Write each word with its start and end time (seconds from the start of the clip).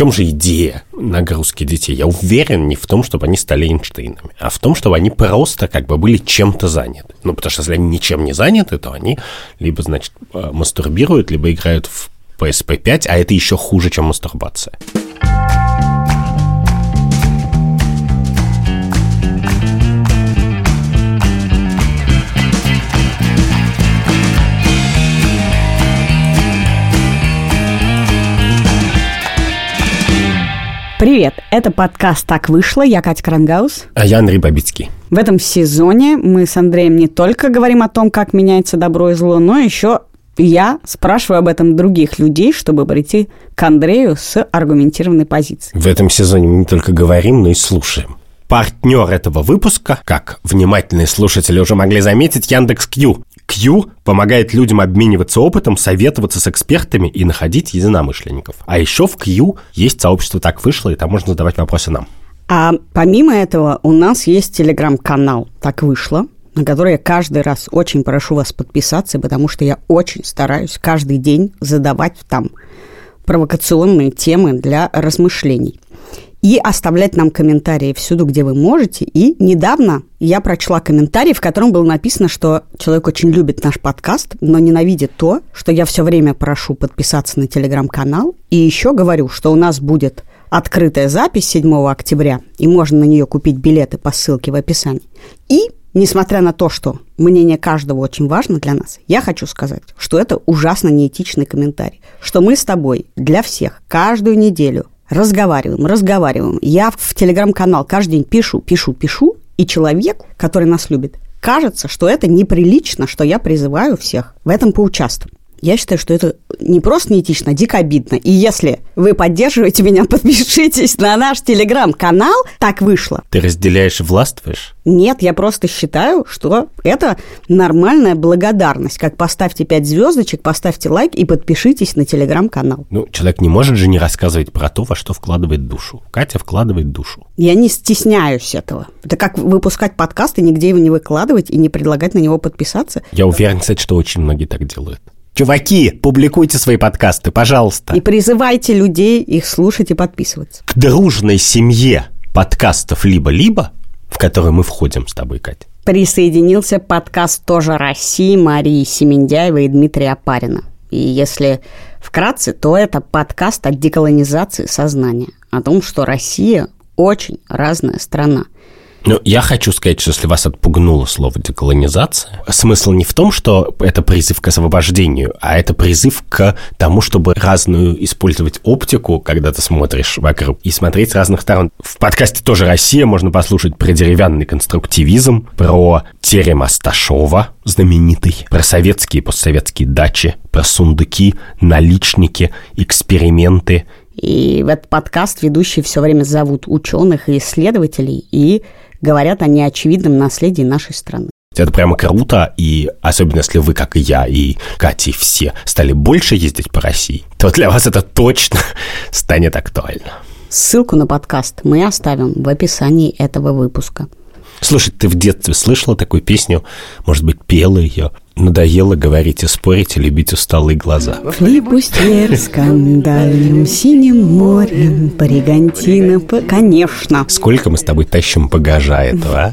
чем 0.00 0.12
же 0.12 0.24
идея 0.30 0.82
нагрузки 0.94 1.64
детей? 1.64 1.94
Я 1.94 2.06
уверен 2.06 2.68
не 2.68 2.74
в 2.74 2.86
том, 2.86 3.02
чтобы 3.02 3.26
они 3.26 3.36
стали 3.36 3.66
Эйнштейнами, 3.66 4.30
а 4.38 4.48
в 4.48 4.58
том, 4.58 4.74
чтобы 4.74 4.96
они 4.96 5.10
просто 5.10 5.68
как 5.68 5.84
бы 5.84 5.98
были 5.98 6.16
чем-то 6.16 6.68
заняты. 6.68 7.14
Ну, 7.22 7.34
потому 7.34 7.50
что 7.50 7.60
если 7.60 7.74
они 7.74 7.86
ничем 7.88 8.24
не 8.24 8.32
заняты, 8.32 8.78
то 8.78 8.92
они 8.92 9.18
либо, 9.58 9.82
значит, 9.82 10.12
э, 10.32 10.52
мастурбируют, 10.52 11.30
либо 11.30 11.52
играют 11.52 11.84
в 11.84 12.08
PSP 12.38 12.78
5, 12.78 13.08
а 13.08 13.18
это 13.18 13.34
еще 13.34 13.58
хуже, 13.58 13.90
чем 13.90 14.06
мастурбация. 14.06 14.78
Привет, 31.00 31.32
это 31.50 31.70
подкаст 31.70 32.26
«Так 32.26 32.50
вышло», 32.50 32.82
я 32.82 33.00
Катя 33.00 33.22
Крангаус. 33.22 33.86
А 33.94 34.04
я 34.04 34.18
Андрей 34.18 34.36
Бабицкий. 34.36 34.90
В 35.08 35.16
этом 35.16 35.40
сезоне 35.40 36.18
мы 36.18 36.44
с 36.44 36.58
Андреем 36.58 36.96
не 36.96 37.08
только 37.08 37.48
говорим 37.48 37.82
о 37.82 37.88
том, 37.88 38.10
как 38.10 38.34
меняется 38.34 38.76
добро 38.76 39.08
и 39.08 39.14
зло, 39.14 39.38
но 39.38 39.56
еще 39.56 40.00
я 40.36 40.78
спрашиваю 40.84 41.38
об 41.38 41.48
этом 41.48 41.74
других 41.74 42.18
людей, 42.18 42.52
чтобы 42.52 42.84
прийти 42.84 43.30
к 43.54 43.62
Андрею 43.62 44.14
с 44.14 44.46
аргументированной 44.52 45.24
позицией. 45.24 45.80
В 45.80 45.86
этом 45.86 46.10
сезоне 46.10 46.48
мы 46.48 46.58
не 46.58 46.64
только 46.66 46.92
говорим, 46.92 47.44
но 47.44 47.48
и 47.48 47.54
слушаем. 47.54 48.18
Партнер 48.46 49.08
этого 49.08 49.42
выпуска, 49.42 50.00
как 50.04 50.40
внимательные 50.42 51.06
слушатели 51.06 51.58
уже 51.60 51.76
могли 51.76 52.02
заметить, 52.02 52.50
Яндекс 52.50 52.88
Кью. 52.88 53.24
Q 53.50 53.90
помогает 54.04 54.54
людям 54.54 54.80
обмениваться 54.80 55.40
опытом, 55.40 55.76
советоваться 55.76 56.40
с 56.40 56.46
экспертами 56.46 57.08
и 57.08 57.24
находить 57.24 57.74
единомышленников. 57.74 58.56
А 58.66 58.78
еще 58.78 59.06
в 59.06 59.16
Q 59.16 59.56
есть 59.72 60.00
сообщество 60.00 60.40
«Так 60.40 60.64
вышло», 60.64 60.90
и 60.90 60.94
там 60.94 61.10
можно 61.10 61.32
задавать 61.32 61.58
вопросы 61.58 61.90
нам. 61.90 62.06
А 62.48 62.72
помимо 62.92 63.34
этого 63.34 63.80
у 63.82 63.92
нас 63.92 64.26
есть 64.26 64.56
телеграм-канал 64.56 65.48
«Так 65.60 65.82
вышло», 65.82 66.26
на 66.54 66.64
который 66.64 66.92
я 66.92 66.98
каждый 66.98 67.42
раз 67.42 67.68
очень 67.70 68.04
прошу 68.04 68.34
вас 68.34 68.52
подписаться, 68.52 69.18
потому 69.18 69.48
что 69.48 69.64
я 69.64 69.78
очень 69.88 70.24
стараюсь 70.24 70.78
каждый 70.80 71.18
день 71.18 71.52
задавать 71.60 72.18
там 72.28 72.50
провокационные 73.24 74.10
темы 74.10 74.54
для 74.54 74.90
размышлений 74.92 75.80
и 76.42 76.58
оставлять 76.58 77.16
нам 77.16 77.30
комментарии 77.30 77.92
всюду, 77.92 78.24
где 78.24 78.44
вы 78.44 78.54
можете. 78.54 79.04
И 79.04 79.36
недавно 79.42 80.02
я 80.18 80.40
прочла 80.40 80.80
комментарий, 80.80 81.34
в 81.34 81.40
котором 81.40 81.72
было 81.72 81.84
написано, 81.84 82.28
что 82.28 82.62
человек 82.78 83.06
очень 83.08 83.30
любит 83.30 83.62
наш 83.62 83.78
подкаст, 83.78 84.36
но 84.40 84.58
ненавидит 84.58 85.12
то, 85.16 85.40
что 85.52 85.72
я 85.72 85.84
все 85.84 86.02
время 86.02 86.34
прошу 86.34 86.74
подписаться 86.74 87.38
на 87.38 87.46
телеграм-канал. 87.46 88.34
И 88.50 88.56
еще 88.56 88.92
говорю, 88.92 89.28
что 89.28 89.52
у 89.52 89.56
нас 89.56 89.80
будет 89.80 90.24
открытая 90.48 91.08
запись 91.08 91.46
7 91.48 91.88
октября, 91.88 92.40
и 92.58 92.66
можно 92.66 93.00
на 93.00 93.04
нее 93.04 93.26
купить 93.26 93.56
билеты 93.56 93.98
по 93.98 94.10
ссылке 94.10 94.50
в 94.50 94.54
описании. 94.54 95.08
И 95.48 95.70
Несмотря 95.92 96.40
на 96.40 96.52
то, 96.52 96.68
что 96.68 97.00
мнение 97.18 97.58
каждого 97.58 97.98
очень 97.98 98.28
важно 98.28 98.60
для 98.60 98.74
нас, 98.74 99.00
я 99.08 99.20
хочу 99.20 99.44
сказать, 99.46 99.82
что 99.98 100.20
это 100.20 100.36
ужасно 100.46 100.88
неэтичный 100.88 101.46
комментарий, 101.46 102.00
что 102.20 102.40
мы 102.40 102.54
с 102.54 102.64
тобой 102.64 103.06
для 103.16 103.42
всех 103.42 103.82
каждую 103.88 104.38
неделю 104.38 104.86
разговариваем, 105.10 105.84
разговариваем. 105.84 106.58
Я 106.62 106.90
в 106.90 107.14
телеграм-канал 107.14 107.84
каждый 107.84 108.12
день 108.12 108.24
пишу, 108.24 108.60
пишу, 108.60 108.94
пишу, 108.94 109.36
и 109.56 109.66
человек, 109.66 110.22
который 110.38 110.66
нас 110.66 110.88
любит, 110.88 111.18
кажется, 111.40 111.88
что 111.88 112.08
это 112.08 112.26
неприлично, 112.26 113.06
что 113.06 113.24
я 113.24 113.38
призываю 113.38 113.96
всех 113.96 114.34
в 114.44 114.48
этом 114.48 114.72
поучаствовать. 114.72 115.39
Я 115.60 115.76
считаю, 115.76 115.98
что 115.98 116.14
это 116.14 116.36
не 116.58 116.80
просто 116.80 117.12
неэтично, 117.12 117.52
а 117.52 117.54
дико 117.54 117.78
обидно. 117.78 118.16
И 118.16 118.30
если 118.30 118.80
вы 118.96 119.14
поддерживаете 119.14 119.82
меня, 119.82 120.04
подпишитесь 120.08 120.96
на 120.98 121.16
наш 121.16 121.42
телеграм-канал. 121.42 122.44
Так 122.58 122.80
вышло. 122.80 123.22
Ты 123.30 123.40
разделяешь 123.40 124.00
и 124.00 124.02
властвуешь? 124.02 124.74
Нет, 124.84 125.18
я 125.20 125.34
просто 125.34 125.68
считаю, 125.68 126.24
что 126.28 126.68
это 126.82 127.18
нормальная 127.48 128.14
благодарность. 128.14 128.98
Как 128.98 129.16
поставьте 129.16 129.64
5 129.64 129.86
звездочек, 129.86 130.42
поставьте 130.42 130.88
лайк 130.88 131.14
и 131.14 131.24
подпишитесь 131.24 131.96
на 131.96 132.04
телеграм-канал. 132.04 132.86
Ну, 132.90 133.06
человек 133.10 133.40
не 133.40 133.48
может 133.48 133.76
же 133.76 133.88
не 133.88 133.98
рассказывать 133.98 134.52
про 134.52 134.68
то, 134.70 134.84
во 134.84 134.96
что 134.96 135.12
вкладывает 135.12 135.66
душу. 135.66 136.02
Катя 136.10 136.38
вкладывает 136.38 136.90
душу. 136.90 137.26
Я 137.36 137.54
не 137.54 137.68
стесняюсь 137.68 138.54
этого. 138.54 138.86
Это 139.04 139.16
как 139.16 139.38
выпускать 139.38 139.96
подкаст 139.96 140.38
и 140.38 140.42
нигде 140.42 140.70
его 140.70 140.78
не 140.78 140.90
выкладывать 140.90 141.50
и 141.50 141.56
не 141.56 141.68
предлагать 141.68 142.14
на 142.14 142.18
него 142.18 142.38
подписаться. 142.38 143.02
Я 143.12 143.26
уверен, 143.26 143.60
кстати, 143.60 143.80
что 143.80 143.96
очень 143.96 144.22
многие 144.22 144.46
так 144.46 144.66
делают. 144.66 145.00
Чуваки, 145.34 145.90
публикуйте 145.90 146.58
свои 146.58 146.76
подкасты, 146.76 147.30
пожалуйста. 147.30 147.94
И 147.94 148.00
призывайте 148.00 148.74
людей 148.74 149.22
их 149.22 149.46
слушать 149.46 149.90
и 149.90 149.94
подписываться. 149.94 150.62
К 150.66 150.76
дружной 150.76 151.38
семье 151.38 152.06
подкастов 152.34 153.04
«Либо-либо», 153.04 153.72
в 154.08 154.18
которую 154.18 154.52
мы 154.52 154.62
входим 154.62 155.06
с 155.06 155.14
тобой, 155.14 155.38
Катя, 155.38 155.66
присоединился 155.84 156.78
подкаст 156.78 157.44
«Тоже 157.44 157.78
России» 157.78 158.36
Марии 158.36 158.84
Семендяевой 158.84 159.66
и 159.66 159.68
Дмитрия 159.68 160.12
Апарина. 160.12 160.64
И 160.90 160.98
если 160.98 161.60
вкратце, 162.00 162.52
то 162.52 162.76
это 162.76 163.00
подкаст 163.00 163.66
о 163.66 163.70
деколонизации 163.70 164.66
сознания, 164.66 165.28
о 165.50 165.62
том, 165.62 165.80
что 165.80 166.04
Россия 166.04 166.68
очень 166.96 167.38
разная 167.48 167.98
страна– 167.98 168.44
ну, 169.04 169.20
я 169.24 169.40
хочу 169.40 169.72
сказать, 169.72 170.00
что 170.00 170.10
если 170.10 170.26
вас 170.26 170.46
отпугнуло 170.46 171.06
слово 171.06 171.34
деколонизация, 171.36 172.42
смысл 172.48 172.92
не 172.92 173.04
в 173.04 173.14
том, 173.14 173.32
что 173.32 173.74
это 173.80 174.02
призыв 174.02 174.40
к 174.40 174.48
освобождению, 174.48 175.34
а 175.40 175.58
это 175.58 175.72
призыв 175.74 176.22
к 176.28 176.56
тому, 176.76 177.00
чтобы 177.00 177.34
разную 177.34 178.02
использовать 178.04 178.60
оптику, 178.62 179.20
когда 179.20 179.52
ты 179.52 179.62
смотришь 179.62 180.18
вокруг, 180.18 180.60
и 180.62 180.70
смотреть 180.70 181.12
с 181.12 181.14
разных 181.14 181.40
сторон. 181.40 181.70
В 181.82 181.98
подкасте 181.98 182.42
тоже 182.44 182.66
«Россия» 182.66 183.06
можно 183.06 183.30
послушать 183.30 183.76
про 183.76 183.92
деревянный 183.92 184.44
конструктивизм, 184.44 185.48
про 185.56 186.02
терем 186.20 186.62
Асташова, 186.62 187.50
знаменитый, 187.64 188.36
про 188.50 188.62
советские 188.62 189.22
и 189.22 189.24
постсоветские 189.24 189.88
дачи, 189.88 190.36
про 190.50 190.62
сундуки, 190.62 191.34
наличники, 191.60 192.50
эксперименты– 192.76 193.84
и 194.20 194.62
в 194.62 194.68
этот 194.68 194.88
подкаст 194.88 195.42
ведущие 195.42 195.82
все 195.82 196.02
время 196.02 196.24
зовут 196.24 196.64
ученых 196.66 197.30
и 197.30 197.38
исследователей, 197.38 198.26
и 198.30 198.62
говорят 199.00 199.42
о 199.42 199.46
неочевидном 199.46 200.18
наследии 200.18 200.62
нашей 200.62 200.94
страны. 200.94 201.30
Это 201.56 201.72
прямо 201.72 201.96
круто, 201.96 202.54
и 202.56 202.88
особенно 203.02 203.38
если 203.38 203.58
вы, 203.58 203.74
как 203.74 203.96
и 203.96 204.00
я, 204.00 204.24
и 204.24 204.56
Катя, 204.78 205.12
все 205.12 205.52
стали 205.64 205.92
больше 205.92 206.36
ездить 206.36 206.70
по 206.70 206.80
России, 206.80 207.24
то 207.38 207.50
для 207.50 207.68
вас 207.68 207.86
это 207.86 208.02
точно 208.02 208.60
станет 209.10 209.56
актуально. 209.56 210.12
Ссылку 210.48 210.96
на 210.96 211.06
подкаст 211.06 211.60
мы 211.64 211.84
оставим 211.84 212.32
в 212.34 212.48
описании 212.48 213.10
этого 213.18 213.52
выпуска. 213.52 214.08
Слушай, 214.60 214.90
ты 214.90 215.08
в 215.08 215.14
детстве 215.14 215.54
слышала 215.54 215.96
такую 215.96 216.22
песню? 216.22 216.64
Может 217.06 217.24
быть, 217.24 217.42
пела 217.44 217.78
ее? 217.78 218.12
Надоело 218.40 218.94
говорить 218.94 219.42
и 219.42 219.46
спорить, 219.46 219.98
и 219.98 220.00
любить 220.00 220.32
усталые 220.32 220.74
глаза. 220.74 221.18
В 221.22 221.32
флибустере 221.32 222.34
скандальным 222.38 223.66
синим 223.66 224.38
морем 224.38 225.08
Бригантина, 225.08 226.18
конечно. 226.48 227.26
Сколько 227.28 227.68
мы 227.68 227.76
с 227.76 227.82
тобой 227.82 228.06
тащим 228.06 228.48
багажа 228.48 229.04
этого, 229.04 229.52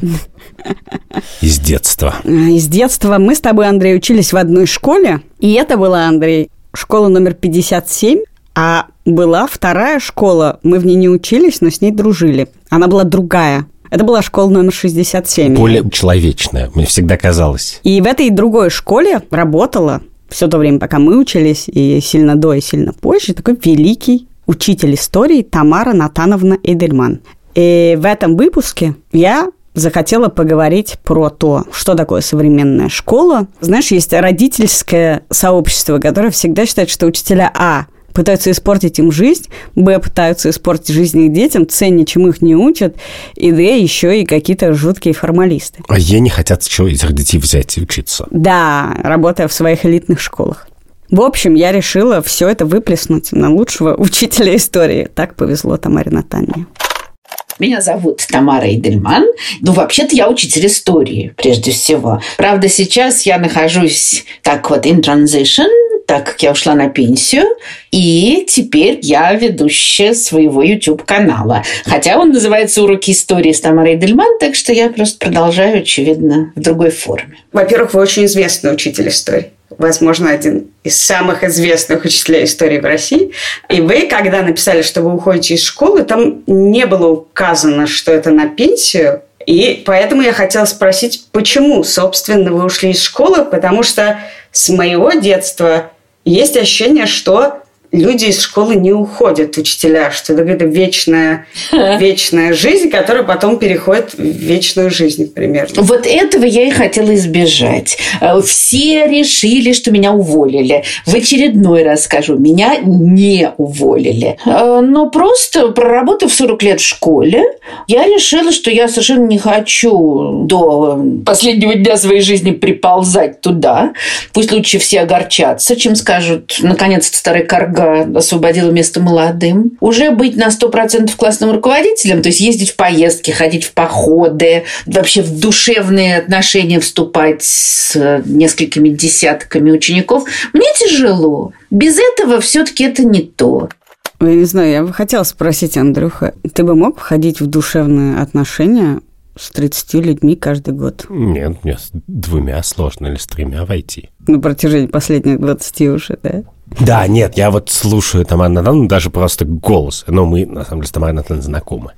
Из 1.42 1.58
детства. 1.58 2.14
А, 2.24 2.28
из 2.30 2.66
детства. 2.66 3.18
Мы 3.18 3.34
с 3.34 3.40
тобой, 3.40 3.68
Андрей, 3.68 3.94
учились 3.94 4.32
в 4.32 4.36
одной 4.38 4.64
школе. 4.64 5.20
И 5.38 5.52
это 5.52 5.76
была, 5.76 6.08
Андрей, 6.08 6.50
школа 6.72 7.08
номер 7.08 7.34
57. 7.34 8.20
А 8.54 8.86
была 9.04 9.46
вторая 9.46 10.00
школа. 10.00 10.60
Мы 10.62 10.78
в 10.78 10.86
ней 10.86 10.96
не 10.96 11.10
учились, 11.10 11.60
но 11.60 11.68
с 11.70 11.82
ней 11.82 11.90
дружили. 11.90 12.48
Она 12.70 12.88
была 12.88 13.04
другая. 13.04 13.66
Это 13.90 14.04
была 14.04 14.22
школа 14.22 14.50
номер 14.50 14.72
67. 14.72 15.54
Более 15.54 15.88
человечная, 15.90 16.70
мне 16.74 16.86
всегда 16.86 17.16
казалось. 17.16 17.80
И 17.84 18.00
в 18.00 18.06
этой 18.06 18.30
другой 18.30 18.70
школе 18.70 19.22
работала 19.30 20.02
все 20.28 20.46
то 20.46 20.58
время, 20.58 20.78
пока 20.78 20.98
мы 20.98 21.18
учились, 21.18 21.68
и 21.68 22.00
сильно 22.00 22.36
до, 22.36 22.54
и 22.54 22.60
сильно 22.60 22.92
позже, 22.92 23.34
такой 23.34 23.58
великий 23.62 24.28
учитель 24.46 24.94
истории 24.94 25.42
Тамара 25.42 25.92
Натановна 25.92 26.58
Эдельман. 26.62 27.20
И 27.54 27.96
в 27.98 28.04
этом 28.04 28.36
выпуске 28.36 28.94
я 29.12 29.48
захотела 29.74 30.28
поговорить 30.28 30.98
про 31.04 31.30
то, 31.30 31.64
что 31.72 31.94
такое 31.94 32.20
современная 32.20 32.88
школа. 32.88 33.46
Знаешь, 33.60 33.90
есть 33.90 34.12
родительское 34.12 35.22
сообщество, 35.30 35.98
которое 35.98 36.30
всегда 36.30 36.66
считает, 36.66 36.90
что 36.90 37.06
учителя 37.06 37.50
А– 37.54 37.86
пытаются 38.12 38.50
испортить 38.50 38.98
им 38.98 39.12
жизнь, 39.12 39.48
б, 39.74 39.98
пытаются 39.98 40.50
испортить 40.50 40.94
жизнь 40.94 41.20
их 41.26 41.32
детям, 41.32 41.68
с, 41.68 41.86
ничему 41.88 42.28
их 42.28 42.42
не 42.42 42.54
учат, 42.54 42.96
и 43.34 43.52
д, 43.52 43.78
еще 43.78 44.20
и 44.20 44.26
какие-то 44.26 44.72
жуткие 44.74 45.14
формалисты. 45.14 45.82
А 45.88 45.98
я 45.98 46.20
не 46.20 46.30
хотят 46.30 46.66
чего 46.66 46.88
этих 46.88 47.12
детей 47.12 47.38
взять 47.38 47.78
и 47.78 47.82
учиться. 47.82 48.26
Да, 48.30 48.96
работая 49.02 49.48
в 49.48 49.52
своих 49.52 49.84
элитных 49.84 50.20
школах. 50.20 50.68
В 51.10 51.22
общем, 51.22 51.54
я 51.54 51.72
решила 51.72 52.20
все 52.20 52.48
это 52.48 52.66
выплеснуть 52.66 53.32
на 53.32 53.50
лучшего 53.50 53.94
учителя 53.98 54.56
истории. 54.56 55.08
Так 55.14 55.34
повезло 55.34 55.76
Тамаре 55.76 56.10
Наталье. 56.10 56.66
Меня 57.58 57.80
зовут 57.80 58.24
Тамара 58.28 58.72
Идельман. 58.72 59.26
Ну, 59.60 59.72
вообще-то 59.72 60.14
я 60.14 60.28
учитель 60.28 60.66
истории, 60.66 61.32
прежде 61.36 61.72
всего. 61.72 62.20
Правда, 62.36 62.68
сейчас 62.68 63.22
я 63.22 63.38
нахожусь 63.38 64.24
так 64.42 64.70
вот 64.70 64.86
in 64.86 65.00
transition 65.00 65.68
так 66.08 66.24
как 66.24 66.42
я 66.42 66.52
ушла 66.52 66.74
на 66.74 66.88
пенсию, 66.88 67.44
и 67.90 68.46
теперь 68.48 68.98
я 69.02 69.30
ведущая 69.34 70.14
своего 70.14 70.62
YouTube-канала. 70.62 71.62
Хотя 71.84 72.18
он 72.18 72.30
называется 72.30 72.82
«Уроки 72.82 73.10
истории 73.10 73.52
с 73.52 73.60
Тамарой 73.60 73.96
Дельман», 73.96 74.38
так 74.40 74.54
что 74.54 74.72
я 74.72 74.88
просто 74.88 75.18
продолжаю, 75.18 75.80
очевидно, 75.80 76.50
в 76.56 76.60
другой 76.60 76.92
форме. 76.92 77.36
Во-первых, 77.52 77.92
вы 77.92 78.00
очень 78.00 78.24
известный 78.24 78.72
учитель 78.72 79.08
истории 79.08 79.50
возможно, 79.70 80.30
один 80.30 80.68
из 80.82 81.00
самых 81.00 81.44
известных 81.44 82.04
учителей 82.04 82.44
истории 82.44 82.78
в 82.78 82.84
России. 82.84 83.32
И 83.68 83.80
вы, 83.80 84.06
когда 84.06 84.42
написали, 84.42 84.82
что 84.82 85.02
вы 85.02 85.14
уходите 85.14 85.54
из 85.54 85.62
школы, 85.62 86.02
там 86.02 86.42
не 86.46 86.86
было 86.86 87.08
указано, 87.08 87.86
что 87.86 88.12
это 88.12 88.30
на 88.30 88.48
пенсию. 88.48 89.22
И 89.46 89.82
поэтому 89.86 90.22
я 90.22 90.32
хотела 90.32 90.64
спросить, 90.64 91.26
почему, 91.32 91.84
собственно, 91.84 92.52
вы 92.52 92.64
ушли 92.64 92.90
из 92.90 93.02
школы? 93.02 93.44
Потому 93.44 93.82
что 93.82 94.18
с 94.52 94.68
моего 94.68 95.12
детства 95.12 95.90
есть 96.24 96.56
ощущение, 96.56 97.06
что 97.06 97.62
люди 97.92 98.26
из 98.26 98.40
школы 98.40 98.76
не 98.76 98.92
уходят, 98.92 99.56
учителя, 99.56 100.10
что 100.10 100.32
это 100.32 100.42
какая-то 100.42 100.66
вечная, 100.66 101.46
вечная 101.72 102.52
жизнь, 102.52 102.90
которая 102.90 103.22
потом 103.22 103.58
переходит 103.58 104.14
в 104.14 104.22
вечную 104.22 104.90
жизнь, 104.90 105.32
примерно. 105.32 105.82
Вот 105.82 106.06
этого 106.06 106.44
я 106.44 106.66
и 106.66 106.70
хотела 106.70 107.14
избежать. 107.14 107.98
Э, 108.20 108.40
все 108.42 109.06
решили, 109.06 109.72
что 109.72 109.90
меня 109.90 110.12
уволили. 110.12 110.84
В 111.06 111.14
очередной 111.14 111.82
раз 111.82 112.04
скажу, 112.04 112.36
меня 112.36 112.76
не 112.78 113.50
уволили. 113.56 114.36
Э, 114.44 114.80
но 114.80 115.10
просто 115.10 115.68
проработав 115.68 116.32
40 116.32 116.62
лет 116.62 116.80
в 116.80 116.86
школе, 116.86 117.42
я 117.86 118.04
решила, 118.04 118.52
что 118.52 118.70
я 118.70 118.88
совершенно 118.88 119.26
не 119.26 119.38
хочу 119.38 120.44
до 120.44 121.02
последнего 121.24 121.74
дня 121.74 121.96
своей 121.96 122.20
жизни 122.20 122.50
приползать 122.50 123.40
туда. 123.40 123.92
Пусть 124.32 124.52
лучше 124.52 124.78
все 124.78 125.00
огорчатся, 125.00 125.76
чем 125.76 125.94
скажут, 125.94 126.56
наконец-то 126.60 127.16
старый 127.16 127.44
карга 127.44 127.77
Ольга 127.78 128.18
освободила 128.18 128.70
место 128.70 129.00
молодым. 129.00 129.72
Уже 129.80 130.10
быть 130.10 130.36
на 130.36 130.48
100% 130.48 131.10
классным 131.16 131.52
руководителем, 131.52 132.22
то 132.22 132.28
есть 132.28 132.40
ездить 132.40 132.70
в 132.70 132.76
поездки, 132.76 133.30
ходить 133.30 133.64
в 133.64 133.72
походы, 133.72 134.64
вообще 134.86 135.22
в 135.22 135.38
душевные 135.38 136.18
отношения 136.18 136.80
вступать 136.80 137.42
с 137.42 138.22
несколькими 138.26 138.88
десятками 138.88 139.70
учеников, 139.70 140.24
мне 140.52 140.66
тяжело. 140.78 141.52
Без 141.70 141.98
этого 141.98 142.40
все-таки 142.40 142.84
это 142.84 143.04
не 143.04 143.22
то. 143.22 143.68
Я 144.20 144.34
не 144.34 144.44
знаю, 144.44 144.70
я 144.70 144.82
бы 144.82 144.92
хотела 144.92 145.22
спросить, 145.22 145.76
Андрюха, 145.76 146.34
ты 146.52 146.64
бы 146.64 146.74
мог 146.74 146.98
входить 146.98 147.40
в 147.40 147.46
душевные 147.46 148.18
отношения 148.18 149.00
с 149.38 149.50
30 149.50 149.94
людьми 149.94 150.34
каждый 150.34 150.74
год? 150.74 151.06
Нет, 151.08 151.62
мне 151.62 151.78
с 151.78 151.90
двумя 151.92 152.60
сложно 152.64 153.06
или 153.06 153.16
с 153.16 153.26
тремя 153.26 153.64
войти. 153.64 154.10
На 154.26 154.40
протяжении 154.40 154.88
последних 154.88 155.40
20 155.40 155.80
уже, 155.82 156.18
да? 156.20 156.42
Да, 156.80 157.06
нет, 157.06 157.36
я 157.36 157.50
вот 157.50 157.70
слушаю 157.70 158.24
Тамару 158.24 158.52
Натановну, 158.52 158.88
даже 158.88 159.10
просто 159.10 159.44
голос. 159.44 160.04
Но 160.06 160.26
мы, 160.26 160.46
на 160.46 160.64
самом 160.64 160.80
деле, 160.82 160.88
с 160.88 160.92
Тамарой 160.92 161.14
Натановной 161.14 161.44
знакомы, 161.44 161.92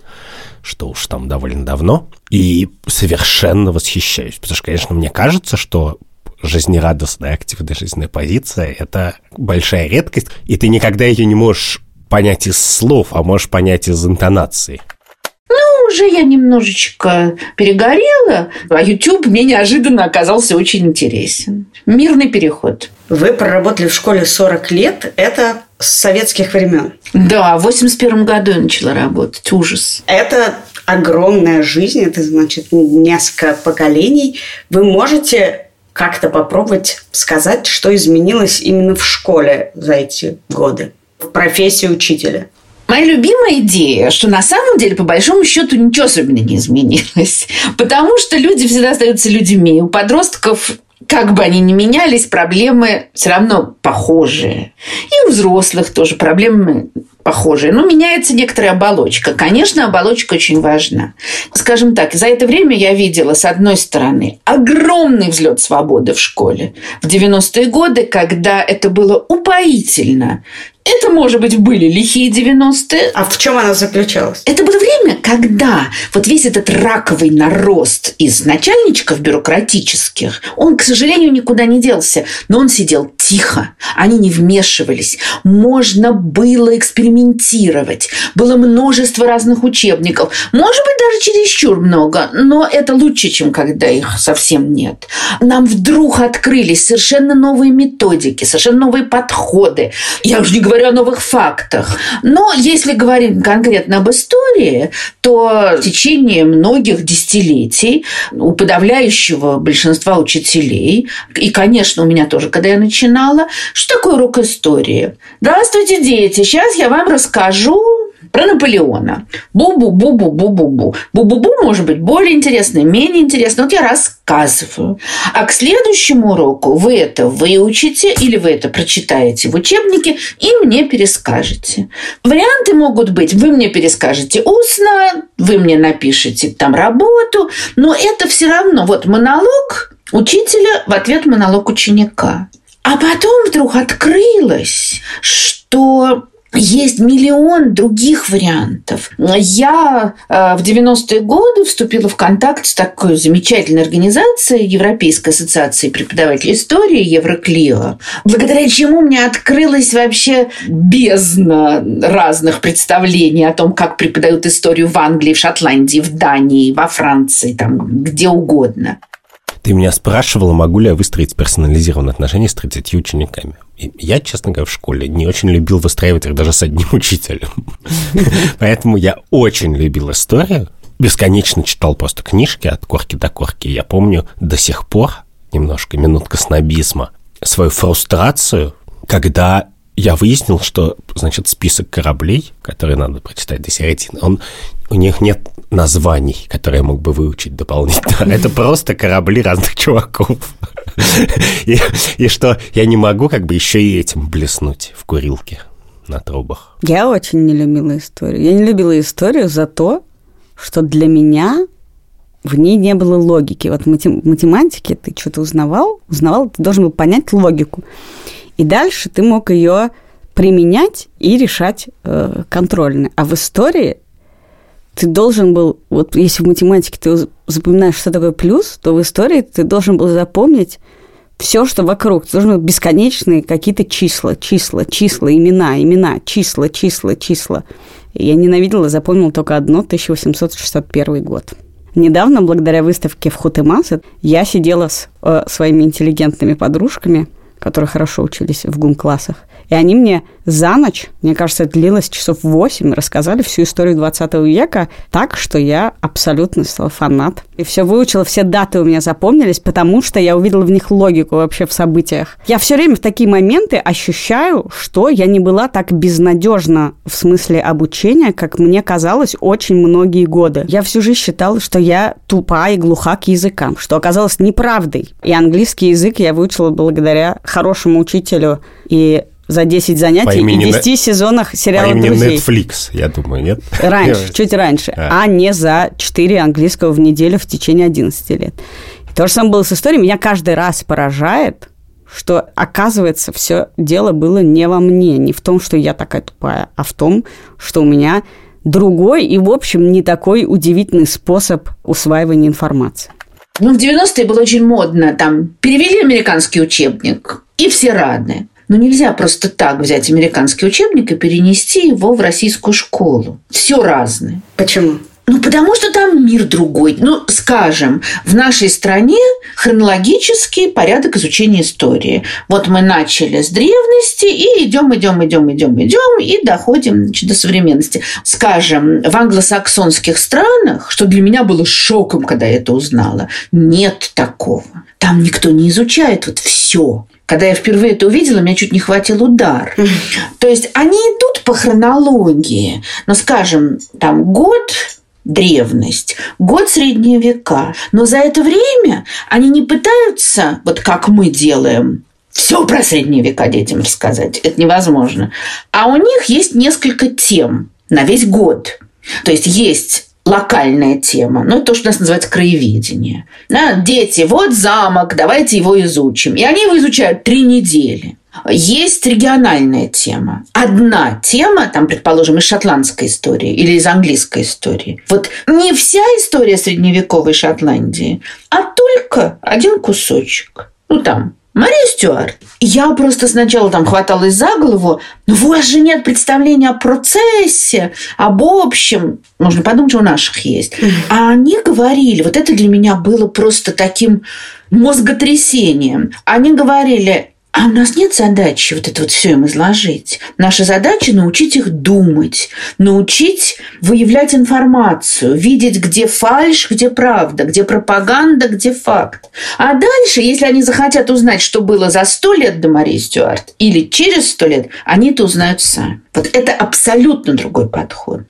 что 0.63 0.89
уж 0.89 1.07
там 1.07 1.29
довольно 1.29 1.65
давно. 1.65 2.09
И 2.31 2.69
совершенно 2.87 3.73
восхищаюсь. 3.73 4.37
Потому 4.37 4.57
что, 4.57 4.65
конечно, 4.65 4.95
мне 4.95 5.11
кажется, 5.11 5.57
что 5.57 5.99
жизнерадостная, 6.43 7.35
активная 7.35 7.75
жизненная 7.75 8.09
позиция– 8.09 8.75
это 8.79 9.17
большая 9.37 9.89
редкость, 9.89 10.29
и 10.45 10.57
ты 10.57 10.69
никогда 10.69 11.05
ее 11.05 11.27
не 11.27 11.35
можешь 11.35 11.83
понять 12.09 12.47
из 12.47 12.59
слов, 12.59 13.09
а 13.11 13.23
можешь 13.23 13.49
понять 13.51 13.89
из 13.89 14.05
интонации 14.07 14.81
уже 15.91 16.09
я 16.09 16.23
немножечко 16.23 17.37
перегорела, 17.57 18.49
а 18.69 18.83
YouTube 18.83 19.27
мне 19.27 19.45
неожиданно 19.45 20.05
оказался 20.05 20.57
очень 20.57 20.87
интересен. 20.87 21.67
Мирный 21.87 22.29
переход. 22.29 22.91
Вы 23.09 23.33
проработали 23.33 23.89
в 23.89 23.95
школе 23.95 24.25
40 24.25 24.71
лет. 24.71 25.13
Это 25.17 25.63
с 25.79 25.89
советских 25.89 26.55
времен. 26.55 26.93
Да, 27.13 27.59
в 27.59 27.63
81 27.63 28.25
году 28.25 28.53
я 28.53 28.59
начала 28.59 28.95
работать. 28.95 29.53
Ужас. 29.53 30.03
Это 30.07 30.55
огромная 30.87 31.63
жизнь, 31.63 32.03
это 32.03 32.23
значит 32.23 32.67
несколько 32.71 33.55
поколений. 33.55 34.39
Вы 34.71 34.85
можете 34.85 35.67
как-то 35.93 36.31
попробовать 36.31 37.03
сказать, 37.11 37.67
что 37.67 37.95
изменилось 37.95 38.61
именно 38.61 38.95
в 38.95 39.05
школе 39.05 39.73
за 39.75 39.95
эти 39.95 40.39
годы, 40.49 40.93
в 41.19 41.29
профессии 41.29 41.87
учителя? 41.87 42.49
Моя 42.91 43.05
любимая 43.05 43.61
идея, 43.61 44.11
что 44.11 44.29
на 44.29 44.43
самом 44.43 44.77
деле, 44.77 44.97
по 44.97 45.05
большому 45.05 45.45
счету, 45.45 45.77
ничего 45.77 46.07
особенно 46.07 46.39
не 46.39 46.57
изменилось. 46.57 47.47
Потому 47.79 48.19
что 48.19 48.37
люди 48.37 48.67
всегда 48.67 48.91
остаются 48.91 49.29
людьми. 49.29 49.81
У 49.81 49.87
подростков 49.87 50.73
как 51.07 51.33
бы 51.35 51.45
они 51.45 51.61
ни 51.61 51.73
менялись, 51.73 52.27
проблемы 52.27 53.07
все 53.15 53.31
равно 53.31 53.77
похожие. 53.81 54.73
И 55.07 55.29
у 55.29 55.31
взрослых 55.31 55.91
тоже 55.91 56.17
проблемы 56.17 56.89
похожие. 57.23 57.73
Но 57.73 57.87
меняется 57.87 58.35
некоторая 58.35 58.73
оболочка. 58.73 59.35
Конечно, 59.35 59.87
оболочка 59.87 60.35
очень 60.35 60.61
важна. 60.61 61.15
Скажем 61.55 61.95
так, 61.95 62.15
за 62.15 62.27
это 62.27 62.49
время 62.49 62.77
я 62.77 62.93
видела, 62.93 63.35
с 63.35 63.45
одной 63.45 63.77
стороны, 63.77 64.41
огромный 64.45 65.31
взлет 65.31 65.61
свободы 65.61 66.13
в 66.13 66.19
школе. 66.21 66.75
В 67.03 67.07
90-е 67.07 67.67
годы, 67.67 68.05
когда 68.05 68.61
это 68.63 68.91
было 68.91 69.25
упоительно 69.29 70.43
это, 70.91 71.11
может 71.11 71.41
быть, 71.41 71.57
были 71.57 71.87
лихие 71.87 72.31
90-е. 72.31 73.13
А 73.15 73.25
в 73.25 73.39
чем 73.39 73.57
она 73.57 73.75
заключалась? 73.75 74.43
Это 74.45 74.65
было 74.65 74.79
время, 74.79 75.19
когда 75.23 75.87
вот 76.13 76.27
весь 76.27 76.47
этот 76.47 76.69
раковый 76.71 77.31
нарост 77.31 78.15
из 78.19 78.45
начальничков 78.45 79.21
бюрократических, 79.21 80.43
он, 80.57 80.77
к 80.77 80.83
сожалению, 80.83 81.33
никуда 81.33 81.67
не 81.67 81.81
делся. 81.81 82.25
Но 82.49 82.59
он 82.59 82.69
сидел 82.69 83.13
тихо. 83.17 83.75
Они 83.97 84.19
не 84.19 84.31
вмешивались. 84.31 85.19
Можно 85.45 86.13
было 86.13 86.77
экспериментировать. 86.77 88.11
Было 88.35 88.57
множество 88.57 89.27
разных 89.27 89.63
учебников. 89.63 90.33
Может 90.53 90.83
быть, 90.85 90.97
даже 90.99 91.21
чересчур 91.21 91.81
много. 91.81 92.31
Но 92.33 92.69
это 92.71 92.95
лучше, 92.95 93.29
чем 93.29 93.53
когда 93.53 93.89
их 93.89 94.19
совсем 94.19 94.73
нет. 94.73 95.07
Нам 95.41 95.67
вдруг 95.67 96.21
открылись 96.21 96.87
совершенно 96.87 97.35
новые 97.35 97.71
методики, 97.71 98.45
совершенно 98.45 98.87
новые 98.87 99.05
подходы. 99.05 99.93
Я 100.25 100.41
уже 100.41 100.55
не 100.55 100.61
говорю 100.61 100.80
о 100.85 100.93
новых 100.93 101.21
фактах. 101.21 101.99
Но 102.23 102.53
если 102.57 102.93
говорить 102.93 103.43
конкретно 103.43 103.99
об 103.99 104.11
истории, 104.11 104.91
то 105.21 105.77
в 105.77 105.81
течение 105.81 106.45
многих 106.45 107.05
десятилетий 107.05 108.05
у 108.33 108.53
подавляющего 108.53 109.59
большинства 109.59 110.19
учителей, 110.19 111.09
и, 111.37 111.51
конечно, 111.51 112.03
у 112.03 112.07
меня 112.07 112.27
тоже, 112.27 112.51
когда 112.51 112.71
я 112.71 112.79
начинала, 112.79 113.47
что 113.73 113.97
такое 113.97 114.15
урок 114.15 114.39
истории? 114.39 115.17
Здравствуйте, 115.41 116.03
дети, 116.03 116.43
сейчас 116.43 116.77
я 116.77 116.89
вам 116.89 117.09
расскажу 117.09 118.10
про 118.33 118.47
Наполеона. 118.47 119.27
Бу-бу-бу-бу-бу-бу-бу. 119.55 120.95
Бу-бу-бу 121.13 121.63
может 121.63 121.87
быть 121.87 122.01
более 122.01 122.35
интересно, 122.35 122.81
менее 122.81 123.23
интересно. 123.23 123.65
Вот 123.65 123.73
я 123.73 123.83
рассказываю. 123.83 124.99
А 125.35 125.45
к 125.45 125.53
следующему 125.53 126.33
уроку 126.33 126.75
вы 126.75 126.97
это 126.97 127.29
выучите 127.29 128.13
или 128.13 128.37
вы 128.37 128.51
это 128.51 128.69
прочитаете 128.69 129.49
в 129.49 129.55
учебнике 129.55 130.19
и 130.39 130.65
мне 130.65 130.85
перескажете. 130.85 131.89
Варианты 132.25 132.75
могут 132.75 133.11
быть. 133.11 133.35
Вы 133.35 133.49
мне 133.49 133.69
перескажете 133.69 134.43
устно, 134.43 135.25
вы 135.39 135.59
мне 135.59 135.79
напишите 135.79 136.51
там 136.51 136.75
работу, 136.75 137.51
но 137.77 137.95
это 137.95 138.29
все 138.29 138.49
равно 138.49 138.87
вот 138.87 139.07
монолог 139.07 139.95
учителя 140.13 140.83
в 140.87 140.93
ответ 140.93 141.27
монолог 141.27 141.69
ученика. 141.69 142.49
А 142.83 142.97
потом 142.97 143.47
вдруг 143.47 143.77
открылось, 143.77 145.01
что 145.21 146.25
есть 146.55 146.99
миллион 146.99 147.75
других 147.75 148.29
вариантов. 148.29 149.11
Я 149.19 150.15
э, 150.29 150.57
в 150.57 150.63
90-е 150.63 151.21
годы 151.21 151.65
вступила 151.65 152.09
в 152.09 152.17
контакт 152.17 152.67
с 152.67 152.75
такой 152.75 153.17
замечательной 153.17 153.83
организацией 153.83 154.67
Европейской 154.67 155.31
ассоциации 155.31 155.91
преподавателей 155.91 156.55
истории 156.55 157.03
Евроклио, 157.03 157.99
благодаря 158.25 158.69
чему 158.69 159.01
мне 159.01 159.25
открылась 159.25 159.95
вообще 159.95 160.49
бездна 160.69 161.85
разных 162.03 162.61
представлений 162.61 163.45
о 163.45 163.53
том, 163.53 163.73
как 163.73 163.97
преподают 163.97 164.47
историю 164.47 164.89
в 164.89 164.99
Англии, 164.99 165.35
в 165.35 165.39
Шотландии, 165.39 166.01
в 166.01 166.15
Дании, 166.15 166.73
во 166.73 166.89
Франции, 166.89 167.53
там, 167.53 168.03
где 168.03 168.29
угодно. 168.29 168.99
Ты 169.63 169.75
меня 169.75 169.93
спрашивала, 169.93 170.53
могу 170.53 170.79
ли 170.79 170.89
я 170.89 170.95
выстроить 170.95 171.37
персонализированные 171.37 172.13
отношения 172.13 172.49
с 172.49 172.55
30 172.55 172.95
учениками. 172.95 173.55
Я, 173.99 174.21
честно 174.21 174.53
говоря, 174.53 174.67
в 174.67 174.73
школе 174.73 175.09
не 175.09 175.27
очень 175.27 175.51
любил 175.51 175.79
выстраивать 175.79 176.27
их 176.27 176.35
даже 176.35 176.53
с 176.53 176.63
одним 176.63 176.89
учителем. 176.93 177.49
Поэтому 178.59 178.97
я 178.97 179.19
очень 179.31 179.75
любил 179.75 180.11
историю, 180.11 180.69
бесконечно 180.99 181.63
читал 181.63 181.95
просто 181.95 182.23
книжки 182.23 182.69
от 182.69 182.85
корки 182.85 183.17
до 183.17 183.29
корки. 183.29 183.69
Я 183.69 183.85
помню 183.85 184.29
до 184.39 184.57
сих 184.57 184.87
пор, 184.87 185.13
немножко 185.53 185.97
минутка 185.97 186.37
снобизма, 186.37 187.11
свою 187.43 187.71
фрустрацию, 187.71 188.75
когда 189.07 189.69
я 189.97 190.17
выяснил, 190.17 190.61
что, 190.61 190.97
значит, 191.15 191.49
список 191.49 191.91
кораблей, 191.91 192.53
которые 192.63 192.97
надо 192.97 193.21
прочитать 193.21 193.63
до 193.63 193.71
середины, 193.71 194.19
он, 194.23 194.41
у 194.89 194.95
них 194.95 195.21
нет 195.21 195.49
названий, 195.71 196.47
которые 196.49 196.79
я 196.79 196.85
мог 196.85 197.01
бы 197.01 197.13
выучить 197.13 197.55
дополнительно. 197.57 198.33
Это 198.33 198.49
просто 198.49 198.95
корабли 198.95 199.43
разных 199.43 199.75
чуваков. 199.75 200.39
И, 201.67 201.79
и 202.19 202.29
что 202.29 202.59
я 202.75 202.87
не 202.87 202.97
могу 202.97 203.29
как 203.29 203.47
бы 203.47 203.55
еще 203.55 203.83
и 203.83 203.99
этим 203.99 204.29
блеснуть 204.29 204.93
в 204.97 205.05
курилке 205.05 205.61
на 206.09 206.21
трубах. 206.21 206.79
Я 206.83 207.09
очень 207.09 207.45
не 207.45 207.55
любила 207.55 207.97
историю. 207.97 208.43
Я 208.43 208.53
не 208.53 208.65
любила 208.65 208.99
историю 208.99 209.49
за 209.49 209.67
то, 209.67 210.05
что 210.55 210.83
для 210.83 211.07
меня 211.07 211.67
в 212.43 212.59
ней 212.59 212.77
не 212.77 212.95
было 212.95 213.17
логики. 213.17 213.69
Вот 213.69 213.83
в 213.83 213.87
математике 213.87 214.95
ты 214.95 215.15
что-то 215.17 215.41
узнавал, 215.41 216.01
узнавал, 216.09 216.51
ты 216.51 216.63
должен 216.63 216.85
был 216.85 216.91
понять 216.91 217.33
логику. 217.33 217.85
И 218.57 218.65
дальше 218.65 219.09
ты 219.09 219.23
мог 219.23 219.51
ее 219.51 219.91
применять 220.35 221.09
и 221.19 221.37
решать 221.37 221.89
э, 222.05 222.45
контрольно. 222.49 223.11
А 223.15 223.25
в 223.25 223.35
истории 223.35 223.99
ты 224.95 225.07
должен 225.07 225.55
был, 225.55 225.79
вот 225.89 226.17
если 226.17 226.43
в 226.43 226.47
математике 226.47 226.99
ты 227.01 227.29
запоминаешь, 227.47 227.97
что 227.97 228.11
такое 228.11 228.33
плюс, 228.33 228.79
то 228.83 228.95
в 228.95 229.01
истории 229.01 229.41
ты 229.41 229.65
должен 229.65 229.97
был 229.97 230.09
запомнить 230.09 230.79
все, 231.39 231.65
что 231.65 231.83
вокруг. 231.83 232.27
Ты 232.27 232.33
должен 232.33 232.51
был 232.53 232.59
бесконечные 232.59 233.43
какие-то 233.43 233.85
числа, 233.85 234.37
числа, 234.37 234.85
числа, 234.85 235.33
имена, 235.33 235.81
имена, 235.83 236.21
числа, 236.25 236.69
числа, 236.69 237.17
числа. 237.17 237.65
Я 238.13 238.35
ненавидела, 238.35 238.89
запомнила 238.89 239.33
только 239.33 239.57
одно, 239.57 239.79
1861 239.81 241.25
год. 241.25 241.55
Недавно, 241.95 242.43
благодаря 242.43 242.83
выставке 242.83 243.31
в 243.31 243.35
Хутемасе, 243.35 244.01
я 244.23 244.45
сидела 244.45 244.89
с 244.89 245.09
э, 245.23 245.43
своими 245.49 245.83
интеллигентными 245.83 246.55
подружками, 246.55 247.27
которые 247.61 247.89
хорошо 247.89 248.23
учились 248.23 248.65
в 248.65 248.79
гум-классах, 248.79 249.37
и 249.71 249.75
они 249.75 249.95
мне 249.95 250.23
за 250.45 250.77
ночь, 250.77 251.11
мне 251.23 251.35
кажется, 251.35 251.63
это 251.63 251.75
длилось 251.75 252.09
часов 252.09 252.39
8, 252.43 252.93
рассказали 252.93 253.41
всю 253.43 253.63
историю 253.63 253.95
20 253.95 254.35
века 254.35 254.89
так, 255.13 255.37
что 255.37 255.59
я 255.59 255.93
абсолютно 256.01 256.65
стала 256.65 256.91
фанат. 256.91 257.45
И 257.57 257.63
все 257.63 257.85
выучила, 257.85 258.25
все 258.25 258.43
даты 258.43 258.81
у 258.81 258.85
меня 258.85 259.01
запомнились, 259.01 259.61
потому 259.61 260.03
что 260.03 260.19
я 260.19 260.37
увидела 260.37 260.63
в 260.63 260.71
них 260.71 260.91
логику 260.91 261.37
вообще 261.37 261.67
в 261.67 261.73
событиях. 261.73 262.37
Я 262.47 262.59
все 262.59 262.75
время 262.75 262.97
в 262.97 263.01
такие 263.01 263.29
моменты 263.29 263.77
ощущаю, 263.77 264.69
что 264.77 265.09
я 265.09 265.27
не 265.27 265.39
была 265.39 265.69
так 265.69 265.93
безнадежна 265.93 266.95
в 267.05 267.15
смысле 267.15 267.61
обучения, 267.61 268.33
как 268.33 268.59
мне 268.59 268.83
казалось 268.83 269.37
очень 269.41 269.77
многие 269.77 270.25
годы. 270.25 270.65
Я 270.67 270.83
всю 270.83 271.01
жизнь 271.01 271.21
считала, 271.21 271.61
что 271.61 271.79
я 271.79 272.15
тупа 272.27 272.71
и 272.71 272.77
глуха 272.77 273.15
к 273.17 273.29
языкам, 273.29 273.77
что 273.77 273.97
оказалось 273.97 274.41
неправдой. 274.41 275.11
И 275.23 275.33
английский 275.33 275.91
язык 275.91 276.19
я 276.19 276.35
выучила 276.35 276.71
благодаря 276.71 277.39
хорошему 277.51 277.99
учителю 277.99 278.61
и 278.89 279.25
за 279.51 279.65
10 279.65 279.99
занятий 279.99 280.41
и 280.41 280.57
10 280.59 280.87
не... 280.87 280.97
сезонах 280.97 281.55
сериала 281.55 281.87
по 281.87 281.91
имени 281.91 282.09
«Друзей». 282.09 282.37
Netflix, 282.37 282.91
я 282.93 283.09
думаю, 283.09 283.43
нет? 283.43 283.61
Раньше, 283.81 284.33
чуть 284.33 284.53
раньше. 284.53 284.93
А. 284.97 285.23
а 285.23 285.27
не 285.27 285.53
за 285.53 285.91
4 285.97 286.41
английского 286.41 286.93
в 286.93 287.01
неделю 287.01 287.39
в 287.39 287.47
течение 287.47 287.87
11 287.87 288.31
лет. 288.31 288.55
И 289.11 289.15
то 289.15 289.27
же 289.27 289.33
самое 289.33 289.53
было 289.53 289.63
с 289.65 289.73
историей. 289.73 290.01
Меня 290.01 290.19
каждый 290.19 290.55
раз 290.55 290.85
поражает, 290.85 291.69
что, 292.13 292.49
оказывается, 292.55 293.33
все 293.33 293.69
дело 293.77 294.13
было 294.13 294.39
не 294.39 294.69
во 294.69 294.79
мне, 294.79 295.19
не 295.19 295.33
в 295.33 295.41
том, 295.41 295.61
что 295.61 295.77
я 295.77 295.95
такая 295.95 296.23
тупая, 296.23 296.69
а 296.77 296.85
в 296.85 296.93
том, 296.93 297.25
что 297.59 297.83
у 297.83 297.85
меня 297.85 298.23
другой 298.65 299.25
и, 299.25 299.39
в 299.39 299.51
общем, 299.51 299.91
не 299.91 300.03
такой 300.03 300.45
удивительный 300.47 301.07
способ 301.07 301.69
усваивания 301.83 302.49
информации. 302.49 303.13
Ну, 303.61 303.75
в 303.75 303.77
90-е 303.77 304.25
было 304.25 304.41
очень 304.41 304.67
модно. 304.67 305.15
Там 305.15 305.55
перевели 305.61 306.01
американский 306.01 306.61
учебник, 306.61 307.43
и 307.57 307.69
все 307.69 307.93
рады. 307.93 308.47
Но 308.69 308.77
нельзя 308.77 309.13
просто 309.13 309.49
так 309.49 309.81
взять 309.81 310.11
американский 310.11 310.65
учебник 310.65 311.11
и 311.11 311.17
перенести 311.17 311.89
его 311.89 312.15
в 312.15 312.21
российскую 312.21 312.73
школу. 312.73 313.41
Все 313.51 313.83
разное. 313.83 314.41
Почему? 314.57 314.99
Ну, 315.31 315.39
потому 315.39 315.77
что 315.77 315.93
там 315.93 316.27
мир 316.27 316.43
другой. 316.43 316.97
Ну, 316.99 317.23
скажем, 317.29 318.03
в 318.25 318.35
нашей 318.35 318.69
стране 318.69 319.17
хронологический 319.55 320.69
порядок 320.69 321.17
изучения 321.17 321.61
истории. 321.61 322.25
Вот 322.49 322.67
мы 322.67 322.83
начали 322.83 323.41
с 323.41 323.51
древности 323.51 324.25
и 324.25 324.65
идем, 324.65 324.93
идем, 324.93 325.25
идем, 325.25 325.53
идем, 325.53 325.81
идем 325.81 326.21
и 326.21 326.45
доходим 326.45 327.05
значит, 327.05 327.29
до 327.29 327.37
современности. 327.37 328.03
Скажем, 328.25 329.03
в 329.03 329.17
англосаксонских 329.17 330.19
странах, 330.19 330.91
что 330.91 331.07
для 331.07 331.23
меня 331.23 331.45
было 331.45 331.65
шоком, 331.65 332.25
когда 332.25 332.47
я 332.47 332.57
это 332.57 332.73
узнала, 332.73 333.29
нет 333.53 334.11
такого. 334.15 334.65
Там 334.99 335.23
никто 335.23 335.51
не 335.51 335.69
изучает 335.69 336.27
вот 336.27 336.41
все. 336.41 337.07
Когда 337.27 337.47
я 337.47 337.55
впервые 337.55 337.93
это 337.93 338.09
увидела, 338.09 338.41
меня 338.41 338.57
чуть 338.57 338.73
не 338.73 338.81
хватил 338.81 339.23
удар. 339.23 339.77
То 340.41 340.49
есть 340.49 340.71
они 340.75 340.99
идут 340.99 341.45
по 341.45 341.55
хронологии. 341.55 342.83
Но, 343.07 343.15
скажем, 343.15 343.79
там 344.01 344.25
год 344.25 344.73
древность, 345.31 346.17
год 346.39 346.69
средние 346.69 347.19
века. 347.19 347.75
Но 347.93 348.07
за 348.07 348.19
это 348.19 348.43
время 348.43 349.05
они 349.29 349.49
не 349.49 349.63
пытаются, 349.63 350.61
вот 350.65 350.81
как 350.81 351.09
мы 351.09 351.31
делаем, 351.31 352.05
все 352.31 352.67
про 352.67 352.83
средние 352.83 353.23
века 353.23 353.49
детям 353.49 353.81
рассказать. 353.81 354.39
Это 354.39 354.61
невозможно. 354.61 355.33
А 355.73 355.89
у 355.89 355.97
них 355.97 356.25
есть 356.27 356.55
несколько 356.55 357.09
тем 357.09 357.71
на 357.89 358.05
весь 358.05 358.27
год. 358.27 358.79
То 359.25 359.33
есть 359.33 359.47
есть 359.47 360.09
локальная 360.25 361.01
тема. 361.01 361.43
Ну, 361.45 361.63
то, 361.63 361.75
что 361.75 361.89
у 361.89 361.91
нас 361.91 361.99
называется 361.99 362.31
краеведение. 362.31 363.27
Да, 363.49 363.75
дети, 363.75 364.23
вот 364.29 364.53
замок, 364.53 365.17
давайте 365.17 365.57
его 365.57 365.81
изучим. 365.83 366.35
И 366.35 366.45
они 366.45 366.63
его 366.63 366.79
изучают 366.79 367.25
три 367.25 367.43
недели. 367.43 368.17
Есть 368.49 369.07
региональная 369.07 369.89
тема. 369.89 370.45
Одна 370.53 371.21
тема, 371.23 371.67
там, 371.67 371.87
предположим, 371.87 372.39
из 372.39 372.45
шотландской 372.45 373.09
истории 373.09 373.55
или 373.55 373.73
из 373.73 373.87
английской 373.87 374.43
истории. 374.43 375.03
Вот 375.09 375.31
не 375.47 375.73
вся 375.73 376.01
история 376.19 376.57
средневековой 376.57 377.33
Шотландии, 377.33 378.23
а 378.49 378.63
только 378.63 379.39
один 379.43 379.81
кусочек. 379.81 380.73
Ну, 380.89 381.03
там, 381.03 381.35
Мария 381.53 381.87
Стюарт. 381.87 382.37
Я 382.61 382.91
просто 382.91 383.27
сначала 383.27 383.71
там 383.71 383.85
хваталась 383.85 384.35
за 384.35 384.57
голову. 384.59 385.01
Но 385.27 385.35
у 385.35 385.49
вас 385.49 385.67
же 385.67 385.81
нет 385.81 386.05
представления 386.05 386.69
о 386.69 386.75
процессе, 386.75 387.93
об 388.17 388.43
общем. 388.43 389.19
Можно 389.39 389.63
подумать, 389.63 389.91
что 389.91 389.99
у 389.99 390.05
наших 390.05 390.39
есть. 390.45 390.75
А 391.09 391.31
они 391.31 391.59
говорили, 391.65 392.23
вот 392.23 392.37
это 392.37 392.55
для 392.55 392.69
меня 392.69 392.95
было 392.95 393.27
просто 393.27 393.73
таким 393.73 394.23
мозготрясением. 394.71 396.13
Они 396.25 396.53
говорили, 396.53 397.30
а 397.53 397.67
у 397.67 397.69
нас 397.69 397.97
нет 397.97 398.15
задачи 398.15 398.75
вот 398.75 398.87
это 398.87 399.03
вот 399.03 399.11
все 399.11 399.31
им 399.31 399.45
изложить. 399.45 400.21
Наша 400.39 400.65
задача 400.65 401.13
научить 401.13 401.57
их 401.57 401.71
думать, 401.71 402.49
научить 402.79 403.59
выявлять 403.81 404.35
информацию, 404.35 405.35
видеть, 405.35 405.79
где 405.81 406.07
фальш, 406.07 406.71
где 406.71 406.91
правда, 406.91 407.45
где 407.45 407.65
пропаганда, 407.65 408.49
где 408.49 408.73
факт. 408.73 409.31
А 409.59 409.75
дальше, 409.75 410.21
если 410.21 410.45
они 410.45 410.63
захотят 410.63 411.11
узнать, 411.11 411.43
что 411.43 411.61
было 411.61 411.91
за 411.91 412.05
сто 412.05 412.35
лет 412.35 412.61
до 412.61 412.69
Марии 412.69 412.99
Стюарт 412.99 413.55
или 413.59 413.89
через 413.89 414.31
сто 414.31 414.47
лет, 414.47 414.69
они 414.85 415.11
это 415.11 415.25
узнают 415.25 415.61
сами. 415.61 416.01
Вот 416.15 416.29
это 416.33 416.53
абсолютно 416.53 417.35
другой 417.35 417.69
подход. 417.69 418.23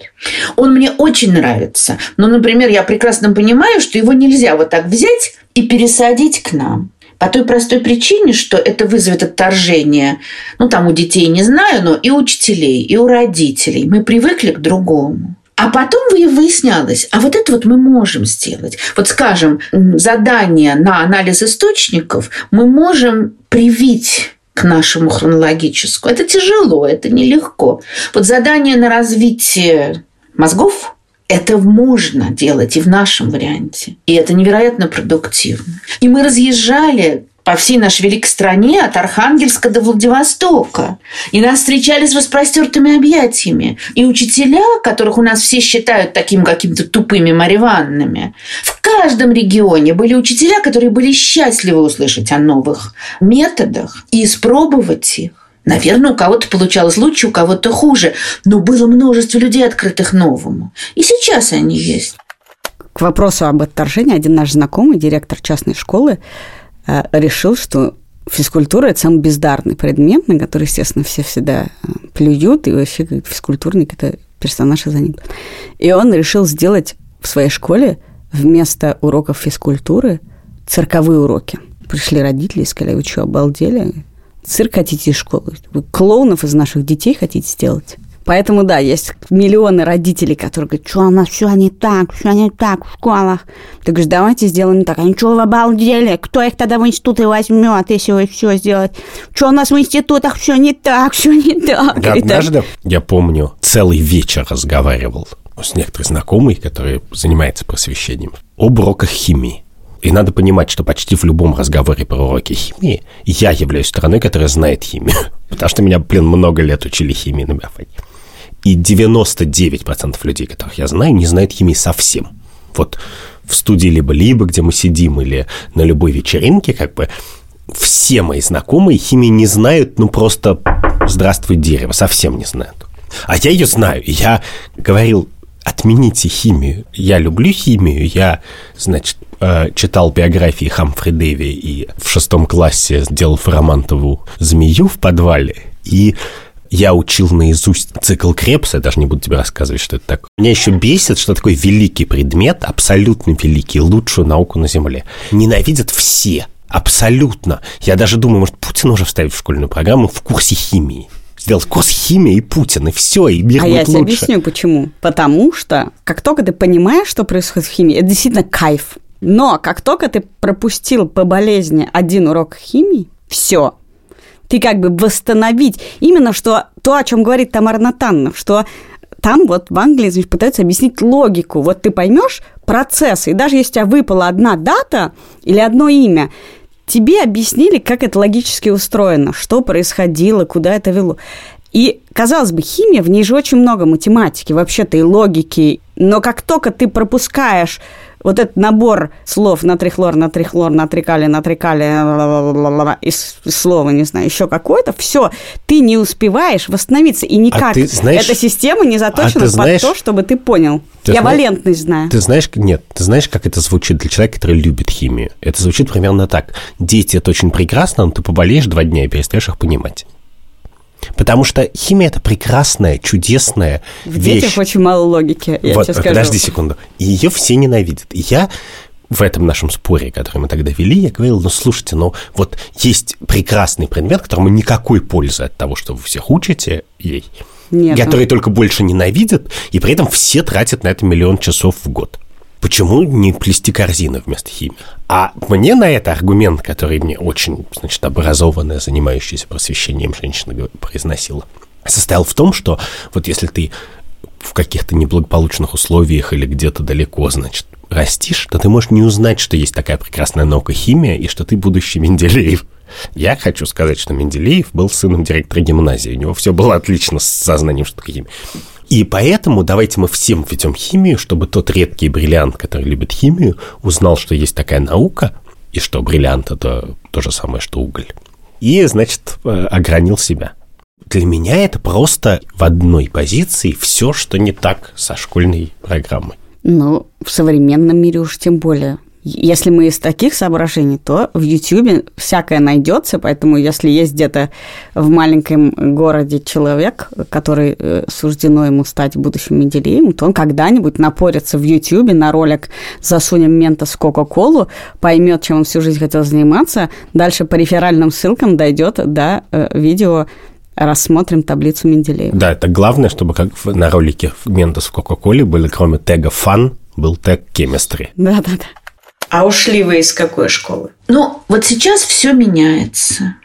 Он 0.57 0.75
мне 0.75 0.91
очень 0.93 1.33
нравится. 1.33 1.99
Но, 2.17 2.27
например, 2.27 2.71
я 2.71 2.83
прекрасно 2.83 3.33
понимаю, 3.33 3.81
что 3.81 3.99
его 3.99 4.13
нельзя 4.13 4.57
вот 4.57 4.71
так 4.71 4.87
взять 4.87 5.35
и 5.55 5.67
пересадить 5.67 6.43
к 6.43 6.53
нам. 6.53 6.91
По 7.21 7.29
той 7.29 7.45
простой 7.45 7.81
причине, 7.81 8.33
что 8.33 8.57
это 8.57 8.87
вызовет 8.87 9.23
отторжение, 9.23 10.21
ну, 10.59 10.71
там 10.71 10.89
у 10.89 10.93
детей 10.93 11.27
не 11.27 11.43
знаю, 11.43 11.85
но 11.85 11.95
и 11.95 12.09
у 12.09 12.17
учителей, 12.17 12.83
и 12.83 12.97
у 12.97 13.07
родителей. 13.07 13.85
Мы 13.85 14.03
привыкли 14.03 14.53
к 14.53 14.59
другому. 14.59 15.37
А 15.55 15.69
потом 15.69 16.01
выяснялось, 16.11 17.07
а 17.11 17.21
вот 17.21 17.37
это 17.37 17.53
вот 17.53 17.67
мы 17.67 17.77
можем 17.77 18.25
сделать. 18.25 18.79
Вот 18.97 19.09
скажем, 19.09 19.61
задание 19.71 20.75
на 20.77 21.03
анализ 21.03 21.43
источников 21.43 22.31
мы 22.51 22.67
можем 22.67 23.35
привить 23.51 24.31
к 24.55 24.65
нашему 24.65 25.11
хронологическому. 25.11 26.15
Это 26.15 26.25
тяжело, 26.25 26.87
это 26.87 27.11
нелегко. 27.11 27.83
Вот 28.15 28.25
задание 28.25 28.77
на 28.77 28.89
развитие 28.89 30.05
мозгов 30.35 30.97
это 31.31 31.59
можно 31.59 32.31
делать 32.31 32.77
и 32.77 32.81
в 32.81 32.89
нашем 32.89 33.31
варианте. 33.31 33.95
И 34.05 34.15
это 34.15 34.35
невероятно 34.35 34.89
продуктивно. 34.89 35.81
И 36.01 36.09
мы 36.09 36.25
разъезжали 36.25 37.27
по 37.45 37.55
всей 37.55 37.79
нашей 37.79 38.03
великой 38.03 38.27
стране 38.27 38.83
от 38.83 38.97
Архангельска 38.97 39.71
до 39.71 39.81
Владивостока. 39.81 40.99
И 41.31 41.41
нас 41.41 41.61
встречали 41.61 42.07
с 42.07 42.17
распростертыми 42.17 42.97
объятиями. 42.97 43.79
И 43.95 44.05
учителя, 44.05 44.65
которых 44.83 45.19
у 45.19 45.23
нас 45.23 45.41
все 45.41 45.61
считают 45.61 46.15
такими 46.15 46.43
какими-то 46.43 46.85
тупыми 46.85 47.31
мариванными, 47.31 48.35
в 48.65 48.81
каждом 48.81 49.31
регионе 49.31 49.95
были 49.95 50.15
учителя, 50.15 50.61
которые 50.61 50.91
были 50.91 51.13
счастливы 51.13 51.81
услышать 51.81 52.33
о 52.33 52.39
новых 52.39 52.95
методах 53.21 54.05
и 54.11 54.25
испробовать 54.25 55.17
их. 55.21 55.40
Наверное, 55.65 56.13
у 56.13 56.17
кого-то 56.17 56.49
получалось 56.49 56.97
лучше, 56.97 57.29
у 57.29 57.31
кого-то 57.31 57.71
хуже, 57.71 58.15
но 58.45 58.61
было 58.61 58.87
множество 58.87 59.39
людей, 59.39 59.67
открытых 59.67 60.13
новому. 60.13 60.73
И 60.95 61.03
сейчас 61.03 61.53
они 61.53 61.77
есть. 61.77 62.17
К 62.93 63.03
вопросу 63.03 63.47
об 63.47 63.63
отторжении 63.63 64.15
один 64.15 64.35
наш 64.35 64.53
знакомый, 64.53 64.99
директор 64.99 65.41
частной 65.41 65.75
школы, 65.75 66.19
э, 66.87 67.03
решил, 67.13 67.57
что 67.57 67.95
физкультура– 68.29 68.87
это 68.89 69.01
самый 69.01 69.19
бездарный 69.19 69.77
предмет, 69.77 70.29
на 70.29 70.39
который, 70.39 70.65
естественно, 70.65 71.05
все 71.05 71.23
всегда 71.23 71.65
э, 71.65 71.67
плюют, 72.15 72.67
и 72.67 72.73
вообще 72.73 73.07
физкультурник– 73.25 73.93
это 73.95 74.19
персонаж 74.39 74.87
из 74.87 74.95
анекдота. 74.95 75.29
И 75.79 75.93
он 75.93 76.13
решил 76.15 76.47
сделать 76.47 76.97
в 77.21 77.29
своей 77.29 77.51
школе 77.51 77.99
вместо 78.33 78.99
уроков 79.03 79.39
физкультуры 79.39 80.21
цирковые 80.67 81.21
уроки– 81.21 81.59
пришли 81.91 82.23
родители 82.23 82.63
и 82.63 82.67
сказали, 82.67 82.95
вы 82.95 83.03
что, 83.03 83.23
обалдели? 83.23 83.93
Цирк 84.45 84.75
хотите 84.75 85.11
из 85.11 85.17
школы? 85.17 85.55
Вы 85.73 85.83
клоунов 85.83 86.45
из 86.45 86.55
наших 86.55 86.85
детей 86.85 87.15
хотите 87.15 87.49
сделать? 87.49 87.97
Поэтому, 88.25 88.65
да, 88.65 88.79
есть 88.79 89.15
миллионы 89.31 89.85
родителей, 89.85 90.35
которые 90.35 90.69
говорят, 90.69 90.89
что 90.89 91.01
у 91.01 91.11
нас 91.11 91.29
все 91.29 91.49
не 91.51 91.71
так, 91.71 92.13
все 92.13 92.31
не 92.33 92.51
так 92.51 92.85
в 92.85 92.93
школах. 92.93 93.47
Ты 93.83 93.93
говоришь, 93.93 94.11
давайте 94.11 94.47
сделаем 94.47 94.85
так. 94.85 94.99
Они 94.99 95.17
что, 95.17 95.35
вы 95.35 95.43
обалдели? 95.43 96.17
Кто 96.17 96.43
их 96.43 96.57
тогда 96.57 96.79
в 96.79 96.87
институты 96.87 97.27
возьмет, 97.27 97.89
если 97.89 98.13
вы 98.13 98.27
все 98.27 98.57
сделать? 98.57 98.93
Что 99.35 99.49
у 99.49 99.53
нас 99.53 99.71
в 99.71 99.79
институтах 99.79 100.37
все 100.37 100.57
не 100.57 100.75
так, 100.75 101.15
все 101.15 101.33
не 101.33 101.61
так? 101.61 102.07
Однажды, 102.07 102.63
я 102.85 103.01
помню, 103.01 103.55
целый 103.61 103.99
вечер 103.99 104.47
разговаривал 104.49 105.27
с 105.61 105.75
некоторой 105.75 106.05
знакомой, 106.05 106.55
которая 106.55 107.01
занимается 107.11 107.65
просвещением, 107.65 108.33
об 108.57 108.79
уроках 108.79 109.09
химии. 109.09 109.65
И 110.03 110.11
надо 110.11 110.33
понимать, 110.33 110.71
что 110.71 110.83
почти 110.83 111.15
в 111.15 111.25
любом 111.25 111.55
разговоре 111.55 112.07
про 112.07 112.17
уроки 112.17 112.55
химии 112.55 113.03
я 113.25 113.51
являюсь 113.51 113.89
стороной, 113.89 114.21
которая 114.21 114.49
знает 114.49 114.83
химию. 114.83 115.17
Потому 115.49 115.69
что 115.69 115.83
меня, 115.83 115.99
блин, 115.99 116.27
много 116.27 116.63
лет 116.63 116.85
учили 116.85 117.13
химии 117.13 117.45
на 117.45 117.53
биофаке. 117.53 117.91
И 118.65 118.77
99% 118.77 120.17
людей, 120.23 120.47
которых 120.47 120.79
я 120.79 120.87
знаю, 120.87 121.15
не 121.15 121.27
знают 121.27 121.53
химии 121.53 121.75
совсем. 121.75 122.29
Вот 122.77 122.99
в 123.45 123.55
студии 123.55 123.89
либо-либо, 123.89 124.47
где 124.47 124.63
мы 124.63 124.73
сидим, 124.73 125.21
или 125.21 125.47
на 125.75 125.83
любой 125.83 126.13
вечеринке, 126.13 126.73
как 126.73 126.95
бы 126.95 127.09
все 127.75 128.23
мои 128.23 128.41
знакомые 128.41 128.99
химии 128.99 129.29
не 129.29 129.47
знают, 129.47 129.99
ну 129.99 130.09
просто 130.09 130.61
«Здравствуй, 131.07 131.57
дерево», 131.57 131.93
совсем 131.93 132.39
не 132.39 132.45
знают. 132.45 132.87
А 133.27 133.37
я 133.37 133.51
ее 133.51 133.67
знаю. 133.67 134.03
Я 134.07 134.43
говорил, 134.77 135.29
отмените 135.65 136.29
химию. 136.29 136.85
Я 136.93 137.19
люблю 137.19 137.53
химию. 137.53 138.09
Я, 138.09 138.41
значит, 138.77 139.17
э, 139.41 139.71
читал 139.75 140.11
биографии 140.11 140.67
Хамфри 140.67 141.13
Дэви 141.13 141.53
и 141.53 141.89
в 141.97 142.09
шестом 142.09 142.47
классе 142.47 143.05
сделал 143.05 143.37
Фарамантову 143.37 144.25
змею 144.39 144.89
в 144.89 144.99
подвале. 144.99 145.57
И 145.85 146.17
я 146.71 146.95
учил 146.95 147.29
наизусть 147.31 147.91
цикл 148.01 148.33
Крепса, 148.33 148.77
я 148.77 148.83
даже 148.83 149.01
не 149.01 149.07
буду 149.07 149.23
тебе 149.23 149.37
рассказывать, 149.37 149.81
что 149.81 149.97
это 149.97 150.07
такое. 150.07 150.29
Меня 150.39 150.51
еще 150.51 150.71
бесит, 150.71 151.19
что 151.19 151.35
такой 151.35 151.55
великий 151.55 152.05
предмет, 152.05 152.63
абсолютно 152.63 153.37
великий, 153.41 153.81
лучшую 153.81 154.27
науку 154.27 154.59
на 154.59 154.69
Земле, 154.69 155.05
ненавидят 155.33 155.91
все. 155.91 156.47
Абсолютно. 156.69 157.61
Я 157.81 157.97
даже 157.97 158.17
думаю, 158.17 158.41
может, 158.41 158.57
Путин 158.59 158.91
уже 158.91 159.05
вставить 159.05 159.35
в 159.35 159.39
школьную 159.39 159.69
программу 159.69 160.07
в 160.07 160.23
курсе 160.23 160.55
химии 160.55 161.09
сделать 161.41 161.65
курс 161.65 161.89
химии 161.89 162.37
и 162.37 162.41
Путин, 162.41 162.89
и 162.89 162.93
все, 162.93 163.29
и 163.29 163.43
мир 163.43 163.63
а 163.63 163.65
будет 163.65 163.75
я 163.75 163.85
тебе 163.85 163.99
лучше. 163.99 164.15
объясню, 164.15 164.43
почему. 164.43 164.91
Потому 165.01 165.53
что, 165.53 165.91
как 166.05 166.21
только 166.21 166.43
ты 166.43 166.53
понимаешь, 166.53 167.09
что 167.09 167.25
происходит 167.25 167.69
в 167.69 167.73
химии, 167.73 167.97
это 167.97 168.07
действительно 168.07 168.45
кайф. 168.45 168.99
Но 169.21 169.59
как 169.59 169.81
только 169.81 170.09
ты 170.09 170.25
пропустил 170.41 171.07
по 171.07 171.25
болезни 171.25 171.89
один 171.93 172.29
урок 172.29 172.57
химии, 172.57 173.09
все, 173.29 173.75
ты 174.49 174.61
как 174.61 174.81
бы 174.81 174.91
восстановить 174.91 175.81
именно 176.01 176.33
что 176.33 176.69
то, 176.83 176.95
о 176.95 177.05
чем 177.05 177.23
говорит 177.23 177.53
Тамара 177.53 177.79
Натанна, 177.79 178.33
что 178.35 178.65
там 179.21 179.47
вот 179.47 179.67
в 179.69 179.79
Англии 179.79 180.09
значит, 180.09 180.31
пытаются 180.31 180.63
объяснить 180.63 181.01
логику. 181.03 181.61
Вот 181.61 181.83
ты 181.83 181.91
поймешь 181.91 182.41
процесс, 182.65 183.29
и 183.29 183.33
даже 183.33 183.57
если 183.57 183.71
у 183.71 183.75
тебя 183.75 183.85
выпала 183.87 184.29
одна 184.29 184.57
дата 184.57 185.13
или 185.43 185.59
одно 185.59 185.89
имя, 185.89 186.31
тебе 186.91 187.23
объяснили, 187.23 187.79
как 187.79 188.03
это 188.03 188.19
логически 188.19 188.69
устроено, 188.69 189.33
что 189.33 189.61
происходило, 189.63 190.45
куда 190.45 190.75
это 190.75 190.91
вело. 190.91 191.17
И, 191.73 192.01
казалось 192.13 192.51
бы, 192.51 192.63
химия, 192.63 193.01
в 193.01 193.09
ней 193.09 193.23
же 193.23 193.37
очень 193.37 193.59
много 193.59 193.87
математики, 193.87 194.53
вообще-то 194.53 194.97
и 194.97 195.03
логики. 195.03 195.81
Но 195.95 196.21
как 196.21 196.43
только 196.43 196.73
ты 196.73 196.89
пропускаешь 196.89 197.81
вот 198.23 198.39
этот 198.39 198.57
набор 198.57 199.11
слов 199.25 199.63
натрихлор, 199.63 200.15
натрихлор, 200.17 200.71
натрикали, 200.71 201.27
натрикали, 201.27 201.85
и 203.03 203.11
слова, 203.11 203.91
не 203.91 204.05
знаю, 204.05 204.27
еще 204.27 204.47
какое-то, 204.49 204.93
все, 204.97 205.31
ты 205.67 205.81
не 205.81 205.97
успеваешь 205.97 206.69
восстановиться, 206.69 207.27
и 207.27 207.37
никак 207.37 207.77
а 207.77 207.87
знаешь, 207.87 208.25
эта 208.25 208.35
система 208.35 208.85
не 208.85 208.99
заточена 208.99 209.45
а 209.45 209.49
знаешь, 209.49 209.81
под 209.81 209.91
то, 209.91 209.97
чтобы 209.97 210.23
ты 210.23 210.37
понял. 210.37 210.83
Ты 211.03 211.13
Я 211.13 211.23
знаешь, 211.23 211.39
валентность 211.39 211.81
знаю. 211.83 212.11
Ты 212.11 212.21
знаешь, 212.21 212.51
нет, 212.55 212.85
ты 212.93 213.05
знаешь, 213.05 213.29
как 213.29 213.47
это 213.47 213.61
звучит 213.61 213.99
для 213.99 214.11
человека, 214.11 214.35
который 214.35 214.61
любит 214.61 214.91
химию? 214.91 215.31
Это 215.41 215.63
звучит 215.63 215.91
примерно 215.91 216.27
так. 216.27 216.55
Дети– 216.79 217.17
это 217.19 217.31
очень 217.31 217.51
прекрасно, 217.51 218.07
но 218.07 218.11
ты 218.11 218.23
поболеешь 218.23 218.67
два 218.67 218.85
дня 218.85 219.05
и 219.05 219.09
перестаешь 219.09 219.49
их 219.49 219.59
понимать. 219.59 220.07
Потому 221.21 221.45
что 221.45 221.71
химия 221.77 222.09
это 222.09 222.19
прекрасная, 222.19 222.97
чудесная 222.97 223.83
В 224.07 224.13
вещь. 224.13 224.41
детях 224.41 224.57
очень 224.57 224.81
мало 224.81 225.05
логики, 225.05 225.61
я 225.63 225.75
вот, 225.75 225.85
тебе 225.85 225.93
скажу. 225.93 226.09
подожди 226.09 226.39
секунду. 226.39 226.79
Ее 226.99 227.29
все 227.29 227.57
ненавидят. 227.57 228.07
И 228.13 228.25
я 228.31 228.49
в 229.11 229.21
этом 229.21 229.45
нашем 229.45 229.69
споре, 229.69 230.11
который 230.11 230.39
мы 230.39 230.49
тогда 230.49 230.73
вели, 230.73 230.99
я 230.99 231.11
говорил, 231.11 231.39
ну, 231.39 231.51
слушайте, 231.51 231.95
ну, 231.95 232.15
вот 232.35 232.57
есть 232.79 233.19
прекрасный 233.29 233.87
предмет, 233.87 234.23
которому 234.23 234.49
никакой 234.49 235.03
пользы 235.03 235.43
от 235.43 235.55
того, 235.59 235.77
что 235.77 235.93
вы 235.93 236.03
всех 236.03 236.31
учите 236.31 236.85
ей, 236.99 237.27
Нет, 237.71 237.99
который 237.99 238.25
только 238.25 238.49
больше 238.49 238.83
ненавидят, 238.83 239.53
и 239.73 239.79
при 239.79 239.93
этом 239.93 240.09
все 240.09 240.43
тратят 240.43 240.85
на 240.85 240.89
это 240.89 241.05
миллион 241.05 241.37
часов 241.37 241.77
в 241.85 241.91
год. 241.91 242.19
Почему 242.61 243.03
не 243.03 243.33
плести 243.33 243.73
корзины 243.73 244.23
вместо 244.25 244.51
химии? 244.51 244.77
А 245.09 245.33
мне 245.49 245.75
на 245.75 245.89
это 245.89 246.13
аргумент, 246.13 246.63
который 246.63 247.01
мне 247.01 247.19
очень, 247.19 247.67
значит, 247.79 248.05
образованная, 248.05 248.81
занимающаяся 248.81 249.47
просвещением 249.47 250.15
женщина 250.15 250.69
произносила, 250.79 251.45
состоял 251.87 252.25
в 252.25 252.35
том, 252.35 252.53
что 252.53 252.79
вот 253.15 253.27
если 253.27 253.47
ты 253.47 253.71
в 254.39 254.53
каких-то 254.53 254.95
неблагополучных 254.95 255.75
условиях 255.75 256.33
или 256.33 256.47
где-то 256.47 256.83
далеко, 256.83 257.31
значит, 257.31 257.67
растишь, 257.89 258.47
то 258.51 258.59
ты 258.59 258.69
можешь 258.69 258.91
не 258.91 259.03
узнать, 259.03 259.41
что 259.41 259.57
есть 259.57 259.75
такая 259.75 259.99
прекрасная 259.99 260.45
наука 260.45 260.73
химия 260.73 261.17
и 261.17 261.29
что 261.29 261.45
ты 261.45 261.57
будущий 261.57 261.99
Менделеев. 261.99 262.65
Я 263.15 263.37
хочу 263.37 263.67
сказать, 263.67 263.99
что 263.99 264.15
Менделеев 264.15 264.69
был 264.73 264.91
сыном 264.91 265.25
директора 265.25 265.61
гимназии. 265.61 266.11
У 266.11 266.19
него 266.19 266.35
все 266.35 266.53
было 266.53 266.75
отлично 266.75 267.19
с 267.19 267.27
сознанием, 267.27 267.87
что 267.87 267.97
такое 267.97 268.15
химия. 268.15 268.31
И 268.91 269.05
поэтому 269.05 269.63
давайте 269.63 270.01
мы 270.01 270.09
всем 270.09 270.45
введем 270.45 270.75
химию, 270.75 271.17
чтобы 271.17 271.47
тот 271.47 271.71
редкий 271.71 272.09
бриллиант, 272.09 272.57
который 272.57 272.85
любит 272.85 273.13
химию, 273.13 273.57
узнал, 273.83 274.17
что 274.17 274.35
есть 274.35 274.57
такая 274.57 274.81
наука, 274.81 275.33
и 275.73 275.79
что 275.79 276.03
бриллиант– 276.03 276.51
это 276.51 276.97
то 277.13 277.21
же 277.21 277.31
самое, 277.31 277.61
что 277.61 277.79
уголь. 277.79 278.09
И, 278.61 278.85
значит, 278.87 279.39
э, 279.45 279.67
огранил 279.71 280.19
себя. 280.19 280.55
Для 281.07 281.25
меня 281.25 281.65
это 281.65 281.79
просто 281.79 282.41
в 282.53 282.65
одной 282.65 283.09
позиции 283.09 283.71
все, 283.71 284.13
что 284.13 284.39
не 284.39 284.51
так 284.51 284.93
со 284.97 285.15
школьной 285.15 285.73
программой. 285.81 286.37
Ну, 286.65 287.07
в 287.25 287.31
современном 287.31 287.97
мире 287.97 288.19
уж 288.19 288.39
тем 288.39 288.59
более. 288.59 288.99
Если 289.23 289.71
мы 289.71 289.89
из 289.89 289.99
таких 289.99 290.33
соображений, 290.33 290.99
то 290.99 291.31
в 291.35 291.43
Ютьюбе 291.43 292.05
всякое 292.17 292.59
найдется, 292.59 293.19
поэтому 293.19 293.59
если 293.59 293.91
есть 293.91 294.15
где-то 294.15 294.51
в 294.95 295.11
маленьком 295.11 295.71
городе 295.95 296.41
человек, 296.41 297.11
который 297.29 297.77
э, 297.79 298.05
суждено 298.09 298.65
ему 298.65 298.85
стать 298.85 299.17
будущим 299.17 299.61
Менделеевым, 299.61 300.15
то 300.15 300.25
он 300.25 300.33
когда-нибудь 300.33 300.99
напорится 300.99 301.59
в 301.59 301.63
Ютьюбе 301.63 302.15
на 302.15 302.33
ролик 302.33 302.71
«Засунем 303.03 303.53
мента 303.53 303.85
с 303.85 303.95
Кока-Колу», 303.97 304.69
поймет, 305.01 305.43
чем 305.43 305.59
он 305.59 305.65
всю 305.65 305.83
жизнь 305.83 305.99
хотел 305.99 306.25
заниматься, 306.25 306.89
дальше 307.13 307.45
по 307.45 307.57
реферальным 307.57 308.11
ссылкам 308.11 308.57
дойдет 308.57 309.01
до 309.05 309.45
э, 309.51 309.69
видео 309.79 310.27
рассмотрим 310.77 311.43
таблицу 311.43 311.89
Менделеева. 311.89 312.37
Да, 312.37 312.53
это 312.53 312.69
главное, 312.69 313.11
чтобы 313.11 313.35
как 313.35 313.49
на 313.65 313.91
ролике 313.91 314.33
Ментос 314.47 314.87
в 314.87 314.93
Кока-Коле 314.93 315.45
были, 315.45 315.69
кроме 315.69 315.99
тега 315.99 316.31
«фан», 316.31 316.79
был 316.97 317.17
тег 317.17 317.43
«chemistry». 317.55 318.09
Да-да-да. 318.17 318.80
А 319.31 319.47
ушли 319.47 319.85
вы 319.85 320.01
из 320.01 320.13
какой 320.13 320.49
школы? 320.49 320.91
Ну, 321.09 321.43
вот 321.49 321.65
сейчас 321.65 322.03
все 322.03 322.33
меняется. 322.33 323.37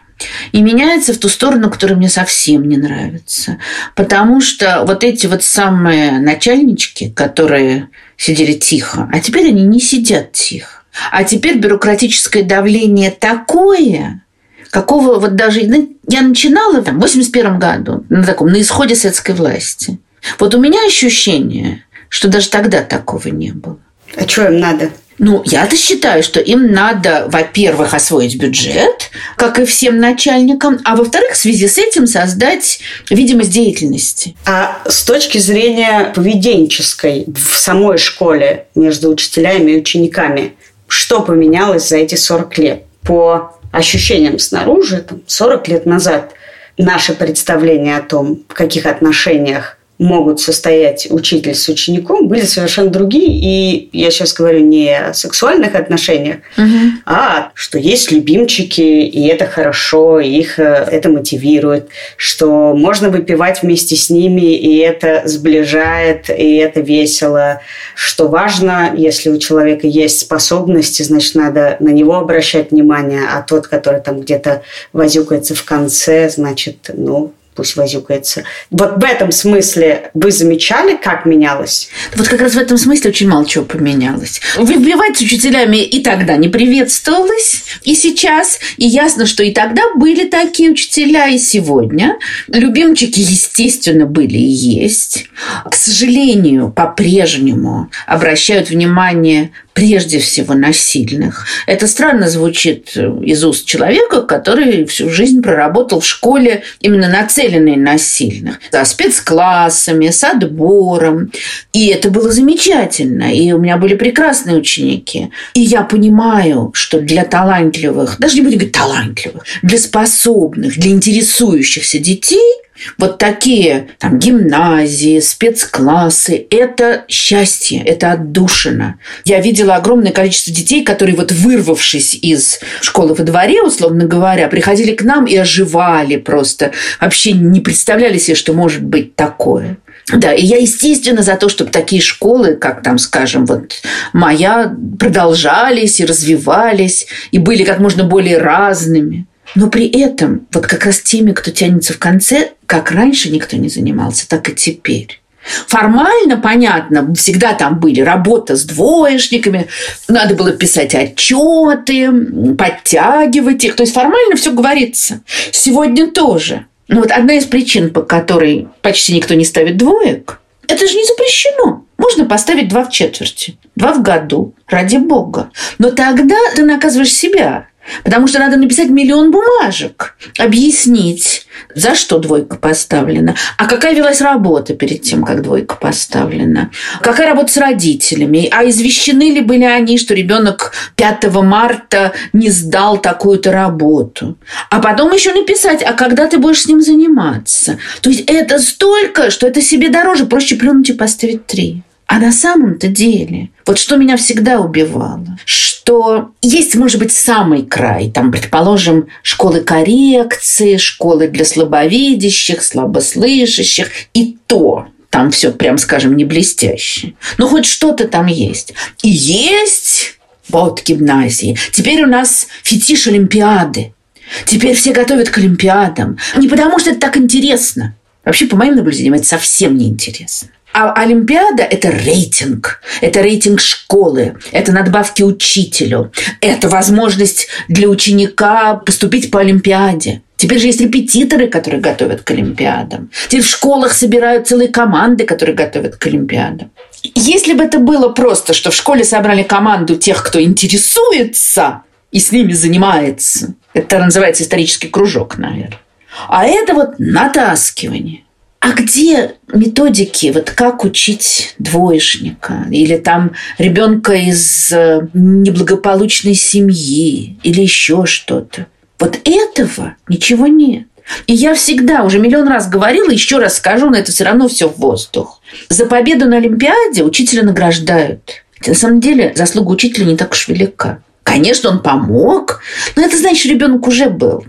И 0.52 0.62
меняется 0.62 1.13
в 1.13 1.17
ту 1.17 1.30
сторону, 1.30 1.69
которая 1.69 1.95
мне 1.98 2.10
совсем 2.10 2.67
не 2.67 2.78
нравится. 2.78 3.60
Потому 3.95 4.41
что 4.41 4.84
вот 4.88 5.04
эти 5.04 5.28
вот 5.28 5.43
самые 5.43 6.19
начальнички, 6.19 7.10
которые 7.12 7.89
сидели 8.17 8.54
тихо, 8.54 9.10
а 9.12 9.19
теперь 9.19 9.50
они 9.50 9.63
не 9.63 9.80
сидят 9.80 10.32
тихо. 10.32 10.82
А 11.12 11.24
теперь 11.24 11.60
бюрократическое 11.60 12.43
давление 12.43 13.12
такое, 13.12 14.24
какого 14.71 15.19
вот 15.19 15.36
даже... 15.36 15.63
Ну, 15.67 15.95
я 16.08 16.21
начинала 16.21 16.82
в 16.82 16.89
81 16.89 17.60
году 17.60 18.06
на 18.10 18.24
таком, 18.24 18.48
на 18.48 18.62
исходе 18.62 18.95
советской 18.95 19.36
власти. 19.36 20.00
Вот 20.39 20.56
у 20.56 20.60
меня 20.60 20.80
ощущение, 20.88 21.84
что 22.10 22.28
даже 22.28 22.50
тогда 22.50 22.82
такого 22.82 23.28
не 23.28 23.52
было. 23.52 23.78
А 24.15 24.28
что 24.28 24.45
им 24.45 24.60
надо? 24.60 24.89
Ну, 25.17 25.43
я-то 25.45 25.78
считаю, 25.78 26.23
что 26.23 26.39
им 26.39 26.71
надо, 26.71 27.25
во-первых, 27.30 27.93
освоить 27.93 28.36
бюджет, 28.38 29.12
как 29.38 29.60
и 29.60 29.65
всем 29.65 29.97
начальникам, 29.97 30.80
а 30.84 30.95
во-вторых, 30.95 31.32
в 31.32 31.38
связи 31.38 31.67
с 31.67 31.78
этим 31.78 32.06
создать 32.06 32.80
видимость 33.10 33.51
деятельности. 33.51 34.36
А 34.45 34.82
с 34.86 35.04
точки 35.04 35.38
зрения 35.38 36.12
поведенческой 36.13 37.25
в 37.28 37.58
самой 37.58 37.97
школе 37.97 38.67
между 38.75 39.10
учителями 39.10 39.71
и 39.71 39.78
учениками, 39.78 40.54
что 40.88 41.21
поменялось 41.21 41.88
за 41.88 41.97
эти 41.97 42.15
40 42.15 42.58
лет? 42.58 42.84
По 43.01 43.58
ощущениям 43.71 44.39
снаружи, 44.39 44.97
там, 44.97 45.21
40 45.28 45.67
лет 45.67 45.86
назад 45.86 46.34
наше 46.78 47.13
представление 47.13 47.97
о 47.97 48.01
том, 48.01 48.43
в 48.49 48.54
каких 48.54 48.86
отношениях 48.86 49.78
могут 49.97 50.41
состоять 50.41 51.08
учитель 51.10 51.55
с 51.55 51.69
учеником, 51.69 52.27
были 52.27 52.41
совершенно 52.41 52.89
другие. 52.89 53.27
И 53.27 53.89
я 53.93 54.12
сейчас 54.12 54.34
говорю 54.34 54.60
не 54.60 54.93
о 54.93 55.13
сексуальных 55.13 55.75
отношениях, 55.75 56.38
угу. 56.58 56.99
а 57.05 57.51
что 57.53 57.77
есть 57.77 58.12
любимчики, 58.12 58.81
и 58.81 59.27
это 59.27 59.45
хорошо, 59.45 60.19
и 60.19 60.29
их 60.29 60.60
э, 60.60 60.63
это 60.91 61.10
мотивирует, 61.10 61.89
что 62.17 62.73
можно 62.75 63.10
выпивать 63.10 63.62
вместе 63.62 63.95
с 63.95 64.10
ними, 64.10 64.55
и 64.55 64.77
это 64.77 65.23
сближает, 65.25 66.29
и 66.29 66.55
это 66.58 66.81
весело. 66.81 67.62
Что 67.95 68.27
важно, 68.27 68.93
если 68.95 69.29
у 69.29 69.38
человека 69.38 69.88
есть 69.88 70.19
способности, 70.19 71.03
значит, 71.03 71.36
надо 71.36 71.77
на 71.79 71.89
него 71.89 72.15
обращать 72.15 72.71
внимание, 72.71 73.21
а 73.31 73.41
тот, 73.41 73.67
который 73.67 74.01
там 74.01 74.19
где-то 74.19 74.63
возюкается 74.91 75.55
в 75.55 75.63
конце, 75.63 76.29
значит, 76.29 76.89
ну, 76.93 77.34
пусть 77.55 77.75
возюкается. 77.75 78.43
Вот 78.69 78.97
в 78.97 79.03
этом 79.03 79.31
смысле 79.31 80.11
вы 80.13 80.31
замечали, 80.31 80.95
как 80.95 81.25
менялось? 81.25 81.89
Вот 82.15 82.27
как 82.27 82.41
раз 82.41 82.53
в 82.53 82.57
этом 82.57 82.77
смысле 82.77 83.11
очень 83.11 83.29
мало 83.29 83.45
чего 83.45 83.63
поменялось. 83.63 84.41
Выбивать 84.57 85.17
с 85.17 85.21
учителями 85.21 85.77
и 85.77 86.03
тогда 86.03 86.35
не 86.37 86.49
приветствовалось, 86.49 87.63
и 87.83 87.95
сейчас. 87.95 88.59
И 88.77 88.85
ясно, 88.85 89.25
что 89.25 89.43
и 89.43 89.51
тогда 89.51 89.83
были 89.95 90.27
такие 90.27 90.71
учителя, 90.71 91.27
и 91.27 91.37
сегодня. 91.37 92.17
Любимчики, 92.47 93.19
естественно, 93.19 94.05
были 94.05 94.37
и 94.37 94.51
есть. 94.51 95.27
К 95.69 95.73
сожалению, 95.73 96.71
по-прежнему 96.71 97.89
обращают 98.05 98.69
внимание 98.69 99.51
прежде 99.75 100.19
всего 100.19 100.53
насильных. 100.53 101.45
Это 101.67 101.85
странно 101.88 102.29
звучит 102.29 102.95
из 102.95 103.43
уст 103.43 103.65
человека, 103.67 104.21
который 104.21 104.85
всю 104.85 105.09
жизнь 105.09 105.41
проработал 105.41 105.99
в 105.99 106.07
школе 106.07 106.63
именно 106.79 107.09
нацеленной 107.09 107.75
на 107.75 107.97
сильных. 107.97 108.59
За 108.71 108.85
спецклассами, 108.85 110.09
с 110.09 110.23
отбором. 110.23 111.29
И 111.73 111.88
это 111.88 112.09
было 112.09 112.31
замечательно. 112.31 113.35
И 113.35 113.51
у 113.51 113.57
меня 113.57 113.75
были 113.75 113.95
прекрасные 113.95 114.55
ученики. 114.55 115.29
И 115.53 115.61
я 115.61 115.83
понимаю, 115.83 116.71
что 116.73 117.01
для 117.01 117.25
талантливых, 117.25 118.15
даже 118.17 118.35
не 118.35 118.41
будем 118.41 118.59
говорить 118.59 118.75
талантливых, 118.75 119.43
для 119.61 119.77
способных, 119.77 120.79
для 120.79 120.91
интересующихся 120.91 121.99
детей– 121.99 122.53
вот 122.97 123.17
такие 123.17 123.89
там 123.99 124.19
гимназии, 124.19 125.19
спецклассы– 125.19 126.47
это 126.49 127.05
счастье, 127.07 127.81
это 127.81 128.13
отдушина. 128.13 128.99
Я 129.23 129.39
видела 129.39 129.75
огромное 129.75 130.11
количество 130.11 130.53
детей, 130.53 130.83
которые 130.83 131.15
вот 131.15 131.31
вырвавшись 131.31 132.15
из 132.15 132.59
школы 132.81 133.13
во 133.13 133.23
дворе, 133.23 133.61
условно 133.61 134.05
говоря, 134.05 134.47
приходили 134.47 134.93
к 134.93 135.03
нам 135.03 135.25
и 135.25 135.35
оживали 135.35 136.17
просто. 136.17 136.71
Вообще 136.99 137.31
не 137.31 137.61
представляли 137.61 138.17
себе, 138.17 138.35
что 138.35 138.53
может 138.53 138.83
быть 138.83 139.15
такое. 139.15 139.77
Да, 140.13 140.33
и 140.33 140.45
я, 140.45 140.57
естественно, 140.57 141.23
за 141.23 141.35
то, 141.35 141.49
чтобы 141.49 141.71
такие 141.71 142.01
школы, 142.01 142.55
как 142.55 142.83
там, 142.83 142.99
скажем, 142.99 143.45
вот 143.45 143.81
моя, 144.13 144.75
продолжались 144.99 145.99
и 145.99 146.05
развивались, 146.05 147.07
и 147.31 147.39
были 147.39 147.63
как 147.63 147.79
можно 147.79 148.03
более 148.03 148.38
разными. 148.38 149.25
Но 149.55 149.69
при 149.69 149.87
этом 149.87 150.47
вот 150.51 150.67
как 150.67 150.85
раз 150.85 150.99
теми, 150.99 151.31
кто 151.31 151.49
тянется 151.49 151.93
в 151.93 151.99
конце, 151.99 152.51
как 152.65 152.91
раньше 152.91 153.31
никто 153.31 153.57
не 153.57 153.69
занимался, 153.69 154.27
так 154.27 154.49
и 154.49 154.53
теперь. 154.53 155.21
Формально, 155.67 156.37
понятно, 156.37 157.13
всегда 157.13 157.53
там 157.53 157.79
были 157.79 158.01
работа 158.01 158.55
с 158.55 158.63
двоечниками, 158.63 159.67
надо 160.07 160.33
было 160.33 160.51
писать 160.51 160.95
отчеты, 160.95 162.11
подтягивать 162.57 163.63
их. 163.63 163.75
То 163.75 163.83
есть 163.83 163.93
формально 163.93 164.35
все 164.35 164.51
говорится. 164.51 165.21
Сегодня 165.51 166.09
тоже. 166.11 166.65
Ну 166.87 167.01
вот 167.01 167.11
одна 167.11 167.35
из 167.35 167.45
причин, 167.45 167.91
по 167.91 168.01
которой 168.01 168.67
почти 168.81 169.13
никто 169.13 169.35
не 169.35 169.45
ставит 169.45 169.77
двоек, 169.77 170.39
это 170.67 170.87
же 170.87 170.95
не 170.95 171.05
запрещено. 171.05 171.85
Можно 171.97 172.25
поставить 172.25 172.67
два 172.67 172.83
в 172.83 172.91
четверти, 172.91 173.57
два 173.75 173.93
в 173.93 174.01
году, 174.01 174.53
ради 174.67 174.97
бога. 174.97 175.51
Но 175.77 175.91
тогда 175.91 176.35
ты 176.55 176.63
наказываешь 176.63 177.13
себя. 177.13 177.67
Потому 178.04 178.28
что 178.28 178.39
надо 178.39 178.58
написать 178.58 178.89
миллион 178.89 179.32
бумажек, 179.32 180.15
объяснить, 180.38 181.48
за 181.74 181.95
что 181.95 182.19
двойка 182.19 182.58
поставлена, 182.58 183.36
а 183.58 183.65
какая 183.65 183.95
велась 183.95 184.21
работа 184.21 184.74
перед 184.74 185.02
тем, 185.02 185.24
как 185.24 185.41
двойка 185.41 185.76
поставлена, 185.76 186.71
какая 187.02 187.30
работа 187.30 187.52
с 187.52 187.58
родителями, 187.58 188.50
а 188.52 188.67
извещены 188.67 189.32
ли 189.32 189.41
были 189.41 189.63
они, 189.63 189.98
что 189.98 190.13
ребенок 190.13 190.74
5 190.95 191.32
марта 191.43 192.13
не 192.34 192.50
сдал 192.50 192.98
такую-то 192.98 193.52
работу. 193.52 194.38
А 194.69 194.80
потом 194.80 195.13
еще 195.13 195.34
написать, 195.34 195.84
а 195.84 195.93
когда 195.93 196.28
ты 196.28 196.38
будешь 196.38 196.62
с 196.62 196.67
ним 196.67 196.82
заниматься. 196.82 197.78
То 198.02 198.10
есть 198.10 198.24
это 198.28 198.60
столько, 198.60 199.32
что 199.32 199.48
это 199.48 199.62
себе 199.62 199.89
дороже, 199.89 200.26
проще 200.26 200.56
плюнуть 200.56 200.89
и 200.89 200.93
поставить 200.93 201.45
три. 201.45 201.84
А 202.07 202.19
на 202.19 202.31
самом-то 202.31 202.87
деле, 202.87 203.49
вот 203.65 203.79
что 203.79 203.97
меня 203.97 204.15
всегда 204.17 204.59
убивало, 204.59 205.37
что 205.43 206.29
есть, 206.41 206.75
может 206.75 206.99
быть, 206.99 207.11
самый 207.11 207.63
край, 207.63 208.11
там, 208.11 208.31
предположим, 208.31 209.07
школы 209.23 209.61
коррекции, 209.61 210.77
школы 210.77 211.27
для 211.27 211.45
слабовидящих, 211.45 212.61
слабослышащих, 212.63 213.89
и 214.13 214.37
то 214.45 214.87
там 215.09 215.31
все, 215.31 215.51
прям 215.51 215.77
скажем, 215.77 216.15
не 216.15 216.25
блестяще. 216.25 217.13
Но 217.37 217.47
хоть 217.47 217.65
что-то 217.65 218.07
там 218.07 218.27
есть. 218.27 218.73
И 219.01 219.09
есть 219.09 220.19
вот 220.49 220.83
гимназии. 220.83 221.57
Теперь 221.71 222.03
у 222.03 222.07
нас 222.07 222.47
фетиш 222.63 223.07
Олимпиады. 223.07 223.93
Теперь 224.45 224.75
все 224.75 224.91
готовят 224.91 225.29
к 225.29 225.37
Олимпиадам. 225.37 226.17
Не 226.35 226.47
потому, 226.47 226.79
что 226.79 226.91
это 226.91 226.99
так 226.99 227.17
интересно. 227.17 227.95
Вообще, 228.25 228.47
по 228.47 228.55
моим 228.55 228.75
наблюдениям, 228.75 229.13
это 229.13 229.25
совсем 229.25 229.77
не 229.77 229.87
интересно. 229.87 230.49
А 230.77 230.91
Олимпиада– 230.91 231.63
это 231.71 231.89
рейтинг. 231.89 232.81
Это 232.99 233.21
рейтинг 233.21 233.61
школы. 233.61 234.35
Это 234.51 234.73
надбавки 234.73 235.23
учителю. 235.23 236.11
Это 236.41 236.67
возможность 236.67 237.47
для 237.69 237.88
ученика 237.88 238.73
поступить 238.73 239.31
по 239.31 239.39
Олимпиаде. 239.39 240.21
Теперь 240.35 240.59
же 240.59 240.67
есть 240.67 240.81
репетиторы, 240.81 241.47
которые 241.47 241.79
готовят 241.79 242.23
к 242.23 242.31
Олимпиадам. 242.31 243.09
Теперь 243.29 243.45
в 243.45 243.49
школах 243.49 243.93
собирают 243.93 244.49
целые 244.49 244.67
команды, 244.67 245.23
которые 245.23 245.55
готовят 245.55 245.95
к 245.95 246.07
Олимпиадам. 246.07 246.71
Если 247.03 247.53
бы 247.53 247.63
это 247.63 247.79
было 247.79 248.09
просто, 248.09 248.53
что 248.53 248.69
в 248.69 248.75
школе 248.75 249.05
собрали 249.05 249.43
команду 249.43 249.95
тех, 249.95 250.21
кто 250.25 250.43
интересуется 250.43 251.83
и 252.11 252.19
с 252.19 252.33
ними 252.33 252.51
занимается, 252.51 253.53
это 253.73 253.99
называется 253.99 254.43
исторический 254.43 254.89
кружок, 254.89 255.38
наверное. 255.38 255.79
А 256.27 256.45
это 256.45 256.73
вот 256.73 256.95
натаскивание. 256.99 258.24
А 258.65 258.71
где 258.71 259.36
методики, 259.54 260.32
вот 260.34 260.49
как 260.49 260.86
учить 260.86 261.54
двоечника 261.60 262.65
или 262.71 262.97
там 262.97 263.34
ребенка 263.60 264.13
из 264.13 264.71
э, 264.71 265.08
неблагополучной 265.13 266.34
семьи 266.34 267.38
или 267.43 267.62
еще 267.62 268.08
что-то? 268.08 268.65
Вот 268.97 269.19
этого 269.23 269.97
ничего 270.10 270.47
нет. 270.47 270.88
И 271.28 271.34
я 271.36 271.54
всегда, 271.54 272.01
уже 272.01 272.17
миллион 272.17 272.47
раз 272.47 272.67
говорила, 272.67 273.12
еще 273.12 273.38
раз 273.38 273.58
скажу, 273.58 273.91
но 273.91 273.97
это 273.97 274.12
все 274.12 274.23
равно 274.23 274.47
все 274.47 274.67
в 274.67 274.78
воздух. 274.78 275.43
За 275.69 275.86
победу 275.86 276.25
на 276.25 276.38
Олимпиаде 276.38 277.04
учителя 277.04 277.43
награждают. 277.43 278.43
На 278.65 278.73
самом 278.73 278.99
деле 278.99 279.32
заслуга 279.36 279.73
учителя 279.73 280.06
не 280.06 280.17
так 280.17 280.32
уж 280.32 280.47
велика. 280.47 281.04
Конечно, 281.21 281.69
он 281.69 281.84
помог, 281.84 282.62
но 282.95 283.04
это 283.04 283.15
значит, 283.15 283.45
ребенок 283.45 283.88
уже 283.88 284.10
был 284.10 284.43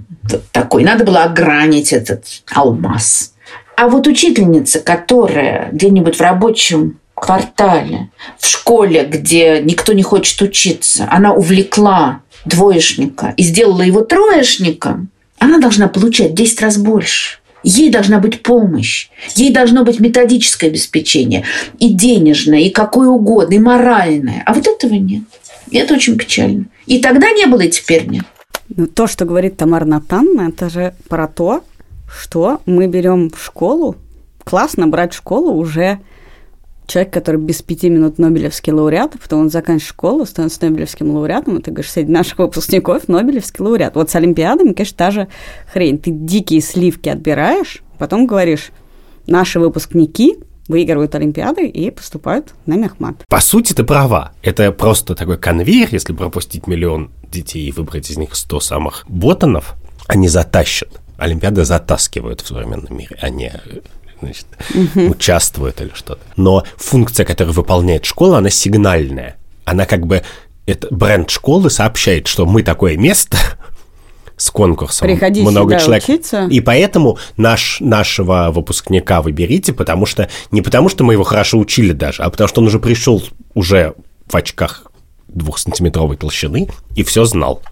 такой. 0.52 0.84
Надо 0.84 1.04
было 1.04 1.24
огранить 1.24 1.92
этот 1.92 2.24
алмаз. 2.50 3.34
А 3.76 3.88
вот 3.88 4.06
учительница, 4.06 4.80
которая 4.80 5.68
где-нибудь 5.70 6.16
в 6.16 6.20
рабочем 6.20 6.98
квартале, 7.14 8.10
в 8.38 8.46
школе, 8.46 9.04
где 9.04 9.60
никто 9.62 9.92
не 9.92 10.02
хочет 10.02 10.40
учиться, 10.40 11.06
она 11.10 11.34
увлекла 11.34 12.22
двоечника 12.46 13.34
и 13.36 13.42
сделала 13.42 13.82
его 13.82 14.00
троечником, 14.00 15.08
она 15.38 15.58
должна 15.58 15.88
получать 15.88 16.34
10 16.34 16.62
раз 16.62 16.78
больше. 16.78 17.38
Ей 17.62 17.90
должна 17.90 18.18
быть 18.18 18.42
помощь, 18.42 19.08
ей 19.34 19.52
должно 19.52 19.84
быть 19.84 19.98
методическое 19.98 20.70
обеспечение, 20.70 21.44
и 21.78 21.92
денежное, 21.92 22.60
и 22.60 22.70
какое 22.70 23.08
угодно, 23.08 23.54
и 23.54 23.58
моральное. 23.58 24.42
А 24.46 24.54
вот 24.54 24.66
этого 24.66 24.94
нет. 24.94 25.24
И 25.70 25.76
это 25.76 25.94
очень 25.94 26.16
печально. 26.16 26.66
И 26.86 27.00
тогда 27.00 27.30
не 27.32 27.46
было, 27.46 27.62
и 27.62 27.70
теперь 27.70 28.06
нет. 28.06 28.24
То, 28.94 29.06
что 29.06 29.24
говорит 29.24 29.56
Тамара 29.56 29.84
Натанна, 29.84 30.48
это 30.48 30.70
же 30.70 30.94
про 31.08 31.26
то, 31.26 31.64
что 32.10 32.60
мы 32.66 32.86
берем 32.86 33.30
в 33.30 33.42
школу, 33.42 33.96
классно 34.44 34.86
брать 34.86 35.12
в 35.12 35.16
школу 35.16 35.52
уже 35.52 36.00
человек, 36.86 37.12
который 37.12 37.40
без 37.40 37.62
пяти 37.62 37.88
минут 37.90 38.18
Нобелевский 38.18 38.72
лауреат, 38.72 39.14
а 39.14 39.18
потом 39.18 39.40
он 39.40 39.50
заканчивает 39.50 39.88
школу, 39.88 40.24
становится 40.24 40.64
Нобелевским 40.64 41.10
лауреатом, 41.10 41.58
и 41.58 41.62
ты 41.62 41.70
говоришь, 41.70 41.90
среди 41.90 42.12
наших 42.12 42.38
выпускников 42.38 43.08
Нобелевский 43.08 43.64
лауреат. 43.64 43.96
Вот 43.96 44.10
с 44.10 44.14
Олимпиадами, 44.14 44.72
конечно, 44.72 44.96
та 44.96 45.10
же 45.10 45.28
хрень. 45.72 45.98
Ты 45.98 46.10
дикие 46.10 46.60
сливки 46.60 47.08
отбираешь, 47.08 47.82
потом 47.98 48.26
говоришь, 48.26 48.70
наши 49.26 49.58
выпускники 49.58 50.36
выигрывают 50.68 51.14
Олимпиады 51.14 51.66
и 51.66 51.90
поступают 51.90 52.54
на 52.66 52.74
мехмат. 52.74 53.16
По 53.28 53.40
сути, 53.40 53.72
ты 53.72 53.84
права. 53.84 54.32
Это 54.42 54.72
просто 54.72 55.14
такой 55.14 55.38
конвейер, 55.38 55.88
если 55.92 56.12
пропустить 56.12 56.66
миллион 56.66 57.10
детей 57.30 57.68
и 57.68 57.72
выбрать 57.72 58.10
из 58.10 58.16
них 58.16 58.34
100 58.34 58.60
самых 58.60 59.04
ботанов, 59.08 59.74
они 60.08 60.28
затащат 60.28 61.00
Олимпиады 61.18 61.64
затаскивают 61.64 62.40
в 62.40 62.46
современном 62.46 62.96
мире, 62.96 63.16
а 63.20 63.30
не 63.30 63.52
значит, 64.20 64.46
угу. 64.74 65.10
участвует 65.10 65.80
или 65.80 65.92
что-то. 65.94 66.20
Но 66.36 66.64
функция, 66.76 67.24
которую 67.26 67.54
выполняет 67.54 68.04
школа, 68.04 68.38
она 68.38 68.50
сигнальная. 68.50 69.36
Она 69.64 69.86
как 69.86 70.06
бы 70.06 70.22
это 70.66 70.88
бренд 70.90 71.30
школы 71.30 71.70
сообщает, 71.70 72.26
что 72.26 72.46
мы 72.46 72.62
такое 72.62 72.96
место, 72.96 73.38
с 74.36 74.50
конкурсом. 74.50 75.08
Приходите 75.08 75.48
много 75.48 75.78
сюда 75.78 75.84
человек. 76.00 76.04
Учиться. 76.04 76.46
И 76.50 76.60
поэтому 76.60 77.18
наш, 77.36 77.80
нашего 77.80 78.50
выпускника 78.50 79.22
выберите, 79.22 79.72
потому 79.72 80.06
что 80.06 80.28
не 80.50 80.62
потому, 80.62 80.88
что 80.88 81.04
мы 81.04 81.14
его 81.14 81.24
хорошо 81.24 81.58
учили 81.58 81.92
даже, 81.92 82.22
а 82.22 82.30
потому 82.30 82.48
что 82.48 82.60
он 82.60 82.66
уже 82.66 82.78
пришел 82.78 83.22
уже 83.54 83.94
в 84.26 84.36
очках 84.36 84.90
двухсантиметровой 85.28 86.16
толщины 86.16 86.68
и 86.94 87.02
все 87.02 87.24
знал. 87.24 87.62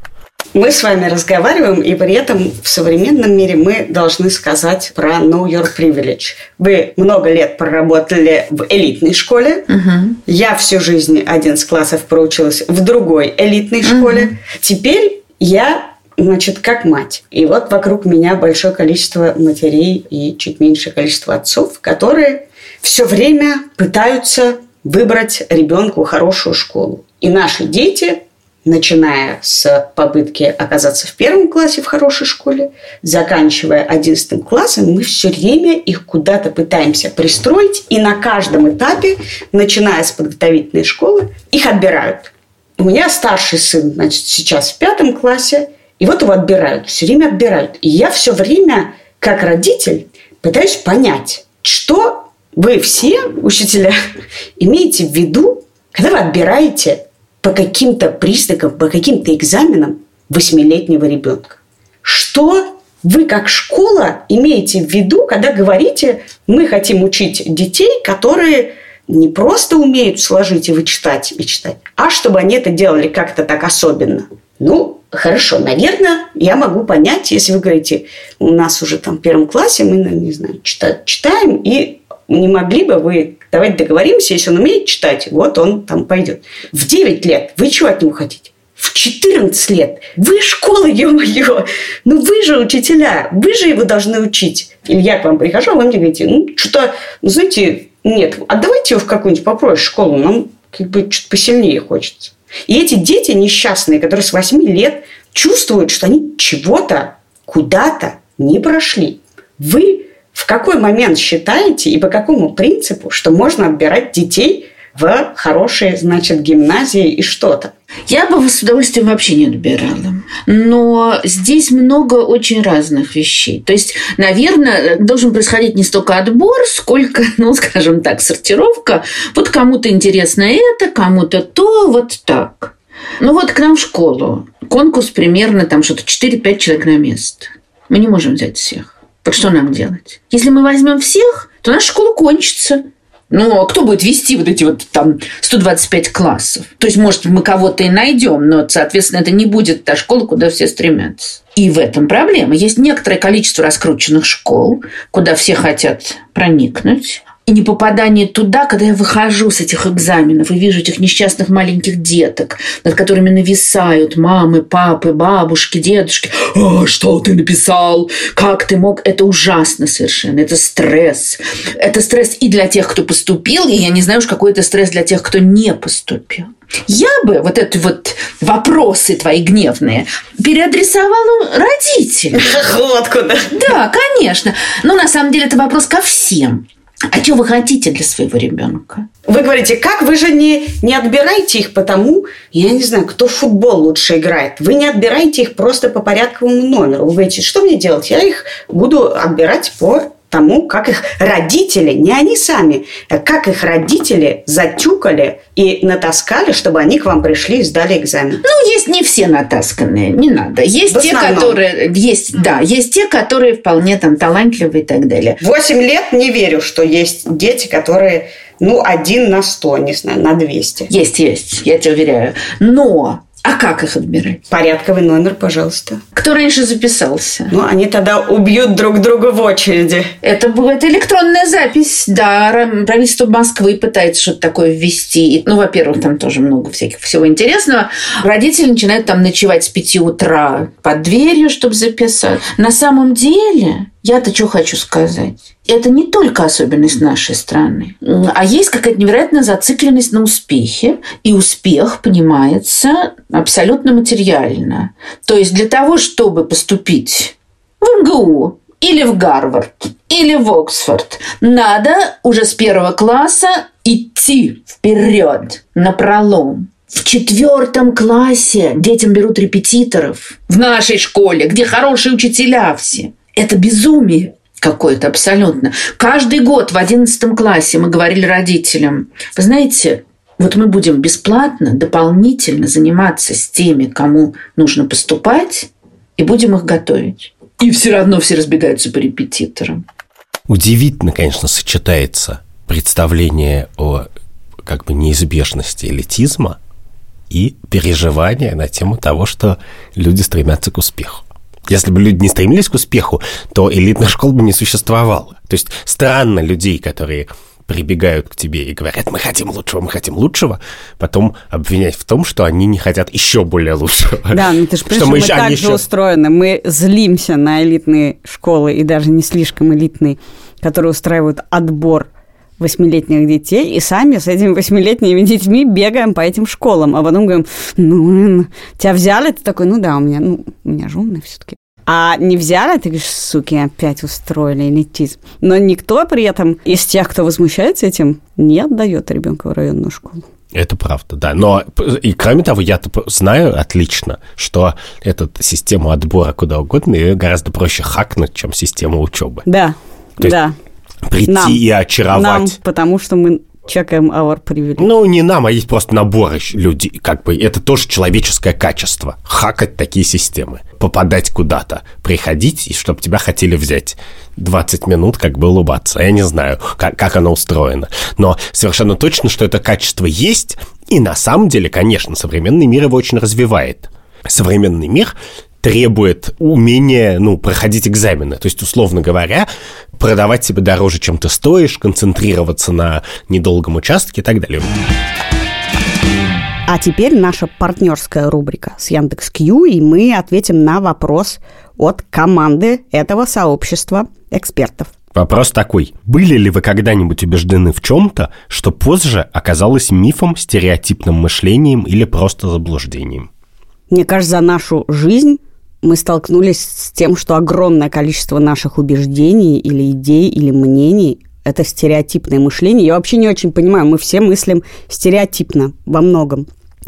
Мы 0.54 0.70
с 0.70 0.84
вами 0.84 1.06
разговариваем, 1.06 1.82
и 1.82 1.96
при 1.96 2.14
этом 2.14 2.52
в 2.62 2.68
современном 2.68 3.36
мире 3.36 3.56
мы 3.56 3.86
должны 3.88 4.30
сказать 4.30 4.92
про 4.94 5.14
Know 5.16 5.46
Your 5.46 5.66
Privilege. 5.76 6.36
Вы 6.58 6.92
много 6.96 7.32
лет 7.32 7.58
проработали 7.58 8.46
в 8.50 8.64
элитной 8.68 9.14
школе. 9.14 9.64
Угу. 9.68 10.14
Я 10.26 10.54
всю 10.54 10.78
жизнь 10.78 11.24
один 11.26 11.54
из 11.54 11.64
классов 11.64 12.02
проучилась 12.02 12.62
в 12.68 12.84
другой 12.84 13.34
элитной 13.36 13.82
школе. 13.82 14.24
Угу. 14.24 14.36
Теперь 14.60 15.22
я 15.40 15.90
значит, 16.16 16.60
как 16.60 16.84
мать. 16.84 17.24
И 17.32 17.46
вот 17.46 17.72
вокруг 17.72 18.04
меня 18.04 18.36
большое 18.36 18.72
количество 18.72 19.34
матерей 19.36 20.06
и 20.08 20.36
чуть 20.38 20.60
меньшее 20.60 20.92
количество 20.92 21.34
отцов, 21.34 21.80
которые 21.80 22.46
все 22.80 23.04
время 23.04 23.56
пытаются 23.76 24.58
выбрать 24.84 25.42
ребенку 25.48 26.04
хорошую 26.04 26.54
школу. 26.54 27.04
И 27.20 27.28
наши 27.28 27.64
дети, 27.64 28.23
начиная 28.64 29.38
с 29.42 29.92
попытки 29.94 30.42
оказаться 30.44 31.06
в 31.06 31.14
первом 31.14 31.48
классе 31.48 31.82
в 31.82 31.86
хорошей 31.86 32.26
школе, 32.26 32.72
заканчивая 33.02 33.84
одиннадцатым 33.84 34.40
классом, 34.40 34.92
мы 34.92 35.02
все 35.02 35.28
время 35.28 35.78
их 35.78 36.06
куда-то 36.06 36.50
пытаемся 36.50 37.10
пристроить, 37.10 37.84
и 37.88 37.98
на 37.98 38.14
каждом 38.14 38.70
этапе, 38.70 39.18
начиная 39.52 40.02
с 40.02 40.12
подготовительной 40.12 40.84
школы, 40.84 41.34
их 41.50 41.66
отбирают. 41.66 42.32
У 42.78 42.84
меня 42.84 43.08
старший 43.08 43.58
сын, 43.58 43.92
значит, 43.92 44.24
сейчас 44.26 44.72
в 44.72 44.78
пятом 44.78 45.16
классе, 45.16 45.70
и 45.98 46.06
вот 46.06 46.22
его 46.22 46.32
отбирают, 46.32 46.88
все 46.88 47.06
время 47.06 47.26
отбирают. 47.28 47.78
И 47.82 47.88
я 47.88 48.10
все 48.10 48.32
время, 48.32 48.94
как 49.20 49.42
родитель, 49.42 50.08
пытаюсь 50.40 50.74
понять, 50.76 51.46
что 51.62 52.30
вы 52.56 52.80
все, 52.80 53.22
учителя, 53.26 53.92
имеете 54.56 55.06
в 55.06 55.12
виду, 55.12 55.64
когда 55.92 56.10
вы 56.10 56.18
отбираете 56.18 57.03
по 57.44 57.50
каким-то 57.50 58.08
признакам, 58.08 58.70
по 58.70 58.88
каким-то 58.88 59.34
экзаменам 59.34 60.00
восьмилетнего 60.30 61.04
ребенка. 61.04 61.58
Что 62.00 62.80
вы 63.02 63.26
как 63.26 63.50
школа 63.50 64.22
имеете 64.30 64.82
в 64.82 64.88
виду, 64.88 65.26
когда 65.26 65.52
говорите, 65.52 66.22
мы 66.46 66.66
хотим 66.66 67.02
учить 67.02 67.42
детей, 67.46 67.90
которые 68.02 68.76
не 69.08 69.28
просто 69.28 69.76
умеют 69.76 70.20
сложить 70.20 70.70
и 70.70 70.72
вычитать 70.72 71.34
и 71.36 71.44
читать, 71.44 71.76
а 71.96 72.08
чтобы 72.08 72.38
они 72.38 72.56
это 72.56 72.70
делали 72.70 73.08
как-то 73.08 73.44
так 73.44 73.62
особенно. 73.62 74.26
Ну, 74.58 75.02
хорошо, 75.10 75.58
наверное, 75.58 76.28
я 76.34 76.56
могу 76.56 76.84
понять, 76.84 77.30
если 77.30 77.52
вы 77.52 77.58
говорите, 77.58 78.06
у 78.38 78.52
нас 78.52 78.80
уже 78.80 78.96
там 78.96 79.18
в 79.18 79.20
первом 79.20 79.48
классе 79.48 79.84
мы, 79.84 79.96
не 79.96 80.32
знаю, 80.32 80.62
читаем, 80.62 81.56
и 81.62 82.00
не 82.28 82.48
могли 82.48 82.84
бы 82.84 82.98
вы, 82.98 83.38
давайте 83.52 83.78
договоримся, 83.78 84.34
если 84.34 84.50
он 84.50 84.58
умеет 84.58 84.86
читать, 84.86 85.28
вот 85.30 85.58
он 85.58 85.84
там 85.86 86.06
пойдет. 86.06 86.42
В 86.72 86.86
9 86.86 87.24
лет 87.26 87.52
вы 87.56 87.68
чего 87.68 87.88
от 87.88 88.02
него 88.02 88.12
хотите? 88.12 88.50
В 88.74 88.92
14 88.92 89.70
лет. 89.70 90.00
Вы 90.16 90.40
школа, 90.40 90.86
ё-моё. 90.86 91.64
Ну 92.04 92.20
вы 92.20 92.42
же 92.42 92.58
учителя, 92.58 93.28
вы 93.32 93.54
же 93.54 93.68
его 93.68 93.84
должны 93.84 94.20
учить. 94.20 94.76
Или 94.86 95.00
я 95.00 95.18
к 95.18 95.24
вам 95.24 95.38
прихожу, 95.38 95.72
а 95.72 95.74
вы 95.74 95.84
мне 95.84 95.96
говорите, 95.96 96.26
ну 96.26 96.48
что-то, 96.56 96.94
ну 97.22 97.28
знаете, 97.28 97.88
нет, 98.02 98.38
отдавайте 98.48 98.94
его 98.94 99.00
в 99.00 99.06
какую-нибудь 99.06 99.44
попроще 99.44 99.76
школу, 99.76 100.18
нам 100.18 100.48
как 100.70 100.88
бы 100.90 101.06
что-то 101.10 101.30
посильнее 101.30 101.80
хочется. 101.80 102.32
И 102.66 102.78
эти 102.78 102.94
дети 102.94 103.32
несчастные, 103.32 104.00
которые 104.00 104.24
с 104.24 104.32
8 104.32 104.62
лет 104.62 105.04
чувствуют, 105.32 105.90
что 105.90 106.06
они 106.06 106.34
чего-то 106.36 107.16
куда-то 107.44 108.20
не 108.38 108.58
прошли. 108.60 109.20
Вы 109.58 110.06
в 110.34 110.46
какой 110.46 110.78
момент 110.78 111.16
считаете 111.16 111.90
и 111.90 111.98
по 111.98 112.08
какому 112.08 112.52
принципу, 112.52 113.08
что 113.08 113.30
можно 113.30 113.68
отбирать 113.68 114.12
детей 114.12 114.68
в 114.94 115.32
хорошие, 115.36 115.96
значит, 115.96 116.42
гимназии 116.42 117.08
и 117.08 117.22
что-то? 117.22 117.72
Я 118.08 118.26
бы 118.26 118.48
с 118.48 118.62
удовольствием 118.62 119.06
вообще 119.06 119.36
не 119.36 119.46
отбирала. 119.46 120.14
Но 120.46 121.20
здесь 121.22 121.70
много 121.70 122.16
очень 122.16 122.62
разных 122.62 123.14
вещей. 123.14 123.62
То 123.64 123.72
есть, 123.72 123.94
наверное, 124.16 124.98
должен 124.98 125.32
происходить 125.32 125.76
не 125.76 125.84
столько 125.84 126.18
отбор, 126.18 126.56
сколько, 126.66 127.22
ну, 127.38 127.54
скажем 127.54 128.02
так, 128.02 128.20
сортировка. 128.20 129.04
Вот 129.34 129.48
кому-то 129.48 129.88
интересно 129.88 130.42
это, 130.42 130.90
кому-то 130.90 131.42
то, 131.42 131.90
вот 131.90 132.20
так. 132.24 132.74
Ну 133.20 133.32
вот 133.32 133.52
к 133.52 133.58
нам 133.60 133.76
в 133.76 133.80
школу. 133.80 134.48
Конкурс 134.68 135.10
примерно 135.10 135.66
там 135.66 135.82
что-то 135.82 136.02
4-5 136.02 136.58
человек 136.58 136.86
на 136.86 136.96
место. 136.96 137.46
Мы 137.88 137.98
не 137.98 138.08
можем 138.08 138.34
взять 138.34 138.56
всех. 138.56 138.93
Вот 139.24 139.34
что 139.34 139.50
нам 139.50 139.72
делать? 139.72 140.20
Если 140.30 140.50
мы 140.50 140.62
возьмем 140.62 141.00
всех, 141.00 141.50
то 141.62 141.72
наша 141.72 141.88
школа 141.88 142.14
кончится. 142.14 142.84
Ну, 143.30 143.60
а 143.60 143.66
кто 143.66 143.84
будет 143.84 144.02
вести 144.02 144.36
вот 144.36 144.48
эти 144.48 144.64
вот 144.64 144.86
там 144.92 145.18
125 145.40 146.12
классов? 146.12 146.66
То 146.78 146.86
есть, 146.86 146.98
может, 146.98 147.24
мы 147.24 147.42
кого-то 147.42 147.82
и 147.82 147.88
найдем, 147.88 148.48
но, 148.48 148.68
соответственно, 148.68 149.20
это 149.20 149.30
не 149.30 149.46
будет 149.46 149.84
та 149.84 149.96
школа, 149.96 150.26
куда 150.26 150.50
все 150.50 150.68
стремятся. 150.68 151.40
И 151.56 151.70
в 151.70 151.78
этом 151.78 152.06
проблема. 152.06 152.54
Есть 152.54 152.78
некоторое 152.78 153.16
количество 153.16 153.64
раскрученных 153.64 154.26
школ, 154.26 154.84
куда 155.10 155.34
все 155.34 155.54
хотят 155.54 156.16
проникнуть, 156.32 157.24
и 157.46 157.52
не 157.52 157.62
попадание 157.62 158.26
туда, 158.26 158.64
когда 158.64 158.86
я 158.86 158.94
выхожу 158.94 159.50
с 159.50 159.60
этих 159.60 159.86
экзаменов 159.86 160.50
и 160.50 160.58
вижу 160.58 160.80
этих 160.80 160.98
несчастных 160.98 161.50
маленьких 161.50 162.00
деток, 162.00 162.58
над 162.84 162.94
которыми 162.94 163.28
нависают 163.28 164.16
мамы, 164.16 164.62
папы, 164.62 165.12
бабушки, 165.12 165.78
дедушки. 165.78 166.30
«А, 166.54 166.86
что 166.86 167.20
ты 167.20 167.34
написал? 167.34 168.10
Как 168.34 168.66
ты 168.66 168.78
мог?» 168.78 169.02
Это 169.04 169.24
ужасно 169.24 169.86
совершенно. 169.86 170.40
Это 170.40 170.56
стресс. 170.56 171.38
Это 171.74 172.00
стресс 172.00 172.36
и 172.40 172.48
для 172.48 172.66
тех, 172.66 172.88
кто 172.88 173.02
поступил, 173.02 173.68
и 173.68 173.74
я 173.74 173.90
не 173.90 174.00
знаю 174.00 174.20
уж, 174.20 174.26
какой 174.26 174.52
это 174.52 174.62
стресс 174.62 174.90
для 174.90 175.02
тех, 175.02 175.22
кто 175.22 175.38
не 175.38 175.74
поступил. 175.74 176.46
Я 176.86 177.10
бы 177.24 177.40
вот 177.40 177.58
эти 177.58 177.76
вот 177.76 178.14
вопросы 178.40 179.16
твои 179.16 179.42
гневные 179.42 180.06
переадресовала 180.42 181.50
родителям. 181.56 182.40
Вот 182.74 183.08
куда. 183.08 183.36
Да, 183.68 183.92
конечно. 183.92 184.54
Но 184.82 184.94
на 184.94 185.08
самом 185.08 185.32
деле 185.32 185.46
это 185.46 185.56
вопрос 185.56 185.86
ко 185.86 186.00
всем. 186.00 186.66
А 187.10 187.22
что 187.22 187.34
вы 187.34 187.44
хотите 187.44 187.90
для 187.90 188.04
своего 188.04 188.38
ребенка? 188.38 189.08
Вы 189.26 189.42
говорите, 189.42 189.76
как 189.76 190.02
вы 190.02 190.16
же 190.16 190.32
не, 190.32 190.66
не 190.82 190.94
отбираете 190.94 191.58
их 191.58 191.74
потому, 191.74 192.26
я 192.52 192.70
не 192.70 192.82
знаю, 192.82 193.06
кто 193.06 193.26
в 193.26 193.32
футбол 193.32 193.82
лучше 193.82 194.18
играет. 194.18 194.54
Вы 194.60 194.74
не 194.74 194.86
отбираете 194.86 195.42
их 195.42 195.54
просто 195.54 195.90
по 195.90 196.00
порядковому 196.00 196.62
номеру. 196.62 197.06
Вы 197.06 197.12
говорите, 197.12 197.42
что 197.42 197.62
мне 197.62 197.76
делать? 197.76 198.10
Я 198.10 198.20
их 198.20 198.44
буду 198.68 199.14
отбирать 199.14 199.72
по 199.78 200.14
тому, 200.30 200.66
как 200.66 200.88
их 200.88 201.02
родители, 201.20 201.92
не 201.92 202.12
они 202.12 202.36
сами, 202.36 202.86
а 203.08 203.18
как 203.18 203.46
их 203.46 203.62
родители 203.62 204.42
затюкали 204.46 205.40
и 205.54 205.86
натаскали, 205.86 206.52
чтобы 206.52 206.80
они 206.80 206.98
к 206.98 207.04
вам 207.04 207.22
пришли 207.22 207.58
и 207.58 207.62
сдали 207.62 207.98
экзамен. 207.98 208.42
Ну, 208.42 208.70
есть 208.70 208.88
не 208.88 209.02
все 209.02 209.28
натасканные, 209.28 210.10
не 210.10 210.30
надо. 210.30 210.62
Есть 210.62 211.00
те, 211.00 211.12
которые... 211.16 211.92
Есть, 211.94 212.40
да, 212.42 212.60
есть 212.60 212.92
те, 212.94 213.06
которые 213.06 213.54
вполне 213.54 213.96
там 213.96 214.16
талантливые 214.16 214.82
и 214.82 214.86
так 214.86 215.06
далее. 215.06 215.36
Восемь 215.40 215.80
лет 215.80 216.12
не 216.12 216.30
верю, 216.30 216.60
что 216.60 216.82
есть 216.82 217.36
дети, 217.36 217.68
которые 217.68 218.30
ну, 218.60 218.82
один 218.84 219.30
на 219.30 219.42
сто, 219.42 219.78
не 219.78 219.94
знаю, 219.94 220.20
на 220.20 220.34
200. 220.34 220.86
Есть, 220.90 221.18
есть, 221.18 221.62
я 221.64 221.78
тебе 221.78 221.94
уверяю. 221.94 222.34
Но 222.60 223.24
а 223.44 223.58
как 223.58 223.84
их 223.84 223.94
отбирать? 223.94 224.40
Порядковый 224.48 225.02
номер, 225.02 225.34
пожалуйста. 225.34 226.00
Кто 226.14 226.32
раньше 226.32 226.64
записался? 226.64 227.46
Ну, 227.52 227.62
они 227.62 227.84
тогда 227.84 228.20
убьют 228.20 228.74
друг 228.74 229.02
друга 229.02 229.32
в 229.32 229.40
очереди. 229.42 230.02
Это 230.22 230.48
будет 230.48 230.82
электронная 230.82 231.44
запись. 231.44 232.04
Да, 232.06 232.70
правительство 232.86 233.26
Москвы 233.26 233.76
пытается 233.76 234.22
что-то 234.22 234.40
такое 234.40 234.72
ввести. 234.72 235.42
Ну, 235.44 235.56
во-первых, 235.56 236.00
там 236.00 236.16
тоже 236.16 236.40
много 236.40 236.70
всяких 236.70 236.98
всего 237.00 237.26
интересного. 237.26 237.90
Родители 238.22 238.70
начинают 238.70 239.04
там 239.04 239.20
ночевать 239.20 239.64
с 239.64 239.68
5 239.68 239.96
утра 239.96 240.68
под 240.82 241.02
дверью, 241.02 241.50
чтобы 241.50 241.74
записать. 241.74 242.40
На 242.56 242.70
самом 242.70 243.12
деле, 243.12 243.90
я-то 244.04 244.32
что 244.32 244.46
хочу 244.46 244.76
сказать? 244.76 245.54
это 245.66 245.88
не 245.88 246.08
только 246.08 246.44
особенность 246.44 247.00
нашей 247.00 247.34
страны, 247.34 247.96
а 248.34 248.44
есть 248.44 248.68
какая-то 248.68 249.00
невероятная 249.00 249.42
зацикленность 249.42 250.12
на 250.12 250.22
успехе, 250.22 250.98
и 251.22 251.32
успех 251.32 252.02
понимается 252.02 253.14
абсолютно 253.32 253.92
материально. 253.92 254.94
То 255.26 255.36
есть 255.36 255.54
для 255.54 255.66
того, 255.66 255.96
чтобы 255.96 256.44
поступить 256.44 257.36
в 257.80 257.86
МГУ 258.02 258.60
или 258.80 259.04
в 259.04 259.16
Гарвард, 259.16 259.86
или 260.10 260.34
в 260.34 260.52
Оксфорд, 260.52 261.18
надо 261.40 262.18
уже 262.22 262.44
с 262.44 262.52
первого 262.52 262.92
класса 262.92 263.48
идти 263.84 264.62
вперед, 264.68 265.64
на 265.74 265.92
пролом. 265.92 266.68
В 266.86 267.02
четвертом 267.04 267.94
классе 267.94 268.72
детям 268.76 269.12
берут 269.12 269.38
репетиторов 269.38 270.38
в 270.48 270.58
нашей 270.58 270.98
школе, 270.98 271.48
где 271.48 271.64
хорошие 271.64 272.14
учителя 272.14 272.76
все. 272.76 273.14
Это 273.34 273.56
безумие 273.56 274.34
какое-то 274.60 275.08
абсолютно. 275.08 275.72
Каждый 275.96 276.40
год 276.40 276.72
в 276.72 276.76
одиннадцатом 276.76 277.36
классе 277.36 277.78
мы 277.78 277.90
говорили 277.90 278.24
родителям, 278.24 279.08
вы 279.36 279.42
знаете, 279.42 280.04
вот 280.38 280.56
мы 280.56 280.66
будем 280.66 281.00
бесплатно, 281.00 281.74
дополнительно 281.74 282.66
заниматься 282.66 283.34
с 283.34 283.48
теми, 283.48 283.86
кому 283.86 284.34
нужно 284.56 284.86
поступать, 284.86 285.70
и 286.16 286.22
будем 286.22 286.54
их 286.54 286.64
готовить. 286.64 287.34
И 287.60 287.70
все 287.70 287.92
равно 287.92 288.20
все 288.20 288.34
разбегаются 288.36 288.90
по 288.90 288.98
репетиторам. 288.98 289.86
Удивительно, 290.46 291.12
конечно, 291.12 291.48
сочетается 291.48 292.42
представление 292.66 293.68
о 293.76 294.06
как 294.64 294.84
бы 294.84 294.94
неизбежности 294.94 295.86
элитизма 295.86 296.58
и 297.28 297.56
переживания 297.70 298.54
на 298.54 298.68
тему 298.68 298.96
того, 298.96 299.26
что 299.26 299.58
люди 299.94 300.22
стремятся 300.22 300.70
к 300.70 300.78
успеху. 300.78 301.23
Если 301.68 301.90
бы 301.90 302.00
люди 302.00 302.22
не 302.22 302.28
стремились 302.28 302.68
к 302.68 302.74
успеху, 302.74 303.22
то 303.54 303.72
элитных 303.72 304.10
школ 304.10 304.32
бы 304.32 304.42
не 304.42 304.52
существовало. 304.52 305.38
То 305.48 305.54
есть 305.54 305.68
странно 305.84 306.40
людей, 306.40 306.78
которые 306.78 307.28
прибегают 307.66 308.28
к 308.28 308.36
тебе 308.36 308.64
и 308.64 308.74
говорят, 308.74 309.10
мы 309.10 309.18
хотим 309.18 309.50
лучшего, 309.50 309.80
мы 309.80 309.88
хотим 309.88 310.16
лучшего, 310.16 310.60
потом 310.98 311.34
обвинять 311.48 311.94
в 311.94 312.04
том, 312.04 312.24
что 312.24 312.44
они 312.44 312.66
не 312.66 312.78
хотят 312.78 313.10
еще 313.10 313.44
более 313.44 313.74
лучшего. 313.74 314.18
Да, 314.34 314.52
ну 314.52 314.66
ты 314.66 314.76
же 314.76 314.84
что 314.84 315.06
мы, 315.06 315.18
мы 315.18 315.20
так 315.20 315.50
еще... 315.50 315.68
же 315.68 315.74
устроены. 315.74 316.28
Мы 316.28 316.60
злимся 316.64 317.36
на 317.36 317.62
элитные 317.62 318.18
школы 318.24 318.74
и 318.74 318.82
даже 318.82 319.10
не 319.10 319.22
слишком 319.22 319.72
элитные, 319.74 320.18
которые 320.60 320.90
устраивают 320.90 321.40
отбор 321.50 322.08
восьмилетних 322.64 323.28
детей, 323.28 323.76
и 323.76 323.80
сами 323.80 324.18
с 324.18 324.26
этими 324.26 324.48
восьмилетними 324.48 325.20
детьми 325.22 325.64
бегаем 325.64 326.14
по 326.14 326.20
этим 326.20 326.46
школам, 326.46 326.96
а 326.96 327.02
потом 327.02 327.26
говорим, 327.26 327.46
ну, 327.76 328.46
тебя 328.78 328.94
взяли, 328.94 329.30
ты 329.30 329.42
такой, 329.42 329.66
ну 329.66 329.78
да, 329.78 329.96
у 329.96 330.00
меня, 330.00 330.18
ну, 330.20 330.44
у 330.64 330.68
меня 330.68 330.88
же 330.88 330.98
умный 330.98 331.20
все-таки. 331.20 331.56
А 331.86 332.16
не 332.16 332.36
взяли, 332.36 332.78
ты 332.78 332.88
говоришь, 332.88 333.06
суки, 333.06 333.54
опять 333.56 334.02
устроили 334.02 334.70
элитизм. 334.70 335.20
Но 335.40 335.58
никто 335.58 336.06
при 336.06 336.22
этом 336.24 336.54
из 336.64 336.86
тех, 336.86 337.08
кто 337.08 337.24
возмущается 337.24 337.86
этим, 337.86 338.22
не 338.36 338.60
отдает 338.60 339.10
ребенка 339.10 339.48
в 339.48 339.52
районную 339.52 339.90
школу. 339.90 340.24
Это 340.52 340.76
правда, 340.76 341.16
да. 341.16 341.34
Но 341.34 341.62
и 342.00 342.12
кроме 342.12 342.42
того, 342.42 342.60
я 342.60 342.80
знаю 343.06 343.58
отлично, 343.58 344.20
что 344.36 344.74
эту 345.02 345.28
систему 345.40 345.90
отбора 345.90 346.32
куда 346.32 346.60
угодно 346.60 346.94
ее 346.94 347.16
гораздо 347.16 347.52
проще 347.52 347.82
хакнуть, 347.82 348.32
чем 348.32 348.52
систему 348.52 349.02
учебы. 349.02 349.42
Да, 349.44 349.74
То 350.16 350.30
да. 350.30 350.54
Прийти 351.10 351.32
нам, 351.32 351.52
и 351.52 351.68
очаровать. 351.70 352.22
Нам, 352.22 352.46
потому 352.62 352.98
что 352.98 353.16
мы 353.16 353.42
чекаем 353.66 354.10
our 354.10 354.40
привилегии. 354.40 354.82
Ну, 354.82 355.04
не 355.04 355.22
нам, 355.22 355.46
а 355.46 355.50
есть 355.50 355.68
просто 355.68 355.94
набор 355.94 356.34
людей. 356.52 356.90
Как 357.02 357.22
бы 357.22 357.36
это 357.36 357.60
тоже 357.60 357.88
человеческое 357.88 358.52
качество. 358.52 359.18
Хакать 359.24 359.76
такие 359.76 360.04
системы. 360.04 360.60
Попадать 360.78 361.30
куда-то. 361.30 361.82
Приходить, 362.02 362.66
и 362.66 362.74
чтобы 362.74 363.00
тебя 363.00 363.18
хотели 363.18 363.56
взять. 363.56 363.96
20 364.36 364.86
минут 364.86 365.16
как 365.16 365.38
бы 365.38 365.48
улыбаться. 365.48 366.00
Я 366.00 366.10
не 366.10 366.22
знаю, 366.22 366.58
как, 366.76 366.96
как 366.96 367.16
оно 367.16 367.32
устроено. 367.32 367.88
Но 368.18 368.36
совершенно 368.52 368.96
точно, 368.96 369.28
что 369.28 369.44
это 369.44 369.58
качество 369.58 370.06
есть. 370.06 370.58
И 370.88 371.00
на 371.00 371.14
самом 371.14 371.48
деле, 371.48 371.68
конечно, 371.68 372.14
современный 372.16 372.66
мир 372.66 372.84
его 372.84 372.96
очень 372.96 373.18
развивает. 373.18 373.90
Современный 374.26 374.88
мир 374.88 375.14
требует 375.64 376.34
умения, 376.38 377.18
ну, 377.18 377.38
проходить 377.38 377.88
экзамены. 377.88 378.36
То 378.36 378.46
есть, 378.46 378.60
условно 378.60 379.00
говоря, 379.00 379.48
продавать 379.98 380.44
себе 380.44 380.60
дороже, 380.60 380.98
чем 380.98 381.16
ты 381.16 381.30
стоишь, 381.30 381.78
концентрироваться 381.78 382.70
на 382.70 383.02
недолгом 383.30 383.76
участке 383.76 384.20
и 384.20 384.24
так 384.24 384.40
далее. 384.40 384.60
А 386.68 386.78
теперь 386.78 387.18
наша 387.18 387.48
партнерская 387.58 388.28
рубрика 388.28 388.74
с 388.76 388.90
Яндекс.Кью, 388.90 389.64
и 389.64 389.80
мы 389.80 390.14
ответим 390.14 390.64
на 390.64 390.80
вопрос 390.80 391.38
от 391.78 392.02
команды 392.10 392.84
этого 392.92 393.24
сообщества 393.24 394.08
экспертов. 394.30 394.88
Вопрос 395.14 395.50
такой. 395.50 395.94
Были 396.04 396.36
ли 396.36 396.50
вы 396.50 396.60
когда-нибудь 396.60 397.22
убеждены 397.22 397.72
в 397.72 397.80
чем-то, 397.80 398.30
что 398.48 398.70
позже 398.70 399.30
оказалось 399.32 399.90
мифом, 399.90 400.36
стереотипным 400.36 401.14
мышлением 401.14 401.84
или 401.84 402.04
просто 402.04 402.48
заблуждением? 402.48 403.30
Мне 403.88 404.04
кажется, 404.04 404.32
за 404.32 404.40
нашу 404.42 404.84
жизнь 404.88 405.38
мы 405.84 405.96
столкнулись 405.96 406.60
с 406.60 406.90
тем, 406.92 407.16
что 407.16 407.36
огромное 407.36 407.90
количество 407.90 408.38
наших 408.38 408.78
убеждений 408.78 409.58
или 409.58 409.90
идей 409.90 410.28
или 410.30 410.50
мнений– 410.50 411.20
это 411.44 411.62
стереотипное 411.62 412.38
мышление. 412.40 412.86
Я 412.86 412.96
вообще 412.96 413.18
не 413.18 413.28
очень 413.28 413.52
понимаю, 413.52 413.86
мы 413.86 413.98
все 413.98 414.20
мыслим 414.20 414.62
стереотипно 414.88 415.72
во 415.84 416.00
многом. 416.00 416.46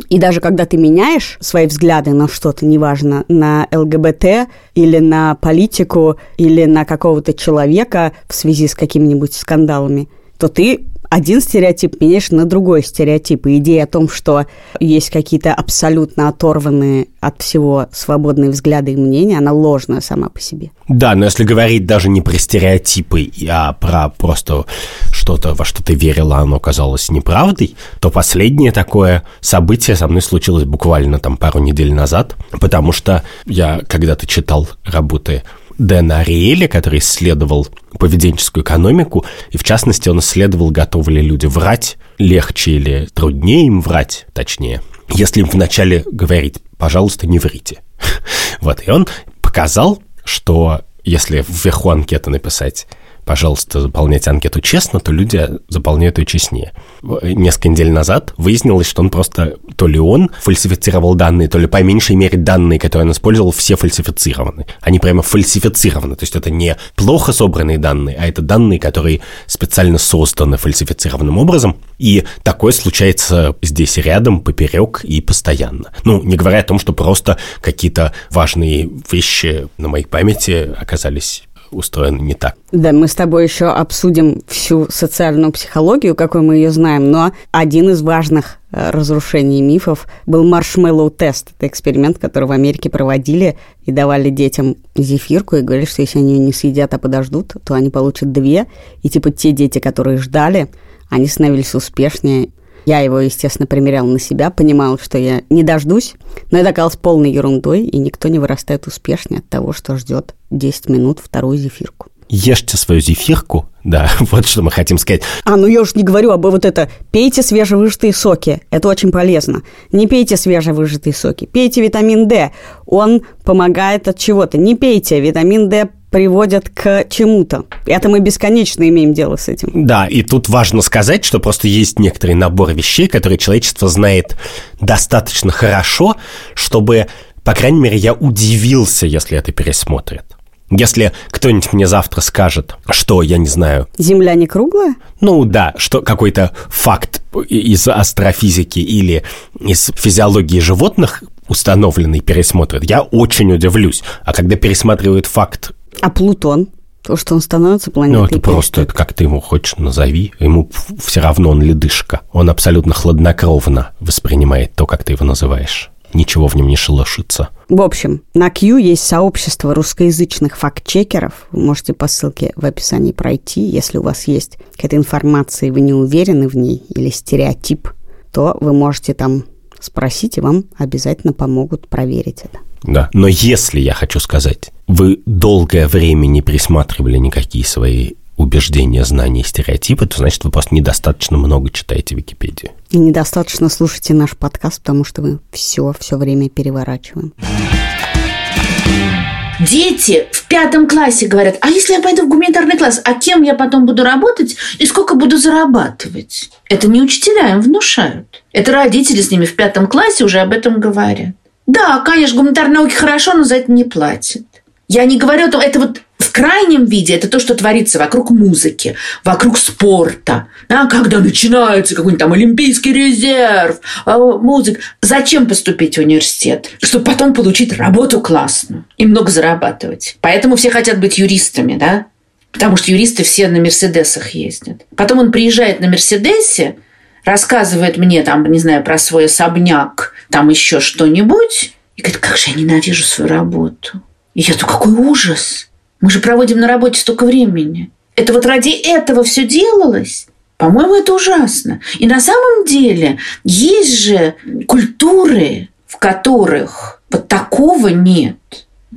И 0.09 0.19
даже 0.19 0.41
когда 0.41 0.67
ты 0.67 0.77
меняешь 0.77 1.39
свои 1.41 1.67
взгляды 1.67 2.13
на 2.13 2.29
что-то, 2.29 2.67
неважно, 2.67 3.25
на 3.29 3.67
ЛГБТ 3.73 4.49
или 4.75 4.99
на 4.99 5.35
политику 5.37 6.17
или 6.37 6.65
на 6.65 6.85
какого-то 6.85 7.33
человека 7.33 8.13
в 8.29 8.35
связи 8.35 8.67
с 8.67 8.75
какими-нибудь 8.75 9.33
скандалами, 9.33 10.09
то 10.39 10.49
ты 10.49 10.87
один 11.11 11.41
стереотип 11.41 12.01
меняешь 12.01 12.31
на 12.31 12.45
другой 12.45 12.83
стереотип. 12.83 13.47
И 13.47 13.59
идея 13.59 13.85
о 13.85 13.87
том, 13.87 14.09
что 14.09 14.47
есть 14.81 15.11
какие-то 15.11 15.55
абсолютно 15.55 16.29
оторванные 16.29 17.09
от 17.21 17.43
всего 17.43 17.87
свободные 17.93 18.51
взгляды 18.51 18.93
и 18.93 18.97
мнения, 18.97 19.39
она 19.39 19.53
ложная 19.53 20.01
сама 20.01 20.29
по 20.29 20.41
себе. 20.41 20.71
Да, 20.89 21.15
но 21.15 21.25
если 21.25 21.45
говорить 21.45 21.87
даже 21.87 22.09
не 22.09 22.21
про 22.21 22.39
стереотипы, 22.39 23.31
а 23.49 23.73
про 23.73 24.09
просто 24.09 24.65
что-то, 25.11 25.55
во 25.55 25.65
что 25.65 25.83
ты 25.83 25.95
верила, 25.95 26.39
оно 26.39 26.61
казалось 26.61 27.11
неправдой, 27.11 27.75
то 28.01 28.11
последнее 28.11 28.71
такое 28.71 29.25
событие 29.41 29.97
со 29.97 30.07
мной 30.07 30.23
случилось 30.23 30.65
буквально 30.65 31.19
там 31.19 31.37
пару 31.37 31.59
недель 31.59 31.93
назад, 31.93 32.37
потому 32.61 32.93
что 32.93 33.23
я 33.47 33.81
когда-то 33.89 34.27
читал 34.27 34.69
работы 34.85 35.43
Дэна 35.79 36.21
Ариэля, 36.21 36.69
который 36.69 37.01
исследовал 37.01 37.69
поведенческую 37.99 38.65
экономику, 38.65 39.25
и 39.51 39.59
в 39.59 39.65
частности 39.65 40.09
он 40.09 40.21
исследовал, 40.21 40.71
готовы 40.71 41.13
ли 41.13 41.23
люди 41.23 41.47
врать, 41.47 41.99
легче 42.19 42.73
или 42.73 43.09
труднее 43.15 43.67
им 43.67 43.81
врать, 43.81 44.27
точнее, 44.33 44.83
если 45.13 45.41
им 45.41 45.47
вначале 45.47 46.05
говорить, 46.11 46.59
пожалуйста, 46.79 47.27
не 47.27 47.39
врите. 47.39 47.81
Вот, 48.61 48.83
и 48.87 48.91
он 48.91 49.07
показал, 49.43 50.03
что 50.25 50.81
если 51.05 51.45
вверху 51.47 51.91
анкеты 51.91 52.31
написать 52.31 52.87
пожалуйста, 53.27 53.81
заполняйте 53.81 54.31
анкету 54.31 54.61
честно, 54.61 55.01
то 55.01 55.13
люди 55.13 55.47
заполняют 55.69 56.19
ее 56.19 56.25
честнее. 56.25 56.73
Несколько 57.03 57.69
недель 57.69 57.91
назад 57.91 58.33
выяснилось, 58.37 58.87
что 58.87 59.03
он 59.03 59.11
просто, 59.11 59.57
то 59.75 59.89
ли 59.89 59.99
он 59.99 60.31
фальсифицировал 60.41 61.17
данные, 61.17 61.49
то 61.49 61.59
ли 61.59 61.67
по 61.67 61.83
меньшей 61.83 62.15
мере 62.15 62.39
данные, 62.39 62.79
которые 62.79 63.07
он 63.07 63.13
использовал, 63.13 63.51
все 63.51 63.77
фальсифицированы. 63.77 64.67
Они 64.81 65.01
прямо 65.01 65.23
фальсифицированы. 65.23 66.15
То 66.15 66.23
есть 66.23 66.37
это 66.37 66.51
не 66.51 66.77
плохо 66.95 67.33
собранные 67.33 67.79
данные, 67.79 68.17
а 68.17 68.29
это 68.29 68.43
данные, 68.43 68.79
которые 68.79 69.21
специально 69.47 69.99
созданы 69.99 70.57
фальсифицированным 70.57 71.37
образом. 71.37 71.77
И 71.99 72.25
такое 72.45 72.73
случается 72.73 73.57
здесь 73.61 73.97
рядом, 73.97 74.41
поперек 74.41 75.01
и 75.03 75.21
постоянно. 75.21 75.93
Ну, 76.05 76.23
не 76.23 76.37
говоря 76.37 76.61
о 76.61 76.63
том, 76.63 76.79
что 76.79 76.93
просто 76.93 77.39
какие-то 77.61 78.13
важные 78.31 78.89
вещи 79.11 79.67
на 79.79 79.89
моей 79.89 80.07
памяти 80.07 80.73
оказались 80.79 81.43
устроена 81.77 82.19
не 82.19 82.35
так. 82.35 82.57
Да, 82.73 82.93
мы 82.93 83.07
с 83.07 83.15
тобой 83.15 83.45
еще 83.45 83.67
обсудим 83.67 84.43
всю 84.47 84.87
социальную 84.91 85.53
психологию, 85.53 86.15
какой 86.15 86.41
мы 86.41 86.57
ее 86.57 86.71
знаем, 86.71 87.11
но 87.11 87.33
один 87.53 87.91
из 87.91 88.03
важных 88.03 88.59
э, 88.73 88.91
разрушений 88.91 89.63
мифов 89.63 90.07
был 90.27 90.45
маршмеллоу-тест. 90.45 91.51
Это 91.57 91.69
эксперимент, 91.69 92.19
который 92.19 92.49
в 92.49 92.53
Америке 92.53 92.91
проводили 92.91 93.57
и 93.85 93.93
давали 93.93 94.31
детям 94.31 94.77
зефирку 94.95 95.57
и 95.57 95.63
говорили, 95.63 95.87
что 95.87 96.03
если 96.03 96.19
они 96.19 96.35
ее 96.35 96.39
не 96.41 96.53
съедят, 96.53 96.95
а 96.95 96.99
подождут, 96.99 97.55
то 97.65 97.75
они 97.75 97.91
получат 97.91 98.33
две. 98.33 98.67
И 99.03 99.09
типа 99.09 99.31
те 99.31 99.53
дети, 99.53 99.79
которые 99.79 100.19
ждали, 100.19 100.69
они 101.09 101.27
становились 101.27 101.75
успешнее 101.75 102.51
я 102.87 103.01
его, 103.01 103.21
естественно, 103.21 103.67
примеряла 103.67 104.07
на 104.07 104.21
себя, 104.21 104.51
понимала, 104.51 104.99
что 104.99 105.19
я 105.19 105.43
не 105.51 105.65
дождусь, 105.65 106.15
но 106.51 106.59
это 106.59 106.71
оказалось 106.71 106.97
полной 106.97 107.33
ерундой, 107.33 107.83
и 107.83 107.99
никто 107.99 108.29
не 108.29 108.39
вырастает 108.39 108.87
успешнее 108.87 109.41
от 109.41 109.49
того, 109.49 109.73
что 109.73 109.97
ждет 109.97 110.35
10 110.51 110.89
минут 110.89 111.19
вторую 111.19 111.59
зефирку. 111.59 112.07
Ешьте 112.29 112.77
свою 112.77 113.01
зефирку, 113.01 113.69
да, 113.85 114.11
вот 114.21 114.47
что 114.47 114.63
мы 114.63 114.71
хотим 114.71 114.99
сказать. 114.99 115.23
А, 115.45 115.57
ну 115.57 115.67
я 115.67 115.81
уж 115.81 115.95
не 115.95 116.03
говорю 116.03 116.31
об 116.31 116.47
вот 116.47 116.65
это. 116.65 116.89
Пейте 117.11 117.43
свежевыжатые 117.43 118.13
соки, 118.13 118.63
это 118.71 118.89
очень 118.89 119.11
полезно. 119.11 119.63
Не 119.91 120.07
пейте 120.07 120.37
свежевыжатые 120.37 121.13
соки, 121.13 121.47
пейте 121.47 121.83
витамин 121.83 122.29
D, 122.29 122.53
он 122.87 123.23
помогает 123.45 124.09
от 124.09 124.19
чего-то. 124.19 124.59
Не 124.59 124.77
пейте, 124.77 125.21
витамин 125.21 125.69
D 125.69 125.89
приводят 126.11 126.69
к 126.69 127.07
чему-то. 127.11 127.65
Это 127.85 128.09
мы 128.09 128.21
бесконечно 128.21 128.89
имеем 128.89 129.13
дело 129.13 129.37
с 129.37 129.49
этим. 129.49 129.87
Да, 129.87 130.07
и 130.07 130.23
тут 130.23 130.49
важно 130.49 130.83
сказать, 130.83 131.25
что 131.25 131.41
просто 131.41 131.69
есть 131.69 131.99
некоторый 131.99 132.33
набор 132.33 132.73
вещей, 132.73 133.09
которые 133.09 133.39
человечество 133.39 133.89
знает 133.89 134.37
достаточно 134.81 135.51
хорошо, 135.51 136.17
чтобы, 136.55 137.07
по 137.45 137.55
крайней 137.55 137.81
мере, 137.81 137.97
я 137.97 138.13
удивился, 138.13 139.07
если 139.07 139.39
это 139.39 139.53
пересмотрит. 139.53 140.25
Если 140.71 141.13
кто-нибудь 141.31 141.73
мне 141.73 141.87
завтра 141.87 142.21
скажет, 142.21 142.77
что, 142.91 143.23
я 143.23 143.39
не 143.39 143.47
знаю... 143.47 143.89
Земля 143.99 144.35
не 144.35 144.49
круглая? 144.49 144.97
Ну 145.21 145.45
да, 145.45 145.75
что 145.77 146.03
какой-то 146.03 146.53
факт 146.69 147.23
из 147.49 147.87
астрофизики 147.87 148.81
или 148.81 149.23
из 149.61 149.93
физиологии 149.95 150.59
животных 150.59 151.23
установленный 151.47 152.21
пересмотрит, 152.21 152.91
я 152.91 153.03
очень 153.03 153.53
удивлюсь. 153.53 154.03
А 154.25 154.33
когда 154.33 154.57
пересматривают 154.57 155.27
факт 155.27 155.71
а 156.01 156.11
Плутон? 156.11 156.69
То, 157.03 157.17
что 157.17 157.35
он 157.35 157.41
становится 157.41 157.93
планетой. 157.93 158.21
Ну, 158.21 158.27
это 158.27 158.41
просто, 158.41 158.81
это 158.81 158.93
как 158.93 159.13
ты 159.13 159.25
ему 159.25 159.41
хочешь 159.41 159.77
назови. 159.77 160.33
Ему 160.41 160.69
все 160.99 161.21
равно 161.21 161.51
он 161.51 161.63
ледышка. 161.63 162.23
Он 162.33 162.51
абсолютно 162.51 162.95
хладнокровно 162.95 163.93
воспринимает 164.01 164.75
то, 164.75 164.87
как 164.87 165.05
ты 165.05 165.13
его 165.13 165.25
называешь. 165.25 165.93
Ничего 166.15 166.49
в 166.49 166.55
нем 166.55 166.67
не 166.67 166.77
шелошится. 166.77 167.51
В 167.69 167.81
общем, 167.81 168.23
на 168.35 168.51
Q 168.51 168.79
есть 168.79 169.07
сообщество 169.07 169.73
русскоязычных 169.75 170.57
факт-чекеров. 170.57 171.47
Вы 171.53 171.63
можете 171.63 171.93
по 171.93 172.09
ссылке 172.09 172.53
в 172.57 172.65
описании 172.65 173.13
пройти. 173.13 173.61
Если 173.61 173.99
у 173.99 174.03
вас 174.03 174.27
есть 174.27 174.59
какая-то 174.73 174.97
информация, 174.97 175.69
и 175.69 175.71
вы 175.71 175.83
не 175.83 175.93
уверены 175.95 176.49
в 176.49 176.57
ней, 176.57 176.83
или 176.89 177.11
стереотип, 177.11 177.89
то 178.33 178.57
вы 178.61 178.73
можете 178.73 179.15
там 179.15 179.45
спросить, 179.81 180.39
и 180.39 180.41
вам 180.41 180.65
обязательно 180.77 181.33
помогут 181.33 181.89
проверить 181.89 182.43
это. 182.43 182.59
Да, 182.83 183.11
но 183.13 183.29
если 183.29 183.81
я 183.81 183.95
хочу 183.95 184.21
сказать, 184.21 184.71
вы 184.87 185.21
долгое 185.27 185.89
время 185.89 186.27
не 186.27 186.43
присматривали 186.43 187.19
никакие 187.19 187.65
свои 187.65 188.13
убеждения, 188.37 189.05
знания, 189.05 189.43
стереотипы, 189.43 190.07
то 190.07 190.19
значит 190.19 190.45
вы 190.45 190.51
просто 190.51 190.75
недостаточно 190.75 191.39
много 191.39 191.71
читаете 191.71 192.15
Википедию. 192.15 192.73
И 192.91 192.99
недостаточно 192.99 193.69
слушаете 193.69 194.15
наш 194.15 194.37
подкаст, 194.37 194.81
потому 194.81 195.05
что 195.05 195.23
мы 195.23 195.39
все, 195.53 195.95
все 195.99 196.17
время 196.17 196.49
переворачиваем. 196.49 197.33
Дети 199.59 200.27
в 200.33 200.47
пятом 200.49 200.87
классе 200.87 201.27
говорят, 201.29 201.57
а 201.63 201.71
если 201.71 201.95
я 201.95 202.03
пойду 202.03 202.27
в 202.27 202.29
гуманитарный 202.29 202.77
класс, 202.77 203.01
а 203.03 203.15
кем 203.15 203.43
я 203.43 203.55
потом 203.55 203.87
буду 203.87 204.05
работать 204.05 204.55
и 204.79 204.85
сколько 204.85 205.15
буду 205.15 205.39
зарабатывать? 205.39 206.51
Это 206.69 206.89
не 206.89 207.01
учителя 207.01 207.53
им 207.53 207.63
внушают. 207.63 208.43
Это 208.53 208.73
родители 208.73 209.23
с 209.23 209.31
ними 209.31 209.47
в 209.47 209.57
пятом 209.57 209.87
классе 209.87 210.25
уже 210.25 210.41
об 210.41 210.53
этом 210.53 210.79
говорят. 210.79 211.35
Да, 211.67 212.01
конечно, 212.01 212.37
гуманитарные 212.37 212.79
науки 212.79 212.95
хорошо, 212.95 213.35
но 213.35 213.45
за 213.45 213.57
это 213.57 213.73
не 213.73 213.85
платят. 213.85 214.45
Я 214.89 215.05
не 215.05 215.19
говорю 215.19 215.47
это 215.47 215.81
вот 215.81 216.01
в 216.19 216.33
крайнем 216.33 216.87
виде 216.87 217.15
это 217.15 217.29
то, 217.29 217.41
что 217.41 217.55
творится 217.55 217.99
вокруг 217.99 218.31
музыки, 218.31 218.95
вокруг 219.25 219.59
спорта. 219.59 220.49
Да, 220.69 220.87
когда 220.87 221.19
начинается 221.19 221.95
какой-нибудь 221.95 222.21
там 222.21 222.33
олимпийский 222.33 222.93
резерв, 222.93 223.81
а, 224.05 224.19
музыка. 224.19 224.81
Зачем 225.03 225.47
поступить 225.47 225.97
в 225.97 226.01
университет? 226.01 226.71
Чтобы 226.83 227.05
потом 227.05 227.35
получить 227.35 227.77
работу 227.77 228.21
классную 228.21 228.85
и 228.97 229.07
много 229.07 229.31
зарабатывать. 229.31 230.17
Поэтому 230.21 230.57
все 230.57 230.71
хотят 230.71 231.01
быть 231.01 231.19
юристами, 231.19 231.77
да? 231.77 232.07
Потому 232.53 232.77
что 232.77 232.91
юристы 232.91 233.23
все 233.23 233.49
на 233.49 233.59
Мерседесах 233.59 234.31
ездят. 234.31 234.83
Потом 234.97 235.19
он 235.19 235.33
приезжает 235.33 235.81
на 235.81 235.89
Мерседесе, 235.89 236.77
рассказывает 237.25 237.99
мне 237.99 238.23
там, 238.23 238.51
не 238.51 238.59
знаю, 238.59 238.83
про 238.83 238.97
свой 238.97 239.27
особняк, 239.27 240.15
там 240.31 240.49
еще 240.49 240.81
что-нибудь, 240.81 241.75
и 241.97 242.03
говорит, 242.03 242.21
как 242.21 242.37
же 242.37 242.51
я 242.51 242.57
ненавижу 242.57 243.05
свою 243.05 243.31
работу. 243.31 244.03
И 244.35 244.43
я 244.43 244.55
думаю, 244.55 244.79
какой 244.79 244.93
ужас. 244.93 245.69
Мы 246.01 246.11
же 246.11 246.21
проводим 246.21 246.61
на 246.61 246.69
работе 246.69 247.01
столько 247.01 247.25
времени. 247.25 247.91
Это 248.17 248.33
вот 248.33 248.45
ради 248.47 248.71
этого 248.71 249.25
все 249.25 249.47
делалось. 249.47 250.27
По-моему, 250.57 250.95
это 250.95 251.15
ужасно. 251.15 251.81
И 251.99 252.07
на 252.07 252.21
самом 252.21 252.65
деле 252.67 253.19
есть 253.45 253.99
же 253.99 254.35
культуры, 254.67 255.69
в 255.87 255.99
которых 255.99 257.03
вот 257.11 257.29
такого 257.29 257.89
нет. 257.89 258.37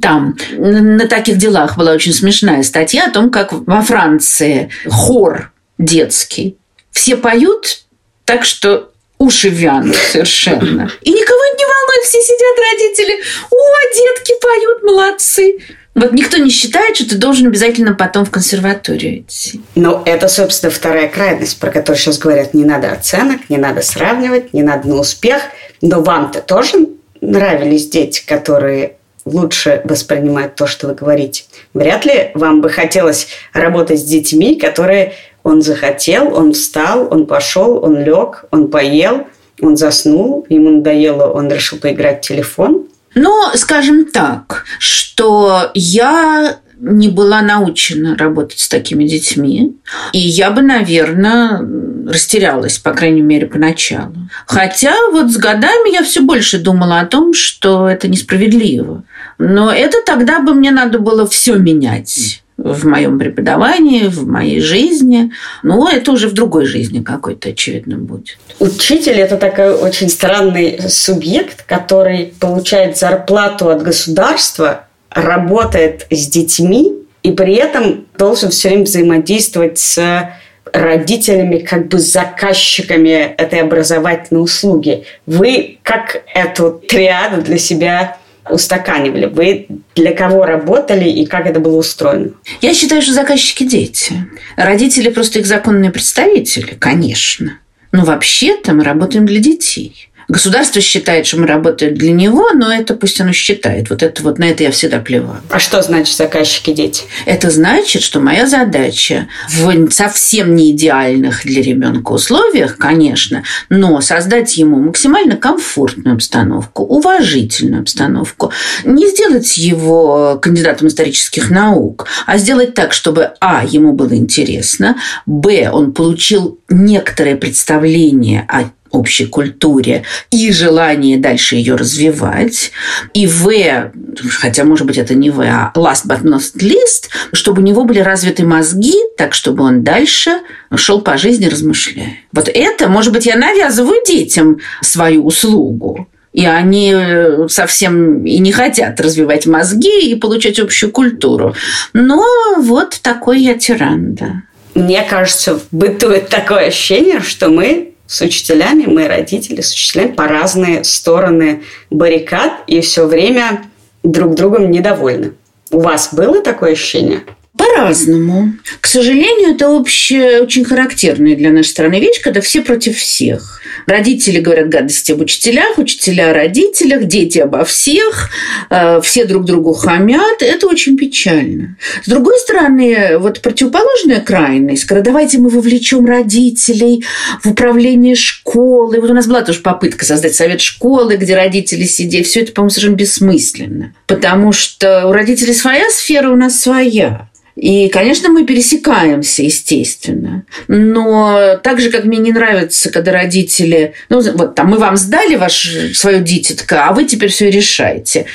Там 0.01 0.37
на 0.57 1.07
таких 1.07 1.37
делах 1.37 1.77
была 1.77 1.91
очень 1.91 2.13
смешная 2.13 2.63
статья 2.63 3.07
о 3.07 3.11
том, 3.11 3.29
как 3.29 3.51
во 3.51 3.81
Франции 3.81 4.69
хор 4.87 5.51
детский. 5.77 6.57
Все 6.91 7.17
поют 7.17 7.83
так, 8.23 8.45
что 8.45 8.91
уши 9.19 9.49
вянут 9.49 9.95
совершенно. 9.95 10.89
И 11.01 11.11
никого 11.11 11.43
не 11.57 11.65
волнует, 11.65 12.03
все 12.05 12.21
сидят 12.21 12.57
родители. 12.71 13.19
О, 13.51 13.93
детки 13.93 14.33
поют, 14.41 14.83
молодцы. 14.83 15.59
Вот 15.95 16.13
никто 16.13 16.37
не 16.37 16.49
считает, 16.49 16.95
что 16.95 17.09
ты 17.09 17.17
должен 17.17 17.47
обязательно 17.47 17.93
потом 17.93 18.23
в 18.23 18.31
консерваторию 18.31 19.19
идти. 19.19 19.59
Ну, 19.75 20.01
это, 20.05 20.29
собственно, 20.29 20.71
вторая 20.71 21.09
крайность, 21.09 21.59
про 21.59 21.71
которую 21.71 21.99
сейчас 21.99 22.17
говорят, 22.17 22.53
не 22.53 22.63
надо 22.63 22.91
оценок, 22.91 23.49
не 23.49 23.57
надо 23.57 23.81
сравнивать, 23.81 24.53
не 24.53 24.63
надо 24.63 24.87
на 24.87 24.95
успех. 24.95 25.41
Но 25.81 26.01
вам-то 26.01 26.41
тоже 26.41 26.87
нравились 27.19 27.89
дети, 27.89 28.23
которые 28.25 28.95
лучше 29.25 29.81
воспринимают 29.83 30.55
то, 30.55 30.67
что 30.67 30.87
вы 30.87 30.93
говорите. 30.93 31.43
Вряд 31.73 32.05
ли 32.05 32.31
вам 32.33 32.61
бы 32.61 32.69
хотелось 32.69 33.27
работать 33.53 33.99
с 33.99 34.03
детьми, 34.03 34.57
которые 34.57 35.15
он 35.49 35.61
захотел, 35.61 36.33
он 36.35 36.53
встал, 36.53 37.07
он 37.11 37.25
пошел, 37.25 37.83
он 37.83 38.03
лег, 38.03 38.45
он 38.51 38.69
поел, 38.69 39.27
он 39.61 39.75
заснул, 39.77 40.45
ему 40.49 40.69
надоело, 40.69 41.31
он 41.31 41.49
решил 41.49 41.79
поиграть 41.79 42.23
в 42.23 42.27
телефон– 42.27 42.85
но, 43.15 43.51
скажем 43.55 44.05
так, 44.05 44.65
что 44.77 45.71
я 45.73 46.59
не 46.79 47.09
была 47.09 47.41
научена 47.41 48.15
работать 48.15 48.59
с 48.59 48.69
такими 48.69 49.05
детьми. 49.05 49.75
И 50.13 50.19
я 50.19 50.51
бы, 50.51 50.61
наверное, 50.61 51.59
растерялась, 52.07 52.77
по 52.77 52.93
крайней 52.93 53.21
мере, 53.21 53.47
поначалу. 53.47 54.15
Хотя 54.45 54.93
вот 55.11 55.29
с 55.31 55.37
годами 55.37 55.93
я 55.93 56.03
все 56.03 56.21
больше 56.21 56.59
думала 56.59 57.01
о 57.01 57.05
том, 57.05 57.33
что 57.33 57.89
это 57.89 58.07
несправедливо. 58.07 59.03
Но 59.37 59.71
это 59.71 59.97
тогда 60.05 60.39
бы 60.39 60.53
мне 60.53 60.71
надо 60.71 60.99
было 60.99 61.27
все 61.27 61.55
менять 61.55 62.43
в 62.63 62.85
моем 62.85 63.19
преподавании, 63.19 64.07
в 64.07 64.27
моей 64.27 64.59
жизни. 64.59 65.31
Но 65.63 65.89
это 65.89 66.11
уже 66.11 66.27
в 66.27 66.33
другой 66.33 66.65
жизни 66.65 67.01
какой-то, 67.01 67.49
очевидно, 67.49 67.97
будет. 67.97 68.37
Учитель– 68.59 69.13
это 69.19 69.37
такой 69.37 69.73
очень 69.73 70.09
странный 70.09 70.79
субъект, 70.89 71.63
который 71.65 72.33
получает 72.39 72.97
зарплату 72.97 73.69
от 73.69 73.83
государства, 73.83 74.85
работает 75.09 76.05
с 76.09 76.27
детьми 76.27 76.93
и 77.23 77.31
при 77.31 77.55
этом 77.55 78.05
должен 78.17 78.49
все 78.49 78.69
время 78.69 78.83
взаимодействовать 78.83 79.79
с 79.79 80.29
родителями, 80.71 81.59
как 81.59 81.87
бы 81.87 81.97
заказчиками 81.99 83.33
этой 83.37 83.61
образовательной 83.61 84.43
услуги. 84.43 85.05
Вы 85.25 85.79
как 85.83 86.21
эту 86.33 86.71
триаду 86.71 87.41
для 87.41 87.57
себя 87.57 88.17
устаканивали? 88.49 89.25
Вы 89.25 89.67
для 89.95 90.13
кого 90.13 90.45
работали 90.45 91.09
и 91.09 91.25
как 91.25 91.45
это 91.45 91.59
было 91.59 91.77
устроено? 91.77 92.31
Я 92.61 92.73
считаю, 92.73 93.01
что 93.01 93.13
заказчики 93.13 93.63
дети. 93.63 94.25
Родители 94.55 95.09
просто 95.09 95.39
их 95.39 95.45
законные 95.45 95.91
представители, 95.91 96.75
конечно. 96.79 97.59
Но 97.91 98.05
вообще-то 98.05 98.73
мы 98.73 98.83
работаем 98.83 99.25
для 99.25 99.39
детей. 99.39 100.08
Государство 100.29 100.79
считает, 100.79 101.25
что 101.25 101.39
мы 101.39 101.47
работаем 101.47 101.95
для 101.95 102.11
него, 102.11 102.51
но 102.53 102.71
это 102.71 102.93
пусть 102.93 103.19
оно 103.19 103.33
считает. 103.33 103.89
Вот 103.89 104.03
это 104.03 104.21
вот 104.21 104.37
на 104.37 104.43
это 104.43 104.61
я 104.61 104.69
всегда 104.69 104.99
плевала. 104.99 105.41
А 105.49 105.57
что 105.57 105.81
значит 105.81 106.15
заказчики 106.15 106.71
дети? 106.71 107.05
Это 107.25 107.49
значит, 107.49 108.03
что 108.03 108.19
моя 108.19 108.45
задача 108.45 109.27
в 109.49 109.89
совсем 109.89 110.55
не 110.55 110.71
идеальных 110.71 111.41
для 111.45 111.63
ребенка 111.63 112.11
условиях, 112.11 112.77
конечно, 112.77 113.41
но 113.69 113.99
создать 114.01 114.55
ему 114.57 114.79
максимально 114.79 115.35
комфортную 115.35 116.13
обстановку, 116.13 116.83
уважительную 116.83 117.81
обстановку. 117.81 118.51
Не 118.83 119.07
сделать 119.07 119.57
его 119.57 120.37
кандидатом 120.39 120.89
исторических 120.89 121.49
наук, 121.49 122.05
а 122.27 122.37
сделать 122.37 122.75
так, 122.75 122.93
чтобы 122.93 123.31
а. 123.41 123.65
ему 123.65 123.93
было 123.93 124.13
интересно, 124.13 124.95
б. 125.25 125.71
он 125.71 125.91
получил 125.91 126.59
некоторое 126.69 127.35
представление 127.35 128.45
о 128.47 128.65
общей 128.91 129.25
культуре 129.25 130.03
и 130.31 130.51
желание 130.51 131.17
дальше 131.17 131.55
ее 131.55 131.75
развивать. 131.75 132.71
И 133.13 133.27
В, 133.27 133.91
хотя, 134.29 134.63
может 134.63 134.85
быть, 134.85 134.97
это 134.97 135.15
не 135.15 135.29
В, 135.29 135.41
а 135.41 135.71
last 135.75 136.07
but 136.07 136.23
not 136.23 136.41
least, 136.57 137.09
чтобы 137.33 137.61
у 137.61 137.65
него 137.65 137.83
были 137.85 137.99
развиты 137.99 138.45
мозги, 138.45 138.95
так, 139.17 139.33
чтобы 139.33 139.63
он 139.63 139.83
дальше 139.83 140.39
шел 140.75 141.01
по 141.01 141.17
жизни, 141.17 141.45
размышляя. 141.45 142.17
Вот 142.31 142.49
это, 142.53 142.87
может 142.87 143.13
быть, 143.13 143.25
я 143.25 143.35
навязываю 143.35 143.99
детям 144.05 144.59
свою 144.81 145.25
услугу. 145.25 146.07
И 146.31 146.45
они 146.45 146.93
э, 146.93 147.47
совсем 147.49 148.23
и 148.23 148.37
не 148.37 148.51
хотят 148.51 148.99
развивать 149.01 149.47
мозги 149.47 150.11
и 150.11 150.15
получать 150.15 150.59
общую 150.59 150.91
культуру. 150.91 151.55
Но 151.93 152.23
вот 152.57 152.99
такой 153.01 153.41
я 153.41 153.55
тиран, 153.55 154.13
да. 154.13 154.43
Мне 154.75 155.01
кажется, 155.01 155.59
бытует 155.71 156.29
такое 156.29 156.67
ощущение, 156.67 157.19
что 157.21 157.49
мы 157.49 157.93
с 158.09 158.21
учителями, 158.21 158.87
мы 158.87 159.07
родители 159.07 159.61
с 159.61 159.71
учителями 159.71 160.13
по 160.13 160.27
разные 160.27 160.83
стороны 160.83 161.61
баррикад 161.91 162.63
и 162.65 162.81
все 162.81 163.05
время 163.05 163.69
друг 164.01 164.33
другом 164.33 164.71
недовольны. 164.71 165.33
У 165.69 165.79
вас 165.79 166.11
было 166.11 166.41
такое 166.41 166.71
ощущение? 166.71 167.21
По-разному. 167.59 168.53
К 168.79 168.87
сожалению, 168.87 169.53
это 169.53 169.67
общая, 169.67 170.41
очень 170.41 170.63
характерная 170.63 171.35
для 171.35 171.51
нашей 171.51 171.71
страны 171.71 171.99
вещь, 171.99 172.21
когда 172.21 172.39
все 172.39 172.61
против 172.61 172.97
всех. 172.97 173.59
Родители 173.85 174.39
говорят 174.39 174.69
гадости 174.69 175.11
об 175.11 175.19
учителях, 175.19 175.77
учителя 175.77 176.29
о 176.29 176.33
родителях, 176.33 177.03
дети 177.03 177.39
обо 177.39 177.65
всех, 177.65 178.29
э, 178.69 179.01
все 179.03 179.25
друг 179.25 179.43
другу 179.43 179.73
хамят. 179.73 180.41
Это 180.41 180.67
очень 180.67 180.95
печально. 180.95 181.75
С 182.01 182.07
другой 182.07 182.37
стороны, 182.39 183.17
вот 183.17 183.41
противоположная 183.41 184.21
крайность, 184.21 184.85
когда 184.85 185.01
давайте 185.01 185.37
мы 185.39 185.49
вовлечем 185.49 186.05
родителей 186.05 187.03
в 187.43 187.49
управление 187.49 188.15
школой. 188.15 189.01
Вот 189.01 189.09
у 189.09 189.13
нас 189.13 189.27
была 189.27 189.41
тоже 189.41 189.59
попытка 189.59 190.05
создать 190.05 190.33
совет 190.33 190.61
школы, 190.61 191.17
где 191.17 191.35
родители 191.35 191.83
сидят. 191.83 192.25
Все 192.25 192.41
это, 192.41 192.53
по-моему, 192.53 192.69
совершенно 192.69 192.95
бессмысленно. 192.95 193.93
Потому 194.07 194.53
что 194.53 195.07
у 195.07 195.11
родителей 195.11 195.53
своя 195.53 195.89
сфера, 195.89 196.29
у 196.29 196.37
нас 196.37 196.61
своя. 196.61 197.28
И, 197.59 197.89
конечно, 197.89 198.29
мы 198.29 198.45
пересекаемся, 198.45 199.43
естественно. 199.43 200.45
Но 200.69 201.59
так 201.61 201.81
же, 201.81 201.89
как 201.91 202.05
мне 202.05 202.17
не 202.17 202.31
нравится, 202.31 202.89
когда 202.89 203.11
родители... 203.11 203.93
Ну, 204.07 204.21
вот 204.21 204.55
там, 204.55 204.67
мы 204.67 204.77
вам 204.77 204.95
сдали 204.95 205.35
ваш, 205.35 205.67
свое 205.93 206.21
дитятко, 206.21 206.87
а 206.87 206.93
вы 206.93 207.03
теперь 207.03 207.29
все 207.29 207.51
решаете. 207.51 208.27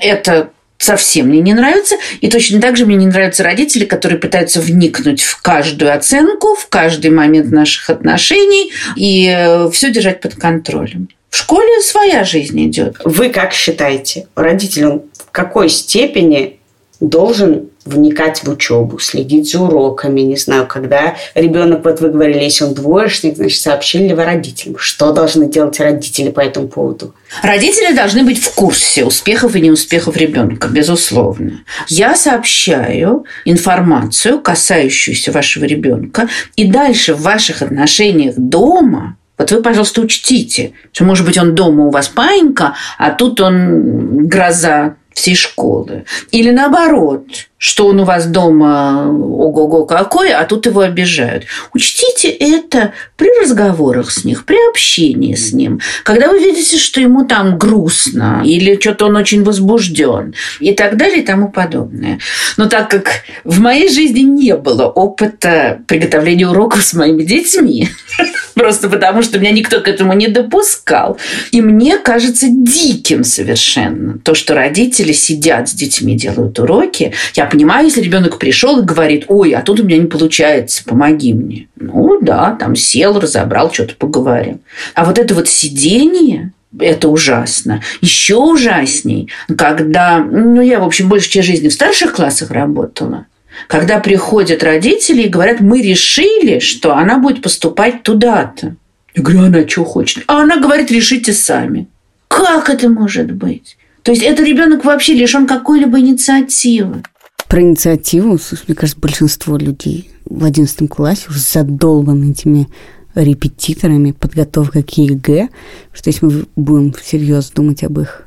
Это 0.00 0.50
совсем 0.78 1.26
мне 1.26 1.40
не 1.40 1.52
нравится. 1.52 1.96
И 2.22 2.30
точно 2.30 2.58
так 2.58 2.78
же 2.78 2.86
мне 2.86 2.96
не 2.96 3.06
нравятся 3.06 3.42
родители, 3.42 3.84
которые 3.84 4.18
пытаются 4.18 4.62
вникнуть 4.62 5.20
в 5.20 5.42
каждую 5.42 5.94
оценку, 5.94 6.54
в 6.54 6.68
каждый 6.68 7.10
момент 7.10 7.50
наших 7.50 7.90
отношений 7.90 8.72
и 8.96 9.30
э, 9.30 9.70
все 9.70 9.90
держать 9.90 10.22
под 10.22 10.36
контролем. 10.36 11.10
В 11.28 11.36
школе 11.36 11.82
своя 11.82 12.24
жизнь 12.24 12.66
идет. 12.66 12.96
Вы 13.04 13.28
как 13.28 13.52
считаете, 13.52 14.26
родитель 14.34 14.86
он 14.86 15.02
в 15.18 15.30
какой 15.30 15.68
степени 15.68 16.59
должен 17.00 17.70
вникать 17.86 18.44
в 18.44 18.50
учебу, 18.50 18.98
следить 18.98 19.50
за 19.50 19.60
уроками, 19.60 20.20
не 20.20 20.36
знаю, 20.36 20.66
когда 20.66 21.16
ребенок, 21.34 21.84
вот 21.84 22.00
вы 22.00 22.10
говорили, 22.10 22.44
если 22.44 22.64
он 22.64 22.74
двоечник, 22.74 23.36
значит, 23.36 23.60
сообщили 23.60 24.08
ли 24.08 24.14
вы 24.14 24.24
родителям, 24.24 24.76
что 24.78 25.12
должны 25.12 25.48
делать 25.48 25.80
родители 25.80 26.30
по 26.30 26.40
этому 26.40 26.68
поводу? 26.68 27.14
Родители 27.42 27.94
должны 27.94 28.22
быть 28.22 28.38
в 28.38 28.54
курсе 28.54 29.04
успехов 29.04 29.56
и 29.56 29.60
неуспехов 29.60 30.16
ребенка, 30.16 30.68
безусловно. 30.68 31.64
Я 31.88 32.16
сообщаю 32.16 33.24
информацию, 33.46 34.40
касающуюся 34.40 35.32
вашего 35.32 35.64
ребенка, 35.64 36.28
и 36.56 36.70
дальше 36.70 37.14
в 37.14 37.22
ваших 37.22 37.62
отношениях 37.62 38.34
дома 38.36 39.16
вот 39.38 39.52
вы, 39.52 39.62
пожалуйста, 39.62 40.02
учтите, 40.02 40.72
что, 40.92 41.04
может 41.04 41.24
быть, 41.24 41.38
он 41.38 41.54
дома 41.54 41.86
у 41.86 41.90
вас 41.90 42.08
паинька, 42.08 42.74
а 42.98 43.10
тут 43.10 43.40
он 43.40 44.26
гроза 44.26 44.96
всей 45.20 45.34
школы. 45.34 46.06
Или 46.32 46.50
наоборот, 46.50 47.49
что 47.60 47.88
он 47.88 48.00
у 48.00 48.04
вас 48.04 48.24
дома 48.24 49.06
ого-го 49.06 49.84
какой, 49.84 50.32
а 50.32 50.44
тут 50.46 50.64
его 50.64 50.80
обижают. 50.80 51.44
Учтите 51.74 52.30
это 52.30 52.94
при 53.16 53.28
разговорах 53.38 54.10
с 54.10 54.24
них, 54.24 54.46
при 54.46 54.56
общении 54.70 55.34
с 55.34 55.52
ним. 55.52 55.78
Когда 56.02 56.28
вы 56.28 56.38
видите, 56.38 56.78
что 56.78 57.02
ему 57.02 57.26
там 57.26 57.58
грустно, 57.58 58.40
или 58.46 58.80
что-то 58.80 59.06
он 59.06 59.16
очень 59.16 59.44
возбужден, 59.44 60.34
и 60.58 60.72
так 60.72 60.96
далее, 60.96 61.18
и 61.18 61.22
тому 61.22 61.50
подобное. 61.50 62.18
Но 62.56 62.64
так 62.64 62.88
как 62.88 63.10
в 63.44 63.60
моей 63.60 63.90
жизни 63.90 64.20
не 64.20 64.56
было 64.56 64.86
опыта 64.86 65.82
приготовления 65.86 66.48
уроков 66.48 66.82
с 66.82 66.94
моими 66.94 67.24
детьми, 67.24 67.90
просто 68.54 68.88
потому 68.88 69.20
что 69.20 69.38
меня 69.38 69.50
никто 69.50 69.82
к 69.82 69.88
этому 69.88 70.14
не 70.14 70.28
допускал, 70.28 71.18
и 71.50 71.60
мне 71.60 71.98
кажется 71.98 72.46
диким 72.48 73.22
совершенно 73.22 74.18
то, 74.18 74.34
что 74.34 74.54
родители 74.54 75.12
сидят 75.12 75.68
с 75.68 75.74
детьми, 75.74 76.16
делают 76.16 76.58
уроки. 76.58 77.12
Я 77.34 77.49
понимаю, 77.50 77.86
если 77.86 78.00
ребенок 78.00 78.38
пришел 78.38 78.78
и 78.78 78.84
говорит, 78.84 79.24
ой, 79.28 79.52
а 79.52 79.62
тут 79.62 79.80
у 79.80 79.84
меня 79.84 79.98
не 79.98 80.06
получается, 80.06 80.84
помоги 80.84 81.34
мне. 81.34 81.68
Ну 81.76 82.20
да, 82.20 82.56
там 82.58 82.76
сел, 82.76 83.18
разобрал, 83.18 83.72
что-то 83.72 83.94
поговорим. 83.96 84.60
А 84.94 85.04
вот 85.04 85.18
это 85.18 85.34
вот 85.34 85.48
сидение, 85.48 86.52
это 86.78 87.08
ужасно. 87.08 87.82
Еще 88.00 88.36
ужасней, 88.36 89.28
когда, 89.56 90.18
ну, 90.18 90.60
я, 90.60 90.80
в 90.80 90.84
общем, 90.84 91.08
большую 91.08 91.32
часть 91.32 91.48
жизни 91.48 91.68
в 91.68 91.72
старших 91.72 92.12
классах 92.14 92.50
работала, 92.50 93.26
когда 93.66 93.98
приходят 93.98 94.62
родители 94.62 95.22
и 95.22 95.28
говорят, 95.28 95.60
мы 95.60 95.82
решили, 95.82 96.60
что 96.60 96.94
она 96.94 97.18
будет 97.18 97.42
поступать 97.42 98.02
туда-то. 98.02 98.76
Я 99.14 99.22
говорю, 99.22 99.44
она 99.44 99.68
что 99.68 99.84
хочет? 99.84 100.24
А 100.28 100.42
она 100.42 100.58
говорит, 100.58 100.90
решите 100.90 101.32
сами. 101.32 101.88
Как 102.28 102.70
это 102.70 102.88
может 102.88 103.32
быть? 103.32 103.76
То 104.02 104.12
есть 104.12 104.22
это 104.22 104.42
ребенок 104.44 104.84
вообще 104.84 105.14
лишен 105.14 105.46
какой-либо 105.46 105.98
инициативы. 105.98 107.02
Про 107.50 107.62
инициативу, 107.62 108.38
мне 108.68 108.76
кажется, 108.76 109.00
большинство 109.00 109.56
людей 109.56 110.12
в 110.24 110.44
одиннадцатом 110.44 110.86
классе 110.86 111.26
уже 111.28 111.40
задолбаны 111.40 112.30
этими 112.30 112.68
репетиторами, 113.16 114.12
подготовкой 114.12 114.84
к 114.84 114.90
ЕГЭ, 114.90 115.48
что 115.92 116.10
если 116.10 116.26
мы 116.26 116.46
будем 116.54 116.92
всерьез 116.92 117.50
думать 117.50 117.82
об 117.82 117.98
их 117.98 118.22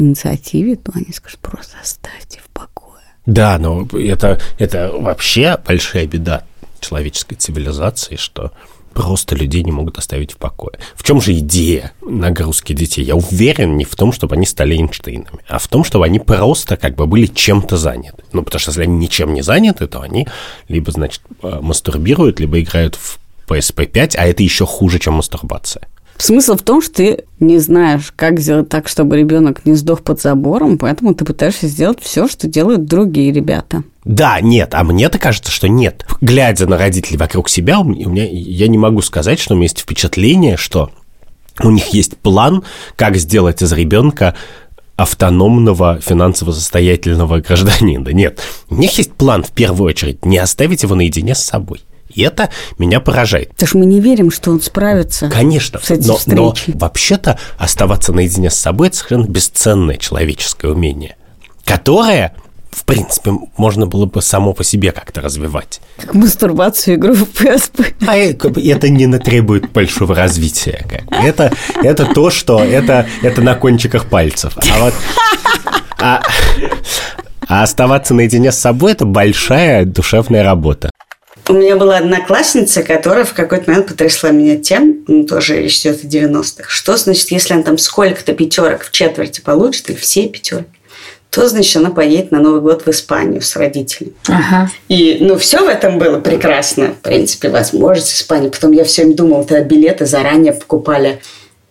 инициативе, 0.00 0.74
то 0.74 0.90
они 0.96 1.12
скажут, 1.12 1.38
просто 1.38 1.76
оставьте 1.80 2.40
в 2.44 2.48
покое. 2.50 3.04
Да, 3.24 3.56
но 3.58 3.86
это, 3.92 4.40
это 4.58 4.90
вообще 4.92 5.56
большая 5.64 6.08
беда 6.08 6.42
человеческой 6.80 7.36
цивилизации, 7.36 8.16
что 8.16 8.50
просто 8.96 9.36
людей 9.36 9.62
не 9.62 9.72
могут 9.72 9.98
оставить 9.98 10.32
в 10.32 10.36
покое. 10.38 10.78
В 10.94 11.02
чем 11.02 11.20
же 11.20 11.34
идея 11.34 11.92
нагрузки 12.00 12.72
детей? 12.72 13.04
Я 13.04 13.14
уверен 13.14 13.76
не 13.76 13.84
в 13.84 13.94
том, 13.94 14.10
чтобы 14.10 14.36
они 14.36 14.46
стали 14.46 14.74
Эйнштейнами, 14.74 15.40
а 15.46 15.58
в 15.58 15.68
том, 15.68 15.84
чтобы 15.84 16.06
они 16.06 16.18
просто 16.18 16.78
как 16.78 16.94
бы 16.94 17.06
были 17.06 17.26
чем-то 17.26 17.76
заняты. 17.76 18.24
Ну, 18.32 18.42
потому 18.42 18.58
что 18.58 18.70
если 18.70 18.84
они 18.84 18.96
ничем 18.96 19.34
не 19.34 19.42
заняты, 19.42 19.86
то 19.86 20.00
они 20.00 20.26
либо, 20.68 20.90
значит, 20.90 21.20
э, 21.42 21.58
мастурбируют, 21.60 22.40
либо 22.40 22.58
играют 22.58 22.94
в 22.94 23.18
PSP-5, 23.48 24.16
а 24.16 24.26
это 24.26 24.42
еще 24.42 24.64
хуже, 24.64 24.98
чем 24.98 25.14
мастурбация. 25.14 25.86
Смысл 26.18 26.56
в 26.56 26.62
том, 26.62 26.80
что 26.80 26.94
ты 26.94 27.24
не 27.40 27.58
знаешь, 27.58 28.12
как 28.14 28.40
сделать 28.40 28.68
так, 28.68 28.88
чтобы 28.88 29.18
ребенок 29.18 29.66
не 29.66 29.74
сдох 29.74 30.02
под 30.02 30.20
забором, 30.20 30.78
поэтому 30.78 31.14
ты 31.14 31.24
пытаешься 31.24 31.68
сделать 31.68 32.00
все, 32.00 32.28
что 32.28 32.46
делают 32.48 32.86
другие 32.86 33.32
ребята. 33.32 33.82
Да, 34.04 34.40
нет, 34.40 34.74
а 34.74 34.84
мне-то 34.84 35.18
кажется, 35.18 35.50
что 35.50 35.68
нет. 35.68 36.06
Глядя 36.20 36.66
на 36.66 36.78
родителей 36.78 37.18
вокруг 37.18 37.48
себя, 37.48 37.80
у 37.80 37.84
меня, 37.84 38.26
я 38.30 38.68
не 38.68 38.78
могу 38.78 39.02
сказать, 39.02 39.38
что 39.38 39.54
у 39.54 39.56
меня 39.56 39.64
есть 39.64 39.80
впечатление, 39.80 40.56
что 40.56 40.90
у 41.62 41.70
них 41.70 41.88
есть 41.88 42.16
план, 42.16 42.62
как 42.96 43.16
сделать 43.16 43.62
из 43.62 43.72
ребенка 43.72 44.34
автономного 44.96 46.00
финансово 46.00 46.52
состоятельного 46.52 47.40
гражданина. 47.46 48.08
Нет, 48.10 48.40
у 48.70 48.76
них 48.76 48.96
есть 48.96 49.12
план 49.12 49.42
в 49.42 49.50
первую 49.50 49.88
очередь 49.88 50.24
не 50.24 50.38
оставить 50.38 50.82
его 50.82 50.94
наедине 50.94 51.34
с 51.34 51.42
собой. 51.42 51.82
И 52.08 52.22
это 52.22 52.50
меня 52.78 53.00
поражает. 53.00 53.50
Потому 53.50 53.68
что 53.68 53.78
мы 53.78 53.86
не 53.86 54.00
верим, 54.00 54.30
что 54.30 54.50
он 54.50 54.60
справится. 54.60 55.28
Конечно, 55.28 55.80
с 55.80 55.90
этой 55.90 56.06
но, 56.06 56.18
но 56.26 56.54
вообще-то 56.74 57.38
оставаться 57.58 58.12
наедине 58.12 58.50
с 58.50 58.54
собой– 58.54 58.88
это 58.88 58.96
совершенно 58.96 59.26
бесценное 59.26 59.96
человеческое 59.96 60.72
умение, 60.72 61.16
которое 61.64 62.34
в 62.76 62.84
принципе, 62.84 63.32
можно 63.56 63.86
было 63.86 64.04
бы 64.04 64.20
само 64.20 64.52
по 64.52 64.62
себе 64.62 64.92
как-то 64.92 65.22
развивать. 65.22 65.80
Как 65.96 66.12
мастурбацию, 66.12 66.96
игру 66.96 67.14
в 67.14 67.22
PSP. 67.22 67.94
А 68.06 68.16
это 68.16 68.88
не 68.90 69.18
требует 69.18 69.72
большого 69.72 70.14
развития. 70.14 70.84
Это, 71.10 71.52
это 71.82 72.04
то, 72.04 72.28
что 72.28 72.62
это, 72.62 73.06
это 73.22 73.40
на 73.40 73.54
кончиках 73.54 74.06
пальцев. 74.06 74.52
А 74.56 74.78
вот... 74.84 74.94
А, 75.98 76.20
а 77.48 77.62
оставаться 77.62 78.12
наедине 78.12 78.52
с 78.52 78.58
собой– 78.58 78.92
это 78.92 79.06
большая 79.06 79.86
душевная 79.86 80.42
работа. 80.42 80.90
У 81.48 81.52
меня 81.52 81.76
была 81.76 81.98
одноклассница, 81.98 82.82
которая 82.82 83.24
в 83.24 83.32
какой-то 83.32 83.70
момент 83.70 83.88
потрясла 83.88 84.30
меня 84.30 84.56
тем, 84.56 85.04
ну, 85.06 85.24
тоже 85.24 85.64
из 85.64 85.84
90-х, 85.84 86.64
что 86.68 86.96
значит, 86.96 87.30
если 87.30 87.54
она 87.54 87.62
там 87.62 87.78
сколько-то 87.78 88.32
пятерок 88.32 88.82
в 88.82 88.90
четверти 88.90 89.40
получит, 89.40 89.88
или 89.88 89.96
все 89.96 90.28
пятерки, 90.28 90.66
то, 91.30 91.46
значит, 91.48 91.76
она 91.76 91.90
поедет 91.90 92.32
на 92.32 92.40
Новый 92.40 92.62
год 92.62 92.86
в 92.86 92.88
Испанию 92.88 93.42
с 93.42 93.54
родителями. 93.56 94.14
Ага. 94.26 94.70
И, 94.88 95.18
ну, 95.20 95.36
все 95.36 95.58
в 95.58 95.68
этом 95.68 95.98
было 95.98 96.18
прекрасно. 96.18 96.94
В 96.94 97.02
принципе, 97.02 97.50
возможность 97.50 98.14
Испании. 98.14 98.48
Потом 98.48 98.72
я 98.72 98.84
все 98.84 99.02
время 99.02 99.16
думала, 99.16 99.44
тогда 99.44 99.62
билеты 99.62 100.06
заранее 100.06 100.54
покупали. 100.54 101.20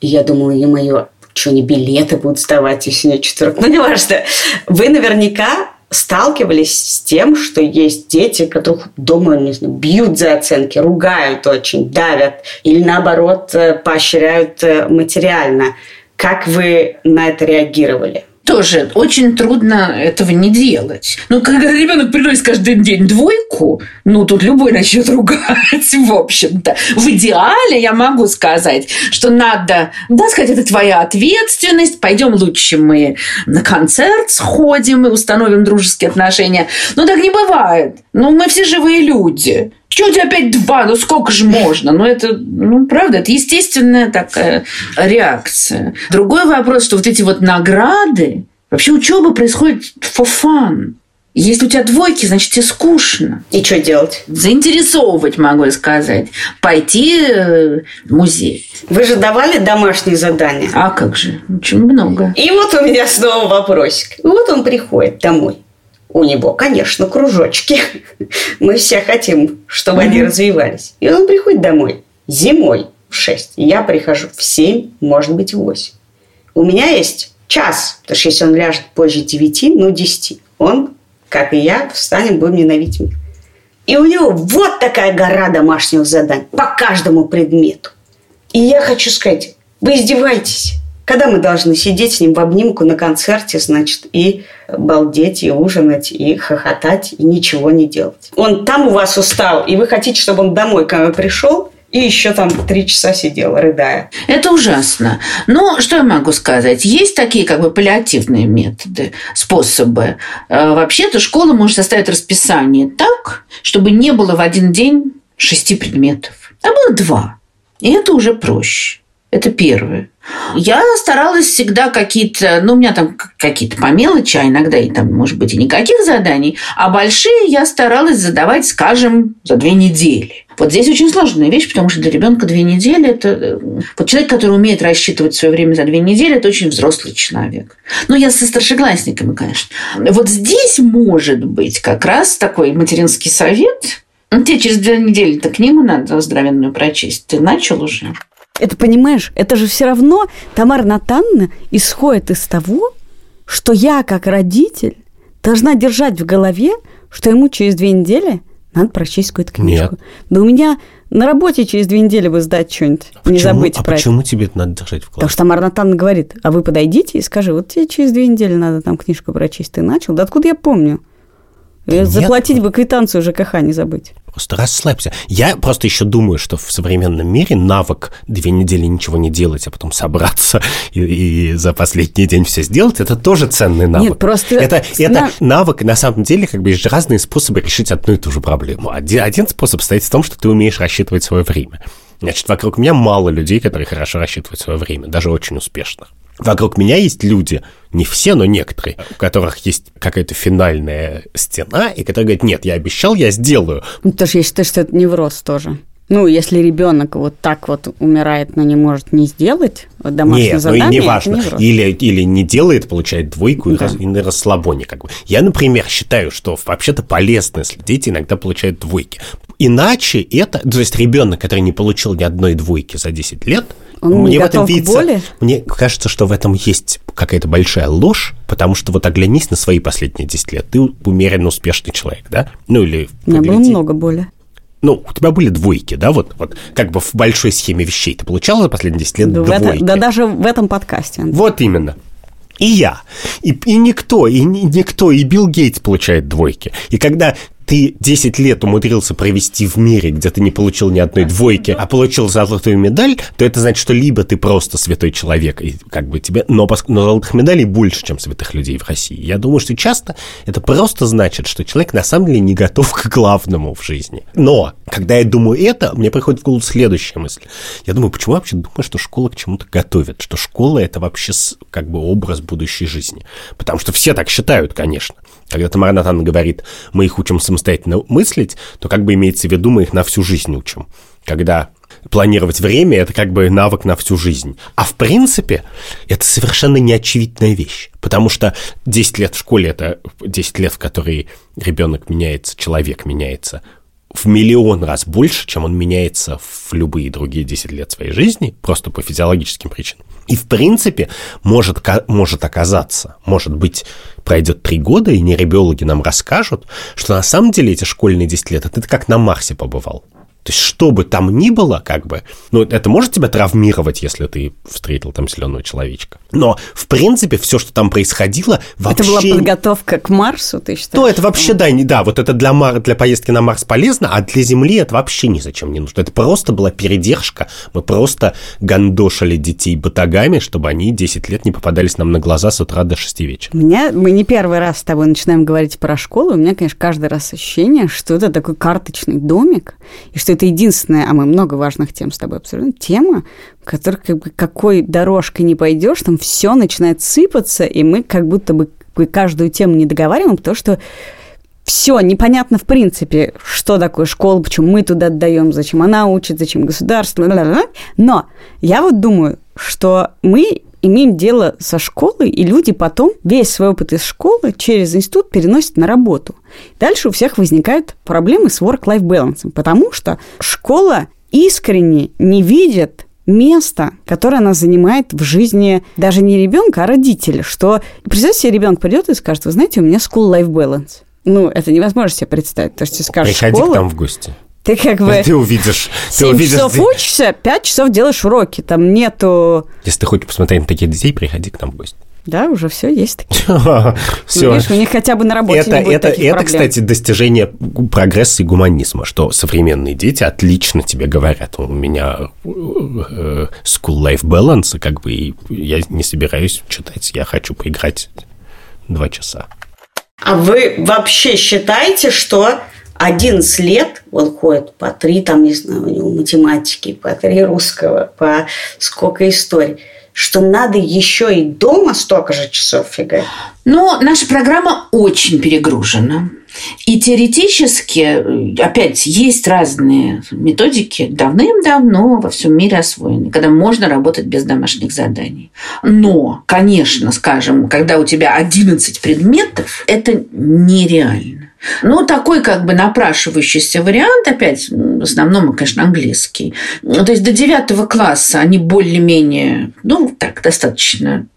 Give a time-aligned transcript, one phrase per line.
[0.02, 3.60] И я думала, е-мое, что не билеты будут сдавать, если не четверок.
[3.60, 4.24] Ну, не важно.
[4.68, 10.78] Вы наверняка сталкивались с тем, что есть дети, которых дома, не знаю, бьют за оценки,
[10.78, 15.76] ругают очень, давят, или наоборот э, поощряют э, материально.
[16.16, 18.26] Как вы на это реагировали?
[18.46, 21.18] Тоже очень трудно этого не делать.
[21.30, 26.76] Ну, когда ребенок приносит каждый день двойку, ну, тут любой начнет ругать, в общем-то.
[26.96, 33.18] В идеале я могу сказать, что надо, да, сказать, это твоя ответственность, пойдем лучше мы
[33.48, 36.68] на концерт сходим и установим дружеские отношения.
[36.96, 37.98] Но так не бывает.
[38.14, 39.72] Ну, мы все живые люди.
[39.90, 40.86] Чего у тебя опять два?
[40.86, 41.92] Ну сколько же можно?
[41.92, 44.66] Ну это, ну правда, это естественная такая
[44.98, 45.94] реакция.
[46.10, 50.96] Другой вопрос, что вот эти вот награды, вообще учеба происходит for fun.
[51.38, 53.44] Если у тебя двойки, значит, тебе скучно.
[53.52, 54.24] И что делать?
[54.28, 56.28] Заинтересовывать, могу сказать.
[56.62, 58.72] Пойти э, в музей.
[58.90, 60.70] Вы же давали домашние задания?
[60.74, 61.42] А как же?
[61.50, 62.34] Очень много.
[62.38, 64.12] И вот у меня снова вопросик.
[64.24, 65.58] Вот он приходит домой
[66.16, 67.78] У него, конечно, кружочки.
[68.62, 70.96] Мы все хотим, чтобы они развивались.
[71.02, 73.56] И он приходит домой зимой в 6.
[73.58, 75.94] Я прихожу в 7, может быть, в 8.
[76.54, 80.92] У меня есть час, потому что если он ляжет позже 9, ну 10, он,
[81.28, 83.16] как и я, встанем, будем ненавидеть меня.
[83.86, 87.90] И у него вот такая гора домашних заданий по каждому предмету.
[88.54, 90.76] И я хочу сказать, вы издеваетесь.
[91.06, 96.12] Когда мы должны сидеть с ним в обнимку на концерте, значит, и балдеть, и ужинать,
[96.12, 98.32] и хохотать, и ничего не делать.
[98.36, 102.00] Он там у вас устал, и вы хотите, чтобы он домой ко мне пришел, и
[102.00, 104.10] еще там три часа сидел, рыдая.
[104.28, 105.22] Это ужасно.
[105.48, 106.84] Но что я могу сказать?
[106.84, 110.18] Есть такие как бы паллиативные методы, способы.
[110.50, 116.54] Э, вообще-то школа может составить расписание так, чтобы не было в один день шести предметов,
[116.64, 117.38] а было два.
[117.80, 119.00] И это уже проще.
[119.32, 120.10] Это первое.
[120.56, 125.14] Я старалась всегда какие-то, ну, у меня там какие-то по мелочи, а иногда и там,
[125.14, 130.46] может быть, и никаких заданий, а большие я старалась задавать, скажем, за две недели.
[130.58, 133.30] Вот здесь очень сложная вещь, потому что для ребенка две недели это...
[133.30, 133.60] Э,
[133.98, 137.78] вот человек, который умеет рассчитывать свое время за две недели, это очень взрослый человек.
[138.08, 139.76] Ну, я со старшеклассниками, конечно.
[139.98, 144.02] Вот здесь может быть как раз такой материнский совет.
[144.32, 147.28] Ну, тебе через две недели-то книгу надо здоровенную прочесть.
[147.28, 148.14] Ты начал уже?
[148.60, 152.94] Это понимаешь, это же все равно Тамара Натановна исходит из того,
[153.46, 154.98] что я как родитель
[155.44, 156.72] должна держать в голове,
[157.10, 158.42] что ему через две недели
[158.74, 159.96] надо прочесть какую-то книжку.
[159.96, 160.02] Нет.
[160.30, 160.78] Да у меня
[161.10, 163.12] на работе через две недели бы сдать что-нибудь.
[163.24, 164.30] А не забыть а про почему это.
[164.30, 165.14] тебе это надо держать в голове?
[165.16, 168.56] Потому что Тамара Натановна говорит, а вы подойдите и скажи, вот тебе через две недели
[168.56, 169.74] надо там книжку прочесть.
[169.74, 170.14] Ты начал?
[170.14, 171.02] Да откуда я помню?
[171.86, 172.64] Заплатить нет.
[172.64, 174.14] бы квитанцию ЖКХ, не забыть.
[174.26, 175.14] Просто расслабься.
[175.28, 179.72] Я просто еще думаю, что в современном мире навык две недели ничего не делать, а
[179.72, 180.62] потом собраться
[180.92, 184.10] и, и за последний день все сделать, это тоже ценный навык.
[184.10, 184.56] Нет, просто...
[184.56, 188.32] Это, это навык, на самом деле, как бы есть разные способы решить одну и ту
[188.32, 188.90] же проблему.
[188.90, 191.82] Один, один способ состоит в том, что ты умеешь рассчитывать свое время.
[192.20, 196.10] Значит, вокруг меня мало людей, которые хорошо рассчитывают свое время, даже очень успешных.
[196.38, 197.62] Вокруг меня есть люди,
[197.94, 202.74] не все, но некоторые, у которых есть какая-то финальная стена, и которые говорят, нет, я
[202.74, 203.84] обещал, я сделаю.
[204.04, 205.78] Ну, тоже я считаю, что это невроз тоже.
[206.08, 210.86] Ну, если ребенок вот так вот умирает, но не может не сделать домашнее Нет, задание,
[210.86, 211.44] ну и не важно.
[211.58, 213.88] Или, или не делает, получает двойку да.
[213.88, 214.86] и, и на расслабоне.
[214.86, 215.10] Как бы.
[215.26, 219.20] Я, например, считаю, что вообще-то полезно, если дети иногда получают двойки.
[219.58, 220.60] Иначе это...
[220.60, 223.66] То есть ребенок, который не получил ни одной двойки за 10 лет,
[224.02, 225.22] Он мне в этом видится, боли?
[225.40, 229.80] Мне кажется, что в этом есть какая-то большая ложь, потому что вот оглянись на свои
[229.80, 230.66] последние 10 лет.
[230.70, 232.50] Ты умеренно успешный человек, да?
[232.68, 233.10] Ну или...
[233.26, 234.28] У меня было много боли
[234.82, 238.24] ну, у тебя были двойки, да, вот, вот как бы в большой схеме вещей ты
[238.24, 239.78] получала за последние 10 лет да, двойки?
[239.78, 241.24] Это, да даже в этом подкасте.
[241.24, 241.96] Вот именно.
[242.60, 243.02] И я.
[243.42, 246.72] И, и никто, и никто, и Билл Гейтс получает двойки.
[246.90, 247.36] И когда
[247.66, 251.86] ты 10 лет умудрился провести в мире, где ты не получил ни одной двойки, а
[251.86, 256.20] получил золотую медаль, то это значит, что либо ты просто святой человек, и как бы
[256.20, 259.20] тебе, но, но золотых медалей больше, чем святых людей в России.
[259.20, 263.08] Я думаю, что часто это просто значит, что человек на самом деле не готов к
[263.08, 264.24] главному в жизни.
[264.34, 267.42] Но, когда я думаю это, мне приходит в голову следующая мысль.
[267.86, 271.34] Я думаю, почему я вообще думаю, что школа к чему-то готовит, что школа это вообще
[271.72, 273.26] как бы образ будущей жизни.
[273.58, 275.16] Потому что все так считают, конечно.
[275.50, 279.70] Когда Тамара Натан говорит, мы их учим самостоятельно мыслить, то как бы имеется в виду,
[279.70, 280.88] мы их на всю жизнь учим.
[281.24, 281.70] Когда
[282.10, 284.58] планировать время– это как бы навык на всю жизнь.
[284.76, 285.64] А в принципе,
[286.08, 287.90] это совершенно неочевидная вещь.
[288.02, 293.62] Потому что 10 лет в школе– это 10 лет, в которые ребенок меняется, человек меняется
[294.16, 298.90] в миллион раз больше, чем он меняется в любые другие 10 лет своей жизни, просто
[298.90, 300.06] по физиологическим причинам.
[300.28, 301.10] И, в принципе,
[301.44, 303.86] может, может оказаться, может быть,
[304.24, 308.66] пройдет три года, и нейробиологи нам расскажут, что на самом деле эти школьные 10 лет,
[308.66, 310.04] это ты как на Марсе побывал.
[310.46, 312.22] То есть, что бы там ни было, как бы,
[312.52, 316.20] ну, это может тебя травмировать, если ты встретил там зеленого человечка.
[316.32, 319.02] Но, в принципе, все, что там происходило, вообще...
[319.02, 321.02] Это была подготовка к Марсу, ты считаешь?
[321.02, 322.80] Ну, это вообще, да, не, да, вот это для, Мар...
[322.80, 326.02] для поездки на Марс полезно, а для Земли это вообще ни зачем не нужно.
[326.02, 327.48] Это просто была передержка.
[327.74, 332.62] Мы просто гандошили детей батагами, чтобы они 10 лет не попадались нам на глаза с
[332.62, 333.52] утра до 6 вечера.
[333.52, 336.78] У меня, мы не первый раз с тобой начинаем говорить про школу, у меня, конечно,
[336.78, 339.74] каждый раз ощущение, что это такой карточный домик,
[340.14, 343.24] и что это единственная, а мы много важных тем с тобой обсуждаем, тема,
[343.64, 348.54] которой как бы какой дорожкой не пойдешь, там все начинает сыпаться, и мы как будто
[348.54, 348.70] бы
[349.12, 350.80] каждую тему не договариваем, потому что
[351.64, 356.66] все непонятно в принципе, что такое школа, почему мы туда отдаем, зачем она учит, зачем
[356.66, 357.26] государство,
[357.98, 358.26] но
[358.62, 363.94] я вот думаю, что мы имеем дело со школой, и люди потом весь свой опыт
[363.94, 366.36] из школы через институт переносят на работу.
[366.80, 373.92] Дальше у всех возникают проблемы с work-life balance, потому что школа искренне не видит место,
[374.06, 377.44] которое она занимает в жизни даже не ребенка, а родителя.
[377.44, 381.02] Что, представьте себе, ребенок придет и скажет, вы знаете, у меня school life balance.
[381.26, 382.76] Ну, это невозможно себе представить.
[382.76, 384.34] То есть ты скажешь, Приходи школа, к нам в гости.
[384.66, 385.90] Ты как бы Ты увидишь.
[386.10, 386.54] Ты 7 увидишь.
[386.54, 388.62] часов учишься, 5 часов делаешь уроки.
[388.62, 389.70] Там нету...
[389.84, 391.96] Если ты хочешь посмотреть на таких детей, приходи к нам в гости.
[392.26, 393.46] Да, уже все есть такие.
[394.26, 394.48] Все.
[394.48, 396.48] Ну, видишь, у них хотя бы на работе Это, не будет это, таких это проблем.
[396.48, 397.52] кстати, достижение
[397.92, 401.60] прогресса и гуманизма, что современные дети отлично тебе говорят.
[401.60, 402.48] У меня э,
[403.64, 408.10] school life balance, как бы, и я не собираюсь читать, я хочу поиграть
[408.88, 409.46] два часа.
[410.24, 412.60] А вы вообще считаете, что
[412.96, 418.12] 11 лет он ходит по три, там, не знаю, у него математики, по три русского,
[418.18, 418.48] по
[418.80, 419.78] сколько историй,
[420.14, 423.26] что надо еще и дома столько же часов фигать?
[423.66, 426.30] Но наша программа очень перегружена.
[426.86, 434.46] И теоретически, опять, есть разные методики, давным-давно во всем мире освоены, когда можно работать без
[434.46, 435.52] домашних заданий.
[435.84, 441.45] Но, конечно, скажем, когда у тебя 11 предметов, это нереально.
[441.84, 446.54] Ну, такой как бы напрашивающийся вариант, опять, в основном, конечно, английский.
[446.82, 451.28] Ну, То есть до девятого класса они более-менее, ну, так, достаточно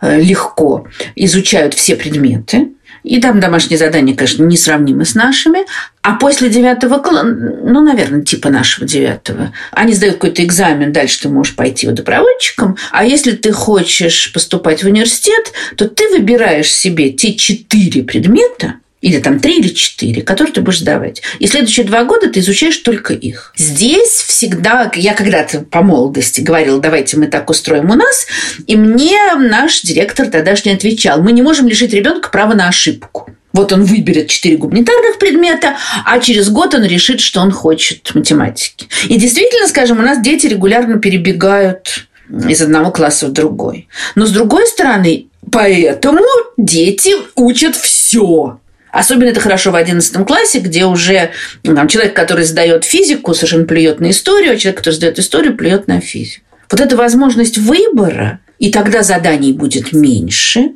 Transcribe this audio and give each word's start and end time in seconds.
э, 0.00 0.20
легко 0.20 0.86
изучают 1.14 1.74
все 1.74 1.96
предметы. 1.96 2.68
И 3.04 3.20
там 3.20 3.40
домашние 3.40 3.78
задания, 3.78 4.14
конечно, 4.14 4.44
несравнимы 4.44 5.04
с 5.04 5.14
нашими. 5.14 5.60
А 6.02 6.14
после 6.14 6.50
девятого 6.50 6.98
класса, 6.98 7.24
ну, 7.24 7.82
наверное, 7.82 8.22
типа 8.22 8.50
нашего 8.50 8.86
девятого, 8.86 9.52
они 9.72 9.94
сдают 9.94 10.16
какой-то 10.16 10.44
экзамен, 10.44 10.92
дальше 10.92 11.22
ты 11.22 11.28
можешь 11.28 11.56
пойти 11.56 11.86
водопроводчиком. 11.86 12.76
А 12.90 13.04
если 13.04 13.32
ты 13.32 13.52
хочешь 13.52 14.32
поступать 14.32 14.82
в 14.82 14.86
университет, 14.86 15.52
то 15.76 15.88
ты 15.88 16.08
выбираешь 16.10 16.70
себе 16.70 17.10
те 17.10 17.34
четыре 17.34 18.02
предмета, 18.02 18.74
или 19.00 19.18
там 19.18 19.38
три 19.40 19.58
или 19.58 19.68
четыре, 19.68 20.22
которые 20.22 20.52
ты 20.52 20.60
будешь 20.60 20.80
сдавать. 20.80 21.22
И 21.38 21.46
следующие 21.46 21.86
два 21.86 22.04
года 22.04 22.28
ты 22.28 22.40
изучаешь 22.40 22.76
только 22.78 23.14
их. 23.14 23.52
Здесь 23.56 24.10
всегда, 24.10 24.90
я 24.94 25.14
когда-то 25.14 25.60
по 25.60 25.82
молодости 25.82 26.40
говорила, 26.40 26.80
давайте 26.80 27.16
мы 27.16 27.26
так 27.26 27.48
устроим 27.50 27.90
у 27.90 27.94
нас, 27.94 28.26
и 28.66 28.76
мне 28.76 29.18
наш 29.36 29.82
директор 29.82 30.26
тогдашний 30.26 30.72
отвечал, 30.72 31.22
мы 31.22 31.32
не 31.32 31.42
можем 31.42 31.68
лишить 31.68 31.92
ребенка 31.92 32.30
права 32.30 32.54
на 32.54 32.68
ошибку. 32.68 33.30
Вот 33.52 33.72
он 33.72 33.84
выберет 33.84 34.28
четыре 34.28 34.56
гуманитарных 34.56 35.18
предмета, 35.18 35.76
а 36.04 36.18
через 36.20 36.50
год 36.50 36.74
он 36.74 36.84
решит, 36.84 37.20
что 37.20 37.40
он 37.40 37.50
хочет 37.50 38.14
математики. 38.14 38.88
И 39.08 39.16
действительно, 39.16 39.66
скажем, 39.68 39.98
у 39.98 40.02
нас 40.02 40.20
дети 40.20 40.46
регулярно 40.46 40.98
перебегают 40.98 42.06
из 42.48 42.60
одного 42.60 42.90
класса 42.90 43.26
в 43.26 43.32
другой. 43.32 43.88
Но 44.14 44.26
с 44.26 44.30
другой 44.30 44.66
стороны, 44.66 45.28
поэтому 45.50 46.20
дети 46.56 47.14
учат 47.36 47.74
все. 47.74 48.60
Особенно 48.98 49.28
это 49.28 49.38
хорошо 49.38 49.70
в 49.70 49.76
11 49.76 50.26
классе, 50.26 50.58
где 50.58 50.84
уже 50.84 51.30
там, 51.62 51.86
человек, 51.86 52.16
который 52.16 52.44
сдает 52.44 52.82
физику, 52.82 53.32
совершенно 53.32 53.64
плюет 53.64 54.00
на 54.00 54.10
историю, 54.10 54.54
а 54.54 54.56
человек, 54.56 54.78
который 54.78 54.94
сдает 54.94 55.20
историю, 55.20 55.56
плюет 55.56 55.86
на 55.86 56.00
физику. 56.00 56.44
Вот 56.68 56.80
эта 56.80 56.96
возможность 56.96 57.58
выбора, 57.58 58.40
и 58.58 58.72
тогда 58.72 59.04
заданий 59.04 59.52
будет 59.52 59.92
меньше, 59.92 60.72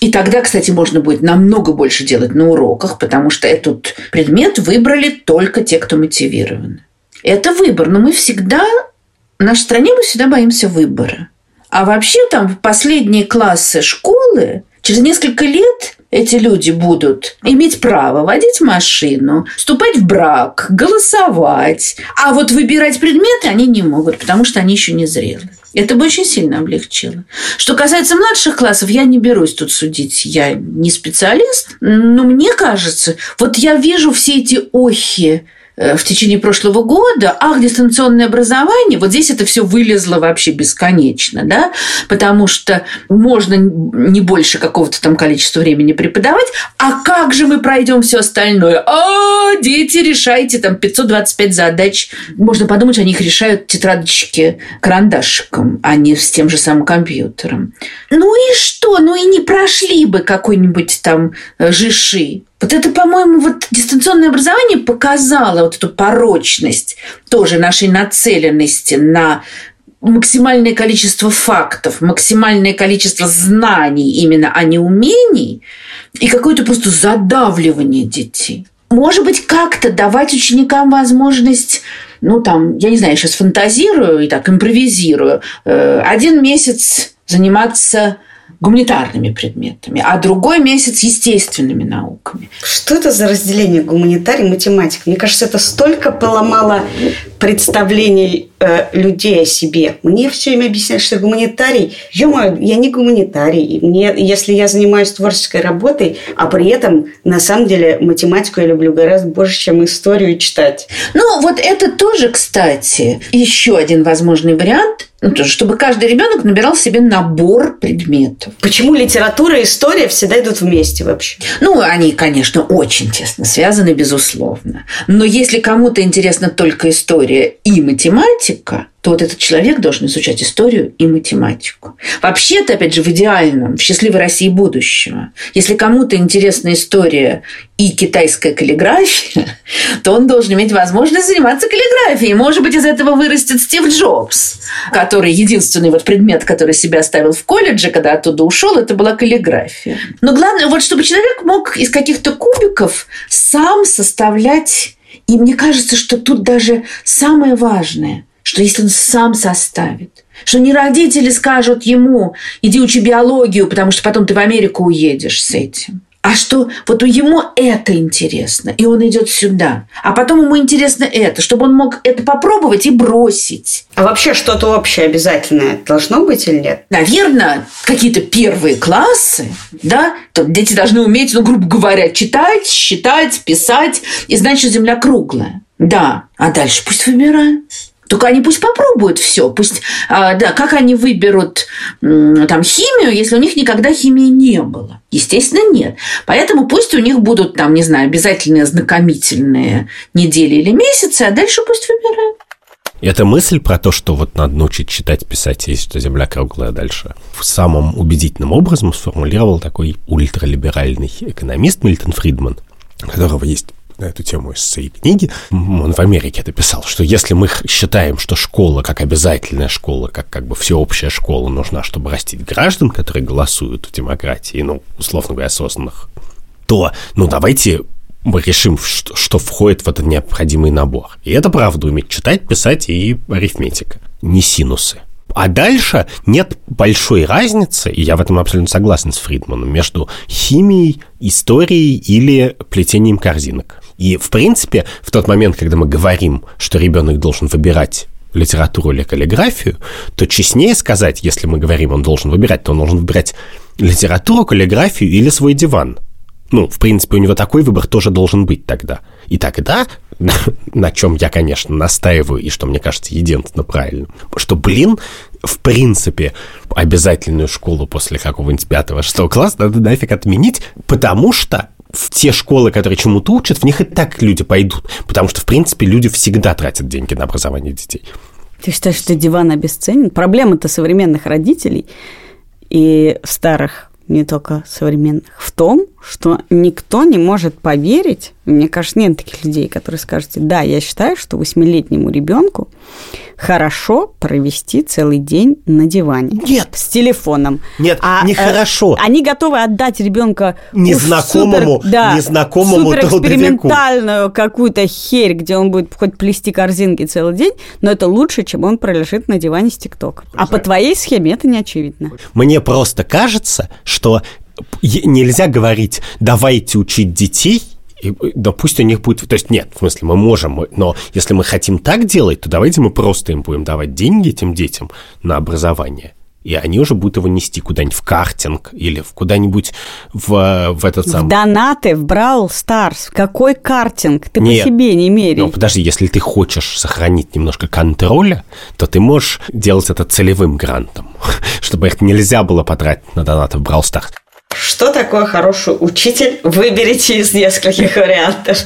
и 0.00 0.12
тогда, 0.12 0.42
кстати, 0.42 0.70
можно 0.70 1.00
будет 1.00 1.22
намного 1.22 1.72
больше 1.72 2.04
делать 2.04 2.34
на 2.34 2.50
уроках, 2.50 2.98
потому 2.98 3.30
что 3.30 3.48
этот 3.48 3.94
предмет 4.10 4.58
выбрали 4.58 5.08
только 5.08 5.64
те, 5.64 5.78
кто 5.78 5.96
мотивированы. 5.96 6.84
Это 7.22 7.54
выбор, 7.54 7.88
но 7.88 8.00
мы 8.00 8.12
всегда, 8.12 8.66
в 9.38 9.42
нашей 9.42 9.62
стране 9.62 9.94
мы 9.96 10.02
всегда 10.02 10.26
боимся 10.26 10.68
выбора. 10.68 11.30
А 11.70 11.86
вообще 11.86 12.18
там 12.30 12.48
в 12.48 12.58
последние 12.58 13.24
классы 13.24 13.80
школы 13.80 14.64
через 14.82 15.00
несколько 15.00 15.44
лет 15.44 15.96
эти 16.10 16.36
люди 16.36 16.70
будут 16.70 17.36
иметь 17.42 17.80
право 17.80 18.24
водить 18.24 18.60
машину, 18.60 19.46
вступать 19.56 19.96
в 19.96 20.04
брак, 20.04 20.66
голосовать. 20.68 21.96
А 22.22 22.34
вот 22.34 22.50
выбирать 22.50 23.00
предметы 23.00 23.48
они 23.48 23.66
не 23.66 23.82
могут, 23.82 24.18
потому 24.18 24.44
что 24.44 24.60
они 24.60 24.74
еще 24.74 24.92
не 24.92 25.06
зрелы. 25.06 25.48
Это 25.74 25.94
бы 25.94 26.04
очень 26.04 26.26
сильно 26.26 26.58
облегчило. 26.58 27.24
Что 27.56 27.74
касается 27.74 28.16
младших 28.16 28.56
классов, 28.56 28.90
я 28.90 29.04
не 29.04 29.18
берусь 29.18 29.54
тут 29.54 29.72
судить. 29.72 30.26
Я 30.26 30.52
не 30.52 30.90
специалист, 30.90 31.76
но 31.80 32.24
мне 32.24 32.52
кажется, 32.52 33.16
вот 33.38 33.56
я 33.56 33.76
вижу 33.76 34.12
все 34.12 34.40
эти 34.40 34.68
охи 34.72 35.44
в 35.76 36.04
течение 36.04 36.38
прошлого 36.38 36.82
года, 36.82 37.36
ах, 37.40 37.60
дистанционное 37.60 38.26
образование, 38.26 38.98
вот 38.98 39.10
здесь 39.10 39.30
это 39.30 39.44
все 39.44 39.64
вылезло 39.64 40.18
вообще 40.18 40.52
бесконечно, 40.52 41.42
да, 41.44 41.72
потому 42.08 42.46
что 42.46 42.84
можно 43.08 43.54
не 43.54 44.20
больше 44.20 44.58
какого-то 44.58 45.00
там 45.00 45.16
количества 45.16 45.60
времени 45.60 45.92
преподавать, 45.92 46.46
а 46.78 47.02
как 47.02 47.32
же 47.32 47.46
мы 47.46 47.60
пройдем 47.60 48.02
все 48.02 48.18
остальное? 48.18 48.82
А, 48.86 49.56
дети, 49.60 49.98
решайте 49.98 50.58
там 50.58 50.76
525 50.76 51.54
задач. 51.54 52.10
Можно 52.36 52.66
подумать, 52.66 52.98
они 52.98 53.12
их 53.12 53.20
решают 53.20 53.66
тетрадочки 53.66 54.58
карандашиком, 54.80 55.80
а 55.82 55.96
не 55.96 56.16
с 56.16 56.30
тем 56.30 56.48
же 56.48 56.58
самым 56.58 56.84
компьютером. 56.84 57.74
Ну 58.10 58.34
и 58.34 58.54
что? 58.54 58.81
Ну 58.84 59.14
и 59.14 59.26
не 59.26 59.40
прошли 59.40 60.06
бы 60.06 60.20
какой-нибудь 60.20 61.00
там 61.02 61.32
э, 61.58 61.72
жиши. 61.72 62.42
Вот 62.60 62.72
это, 62.72 62.90
по-моему, 62.90 63.40
вот 63.40 63.66
дистанционное 63.70 64.28
образование 64.28 64.78
показало 64.78 65.64
вот 65.64 65.76
эту 65.76 65.88
порочность 65.88 66.96
тоже 67.28 67.58
нашей 67.58 67.88
нацеленности 67.88 68.94
на 68.94 69.42
максимальное 70.00 70.74
количество 70.74 71.30
фактов, 71.30 72.00
максимальное 72.00 72.74
количество 72.74 73.26
знаний 73.26 74.10
именно, 74.22 74.52
а 74.54 74.64
не 74.64 74.78
умений, 74.78 75.62
и 76.18 76.28
какое-то 76.28 76.64
просто 76.64 76.90
задавливание 76.90 78.04
детей. 78.04 78.66
Может 78.90 79.24
быть, 79.24 79.46
как-то 79.46 79.90
давать 79.90 80.34
ученикам 80.34 80.90
возможность 80.90 81.82
ну, 82.22 82.40
там, 82.40 82.78
я 82.78 82.88
не 82.88 82.96
знаю, 82.96 83.16
сейчас 83.16 83.34
фантазирую 83.34 84.20
и 84.20 84.28
так 84.28 84.48
импровизирую, 84.48 85.42
э, 85.64 86.02
один 86.06 86.40
месяц 86.40 87.14
заниматься 87.26 88.18
гуманитарными 88.62 89.30
предметами, 89.30 90.00
а 90.06 90.16
другой 90.18 90.60
месяц 90.60 91.00
естественными 91.00 91.82
науками. 91.82 92.48
Что 92.62 92.94
это 92.94 93.10
за 93.10 93.26
разделение 93.26 93.82
гуманитарий 93.82 94.46
и 94.46 94.50
математик? 94.50 95.06
Мне 95.06 95.16
кажется, 95.16 95.46
это 95.46 95.58
столько 95.58 96.12
поломало 96.12 96.82
представлений 97.42 98.52
э, 98.60 98.86
людей 98.92 99.42
о 99.42 99.44
себе. 99.44 99.96
Мне 100.04 100.30
все 100.30 100.50
время 100.50 100.66
объясняют, 100.66 101.02
что 101.02 101.16
гуманитарий, 101.16 101.96
ё 102.12 102.30
я 102.60 102.76
не 102.76 102.88
гуманитарий. 102.88 103.64
И 103.64 103.84
Мне, 103.84 104.14
если 104.16 104.52
я 104.52 104.68
занимаюсь 104.68 105.10
творческой 105.10 105.60
работой, 105.60 106.18
а 106.36 106.46
при 106.46 106.68
этом, 106.68 107.06
на 107.24 107.40
самом 107.40 107.66
деле, 107.66 107.98
математику 108.00 108.60
я 108.60 108.68
люблю 108.68 108.92
гораздо 108.92 109.28
больше, 109.28 109.58
чем 109.58 109.84
историю 109.84 110.38
читать. 110.38 110.86
Ну, 111.14 111.40
вот 111.42 111.58
это 111.58 111.90
тоже, 111.90 112.28
кстати, 112.28 113.20
еще 113.32 113.76
один 113.76 114.04
возможный 114.04 114.54
вариант, 114.54 115.08
ну, 115.22 115.44
чтобы 115.44 115.76
каждый 115.76 116.08
ребенок 116.08 116.42
набирал 116.42 116.74
себе 116.74 117.00
набор 117.00 117.78
предметов. 117.78 118.54
Почему 118.60 118.92
литература 118.94 119.60
и 119.60 119.62
история 119.62 120.08
всегда 120.08 120.40
идут 120.40 120.60
вместе 120.60 121.04
вообще? 121.04 121.38
Ну, 121.60 121.80
они, 121.80 122.10
конечно, 122.10 122.62
очень 122.62 123.10
тесно 123.10 123.44
связаны, 123.44 123.94
безусловно. 123.94 124.84
Но 125.06 125.24
если 125.24 125.60
кому-то 125.60 126.02
интересна 126.02 126.50
только 126.50 126.90
история 126.90 127.31
и 127.32 127.80
математика, 127.80 128.12
математика, 128.12 128.86
то 129.00 129.10
вот 129.10 129.22
этот 129.22 129.38
человек 129.38 129.80
должен 129.80 130.06
изучать 130.06 130.42
историю 130.42 130.94
и 130.96 131.06
математику. 131.06 131.96
Вообще-то, 132.22 132.74
опять 132.74 132.94
же, 132.94 133.02
в 133.02 133.08
идеальном, 133.08 133.76
в 133.76 133.82
счастливой 133.82 134.20
России 134.20 134.48
будущего, 134.48 135.32
если 135.54 135.74
кому-то 135.74 136.14
интересна 136.16 136.72
история 136.72 137.42
и 137.76 137.90
китайская 137.90 138.54
каллиграфия, 138.54 139.58
то 140.04 140.12
он 140.12 140.28
должен 140.28 140.52
иметь 140.54 140.70
возможность 140.70 141.26
заниматься 141.26 141.68
каллиграфией. 141.68 142.34
Может 142.34 142.62
быть, 142.62 142.74
из 142.76 142.84
этого 142.84 143.16
вырастет 143.16 143.60
Стив 143.60 143.88
Джобс, 143.88 144.60
который 144.92 145.32
единственный 145.32 145.90
вот 145.90 146.04
предмет, 146.04 146.44
который 146.44 146.74
себя 146.74 147.00
оставил 147.00 147.32
в 147.32 147.44
колледже, 147.44 147.90
когда 147.90 148.12
оттуда 148.12 148.44
ушел, 148.44 148.76
это 148.76 148.94
была 148.94 149.16
каллиграфия. 149.16 149.98
Но 150.20 150.32
главное, 150.32 150.68
вот 150.68 150.82
чтобы 150.82 151.02
человек 151.02 151.42
мог 151.44 151.76
из 151.76 151.90
каких-то 151.90 152.32
кубиков 152.32 153.08
сам 153.28 153.84
составлять 153.84 154.96
и 155.32 155.38
мне 155.38 155.54
кажется, 155.54 155.96
что 155.96 156.18
тут 156.18 156.42
даже 156.42 156.84
самое 157.04 157.54
важное, 157.54 158.26
что 158.42 158.60
если 158.60 158.82
он 158.82 158.90
сам 158.90 159.32
составит, 159.32 160.26
что 160.44 160.58
не 160.58 160.74
родители 160.74 161.30
скажут 161.30 161.84
ему, 161.84 162.34
иди 162.60 162.80
учи 162.80 163.00
биологию, 163.00 163.66
потому 163.66 163.92
что 163.92 164.02
потом 164.02 164.26
ты 164.26 164.34
в 164.34 164.38
Америку 164.38 164.84
уедешь 164.84 165.42
с 165.42 165.54
этим 165.54 166.02
а 166.22 166.34
что 166.36 166.70
вот 166.86 167.02
ему 167.02 167.42
это 167.56 167.94
интересно, 167.94 168.70
и 168.70 168.86
он 168.86 169.04
идет 169.06 169.28
сюда. 169.28 169.86
А 170.04 170.12
потом 170.12 170.42
ему 170.42 170.56
интересно 170.56 171.02
это, 171.04 171.42
чтобы 171.42 171.64
он 171.64 171.74
мог 171.74 171.98
это 172.04 172.22
попробовать 172.22 172.86
и 172.86 172.90
бросить. 172.90 173.86
А 173.96 174.04
вообще 174.04 174.32
что-то 174.32 174.76
общее 174.76 175.06
обязательное 175.06 175.80
должно 175.84 176.24
быть 176.24 176.46
или 176.46 176.60
нет? 176.60 176.84
Наверное, 176.90 177.66
какие-то 177.84 178.20
первые 178.20 178.76
классы, 178.76 179.48
да, 179.82 180.14
то 180.32 180.44
дети 180.44 180.74
должны 180.74 181.02
уметь, 181.02 181.34
ну, 181.34 181.42
грубо 181.42 181.66
говоря, 181.66 182.10
читать, 182.10 182.66
считать, 182.66 183.40
писать 183.40 184.00
и 184.28 184.36
знать, 184.36 184.60
что 184.60 184.68
Земля 184.68 184.96
круглая. 184.96 185.62
Да, 185.78 186.24
а 186.36 186.52
дальше 186.52 186.82
пусть 186.86 187.06
выбирают. 187.08 187.64
Только 188.12 188.26
они 188.26 188.42
пусть 188.42 188.60
попробуют 188.60 189.18
все, 189.18 189.48
пусть, 189.48 189.80
а, 190.10 190.34
да, 190.34 190.52
как 190.52 190.74
они 190.74 190.94
выберут 190.94 191.66
там 192.02 192.62
химию, 192.62 193.10
если 193.10 193.36
у 193.36 193.38
них 193.38 193.56
никогда 193.56 193.90
химии 193.90 194.28
не 194.28 194.60
было? 194.60 195.00
Естественно, 195.10 195.72
нет. 195.72 195.96
Поэтому 196.26 196.68
пусть 196.68 196.92
у 196.92 196.98
них 196.98 197.20
будут 197.20 197.54
там, 197.54 197.72
не 197.72 197.82
знаю, 197.82 198.08
обязательные 198.08 198.64
ознакомительные 198.64 199.88
недели 200.12 200.56
или 200.56 200.72
месяцы, 200.72 201.22
а 201.22 201.30
дальше 201.30 201.62
пусть 201.66 201.88
выбирают. 201.88 202.36
Эта 203.00 203.24
мысль 203.24 203.60
про 203.60 203.78
то, 203.78 203.90
что 203.90 204.14
вот 204.14 204.34
надо 204.34 204.56
научить 204.56 204.90
читать, 204.90 205.26
писать, 205.26 205.66
есть 205.68 205.84
что 205.84 205.98
Земля 205.98 206.26
круглая 206.26 206.70
дальше, 206.70 207.14
в 207.32 207.46
самым 207.46 207.98
убедительным 207.98 208.52
образом 208.52 208.92
сформулировал 208.92 209.58
такой 209.58 209.96
ультралиберальный 210.06 211.10
экономист 211.20 211.82
Мильтон 211.82 212.12
Фридман, 212.12 212.58
у 213.04 213.08
которого 213.08 213.42
есть 213.46 213.68
на 214.02 214.08
эту 214.08 214.22
тему 214.22 214.52
из 214.52 214.64
своей 214.64 214.90
книги. 214.90 215.30
Он 215.50 215.92
в 215.92 215.98
Америке 215.98 216.40
это 216.40 216.52
писал, 216.52 216.82
что 216.84 217.02
если 217.02 217.34
мы 217.34 217.48
считаем, 217.66 218.18
что 218.18 218.36
школа 218.36 218.82
как 218.82 219.00
обязательная 219.00 219.68
школа, 219.68 220.08
как 220.08 220.28
как 220.28 220.46
бы 220.46 220.54
всеобщая 220.54 221.10
школа 221.10 221.48
нужна, 221.48 221.82
чтобы 221.82 222.10
растить 222.10 222.44
граждан, 222.44 222.90
которые 222.90 223.24
голосуют 223.24 223.86
в 223.86 223.92
демократии, 223.92 224.62
ну, 224.62 224.82
условно 224.98 225.30
говоря, 225.30 225.46
осознанных, 225.46 226.08
то, 226.66 226.92
ну, 227.14 227.28
давайте 227.28 227.80
мы 228.24 228.40
решим, 228.40 228.78
что, 228.78 229.14
что 229.16 229.38
входит 229.38 229.82
в 229.82 229.88
этот 229.88 230.06
необходимый 230.06 230.70
набор. 230.70 231.18
И 231.24 231.32
это 231.32 231.50
правда 231.50 231.88
уметь 231.88 232.08
читать, 232.08 232.46
писать 232.46 232.88
и 232.88 233.18
арифметика, 233.28 233.98
не 234.20 234.40
синусы. 234.40 235.00
А 235.34 235.48
дальше 235.48 236.06
нет 236.26 236.58
большой 236.66 237.24
разницы, 237.24 237.90
и 237.90 238.02
я 238.02 238.16
в 238.16 238.20
этом 238.20 238.38
абсолютно 238.38 238.68
согласен 238.68 239.12
с 239.12 239.18
Фридманом, 239.18 239.72
между 239.72 240.08
химией, 240.28 241.00
историей 241.20 241.96
или 241.96 242.56
плетением 242.70 243.18
корзинок. 243.18 243.81
И, 243.98 244.16
в 244.16 244.30
принципе, 244.30 244.84
в 245.02 245.10
тот 245.10 245.28
момент, 245.28 245.56
когда 245.56 245.76
мы 245.76 245.86
говорим, 245.86 246.44
что 246.58 246.78
ребенок 246.78 247.18
должен 247.18 247.48
выбирать 247.48 248.08
литературу 248.34 248.92
или 248.92 249.02
каллиграфию, 249.02 249.76
то 250.14 250.26
честнее 250.26 250.74
сказать, 250.74 251.22
если 251.22 251.46
мы 251.46 251.58
говорим, 251.58 251.92
он 251.92 252.02
должен 252.02 252.30
выбирать, 252.30 252.64
то 252.64 252.72
он 252.72 252.78
должен 252.78 252.98
выбирать 252.98 253.34
литературу, 253.78 254.44
каллиграфию 254.44 255.10
или 255.10 255.28
свой 255.28 255.54
диван. 255.54 255.98
Ну, 256.50 256.68
в 256.68 256.78
принципе, 256.78 257.16
у 257.16 257.18
него 257.18 257.34
такой 257.34 257.62
выбор 257.62 257.86
тоже 257.86 258.10
должен 258.10 258.44
быть 258.44 258.66
тогда. 258.66 259.00
И 259.26 259.38
тогда, 259.38 259.86
на 260.74 260.90
чем 260.90 261.14
я, 261.14 261.30
конечно, 261.30 261.74
настаиваю, 261.74 262.42
и 262.42 262.50
что 262.50 262.66
мне 262.66 262.78
кажется 262.78 263.14
единственно 263.14 263.64
правильным, 263.64 264.12
что, 264.36 264.54
блин, 264.54 264.98
в 265.42 265.58
принципе, 265.58 266.34
обязательную 266.74 267.48
школу 267.48 267.86
после 267.86 268.18
какого-нибудь 268.18 268.68
пятого-шестого 268.68 269.28
класса 269.28 269.56
надо 269.60 269.80
нафиг 269.80 270.12
отменить, 270.12 270.62
потому 270.86 271.32
что 271.32 271.70
в 271.92 272.10
те 272.10 272.32
школы, 272.32 272.70
которые 272.70 272.96
чему-то 272.96 273.32
учат, 273.32 273.58
в 273.58 273.64
них 273.64 273.80
и 273.80 273.84
так 273.84 274.20
люди 274.22 274.44
пойдут. 274.44 274.84
Потому 275.06 275.28
что, 275.28 275.40
в 275.40 275.44
принципе, 275.44 275.86
люди 275.86 276.08
всегда 276.08 276.54
тратят 276.54 276.88
деньги 276.88 277.14
на 277.14 277.24
образование 277.24 277.72
детей. 277.72 278.02
Ты 278.62 278.70
считаешь, 278.70 278.96
что 278.96 279.14
диван 279.14 279.50
обесценен? 279.50 280.10
Проблема-то 280.10 280.68
современных 280.68 281.26
родителей 281.26 281.86
и 282.70 283.18
старых 283.24 283.90
не 284.08 284.24
только 284.24 284.64
современных, 284.66 285.40
в 285.40 285.50
том, 285.52 285.86
что 286.02 286.40
никто 286.50 287.04
не 287.04 287.18
может 287.18 287.58
поверить, 287.58 288.32
мне 288.44 288.68
кажется, 288.68 288.98
нет 288.98 289.16
таких 289.16 289.44
людей, 289.44 289.68
которые 289.68 289.98
скажут, 289.98 290.30
да, 290.34 290.60
я 290.62 290.80
считаю, 290.80 291.16
что 291.16 291.36
восьмилетнему 291.36 292.10
ребенку 292.10 292.68
хорошо 293.42 294.14
провести 294.20 294.82
целый 294.82 295.18
день 295.18 295.56
на 295.66 295.86
диване. 295.86 296.40
Нет. 296.46 296.68
С 296.72 296.88
телефоном. 296.88 297.60
Нет, 297.80 297.98
а, 298.00 298.24
нехорошо. 298.24 298.94
Э, 298.94 299.04
они 299.04 299.22
готовы 299.22 299.60
отдать 299.60 299.98
ребенка 299.98 300.56
незнакомому, 300.72 301.80
супер, 301.80 301.90
да, 301.90 302.14
незнакомому 302.14 302.94
экспериментальную 302.94 304.30
какую-то 304.30 304.86
херь, 304.86 305.32
где 305.32 305.56
он 305.56 305.72
будет 305.72 305.92
хоть 305.92 306.16
плести 306.16 306.52
корзинки 306.52 307.04
целый 307.04 307.34
день, 307.34 307.52
но 307.80 307.90
это 307.90 308.06
лучше, 308.06 308.44
чем 308.44 308.62
он 308.62 308.78
пролежит 308.78 309.26
на 309.26 309.38
диване 309.38 309.70
с 309.70 309.76
ТикТок. 309.76 310.24
А 310.34 310.46
по 310.46 310.58
твоей 310.58 310.94
схеме 310.94 311.32
это 311.32 311.48
не 311.48 311.58
очевидно. 311.58 312.12
Мне 312.34 312.60
просто 312.60 313.02
кажется, 313.02 313.68
что 313.82 314.22
нельзя 314.82 315.48
говорить, 315.48 316.00
давайте 316.20 316.78
учить 316.78 317.12
детей, 317.12 317.60
и, 318.02 318.12
да 318.34 318.52
пусть 318.52 318.80
у 318.80 318.82
них 318.82 319.00
будет... 319.00 319.26
То 319.28 319.34
есть 319.34 319.48
нет, 319.48 319.70
в 319.74 319.78
смысле, 319.78 320.08
мы 320.08 320.16
можем, 320.16 320.66
но 320.76 320.96
если 321.14 321.34
мы 321.34 321.44
хотим 321.44 321.78
так 321.78 322.04
делать, 322.04 322.40
то 322.40 322.50
давайте 322.50 322.80
мы 322.80 322.90
просто 322.90 323.32
им 323.32 323.42
будем 323.42 323.64
давать 323.64 323.94
деньги 323.94 324.30
этим 324.30 324.54
детям 324.54 324.90
на 325.22 325.36
образование. 325.36 326.14
И 326.42 326.56
они 326.56 326.80
уже 326.80 326.94
будут 326.94 327.18
его 327.18 327.28
нести 327.28 327.60
куда-нибудь 327.60 327.94
в 327.94 328.02
картинг 328.02 328.70
или 328.72 329.00
в 329.00 329.12
куда-нибудь 329.12 329.72
в, 330.12 330.72
в 330.72 330.84
этот 330.84 331.06
самый... 331.06 331.26
В 331.26 331.28
донаты, 331.28 331.94
в 331.94 332.04
Brawl 332.04 332.48
Stars. 332.48 333.10
Какой 333.12 333.54
картинг? 333.54 334.28
Ты 334.28 334.40
Нет. 334.40 334.64
по 334.64 334.68
себе 334.68 334.94
не 334.96 335.08
меряй. 335.08 335.44
Ну, 335.44 335.50
подожди, 335.50 335.80
если 335.80 336.08
ты 336.08 336.18
хочешь 336.18 336.78
сохранить 336.78 337.36
немножко 337.36 337.68
контроля, 337.68 338.44
то 338.76 338.88
ты 338.88 338.98
можешь 338.98 339.40
делать 339.52 339.88
это 339.90 340.04
целевым 340.04 340.56
грантом, 340.56 341.10
чтобы 341.60 341.86
их 341.86 342.00
нельзя 342.00 342.42
было 342.42 342.64
потратить 342.64 343.14
на 343.14 343.22
донаты 343.22 343.58
в 343.58 343.62
Brawl 343.62 343.82
Stars. 343.82 344.10
Что 344.54 344.92
такое 344.92 345.24
хороший 345.24 345.76
учитель? 345.78 346.40
Выберите 346.42 347.18
из 347.18 347.32
нескольких 347.34 347.96
вариантов. 347.96 348.58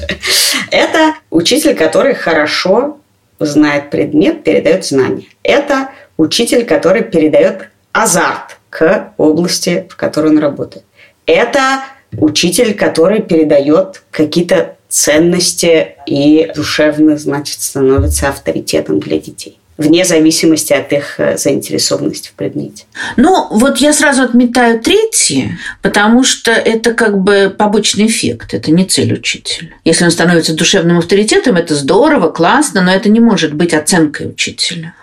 Это 0.70 1.14
учитель, 1.30 1.74
который 1.74 2.14
хорошо 2.14 2.99
знает 3.39 3.91
предмет, 3.91 4.45
передает 4.45 4.84
знания. 4.84 5.26
Это 5.43 5.91
учитель, 6.16 6.64
который 6.64 7.03
передает 7.03 7.68
азарт 7.93 8.59
к 8.70 9.12
области, 9.16 9.87
в 9.91 9.97
которой 9.97 10.32
он 10.32 10.39
работает. 10.39 10.84
Это 11.26 11.82
учитель, 12.12 12.74
который 12.74 13.22
передает 13.22 14.03
какие-то 14.11 14.76
ценности 14.89 15.97
и 16.07 16.51
душевно, 16.55 17.16
значит, 17.16 17.61
становится 17.61 18.28
авторитетом 18.28 19.01
для 19.01 19.18
детей 19.18 19.59
вне 19.79 20.05
зависимости 20.05 20.72
от 20.72 20.93
их 20.93 21.18
э, 21.18 21.37
заинтересованности 21.37 22.29
в 22.29 22.33
предмете. 22.33 22.85
Ну, 23.16 23.49
вот 23.51 23.79
я 23.79 23.93
сразу 23.93 24.22
отметаю 24.22 24.81
третье, 24.81 25.59
потому 25.83 26.24
что 26.24 26.51
это 26.51 26.95
как 26.95 27.18
бы 27.18 27.55
побочный 27.57 28.07
эффект, 28.07 28.55
это 28.55 28.70
не 28.70 28.85
цель 28.85 29.12
учителя. 29.14 29.70
Если 29.85 30.05
он 30.05 30.11
становится 30.11 30.55
душевным 30.55 30.99
авторитетом, 30.99 31.57
это 31.57 31.74
здорово, 31.74 32.31
классно, 32.31 32.81
но 32.83 32.93
это 32.93 33.09
не 33.09 33.20
может 33.20 33.55
быть 33.55 33.74
оценкой 33.74 34.31
учителя. 34.31 34.95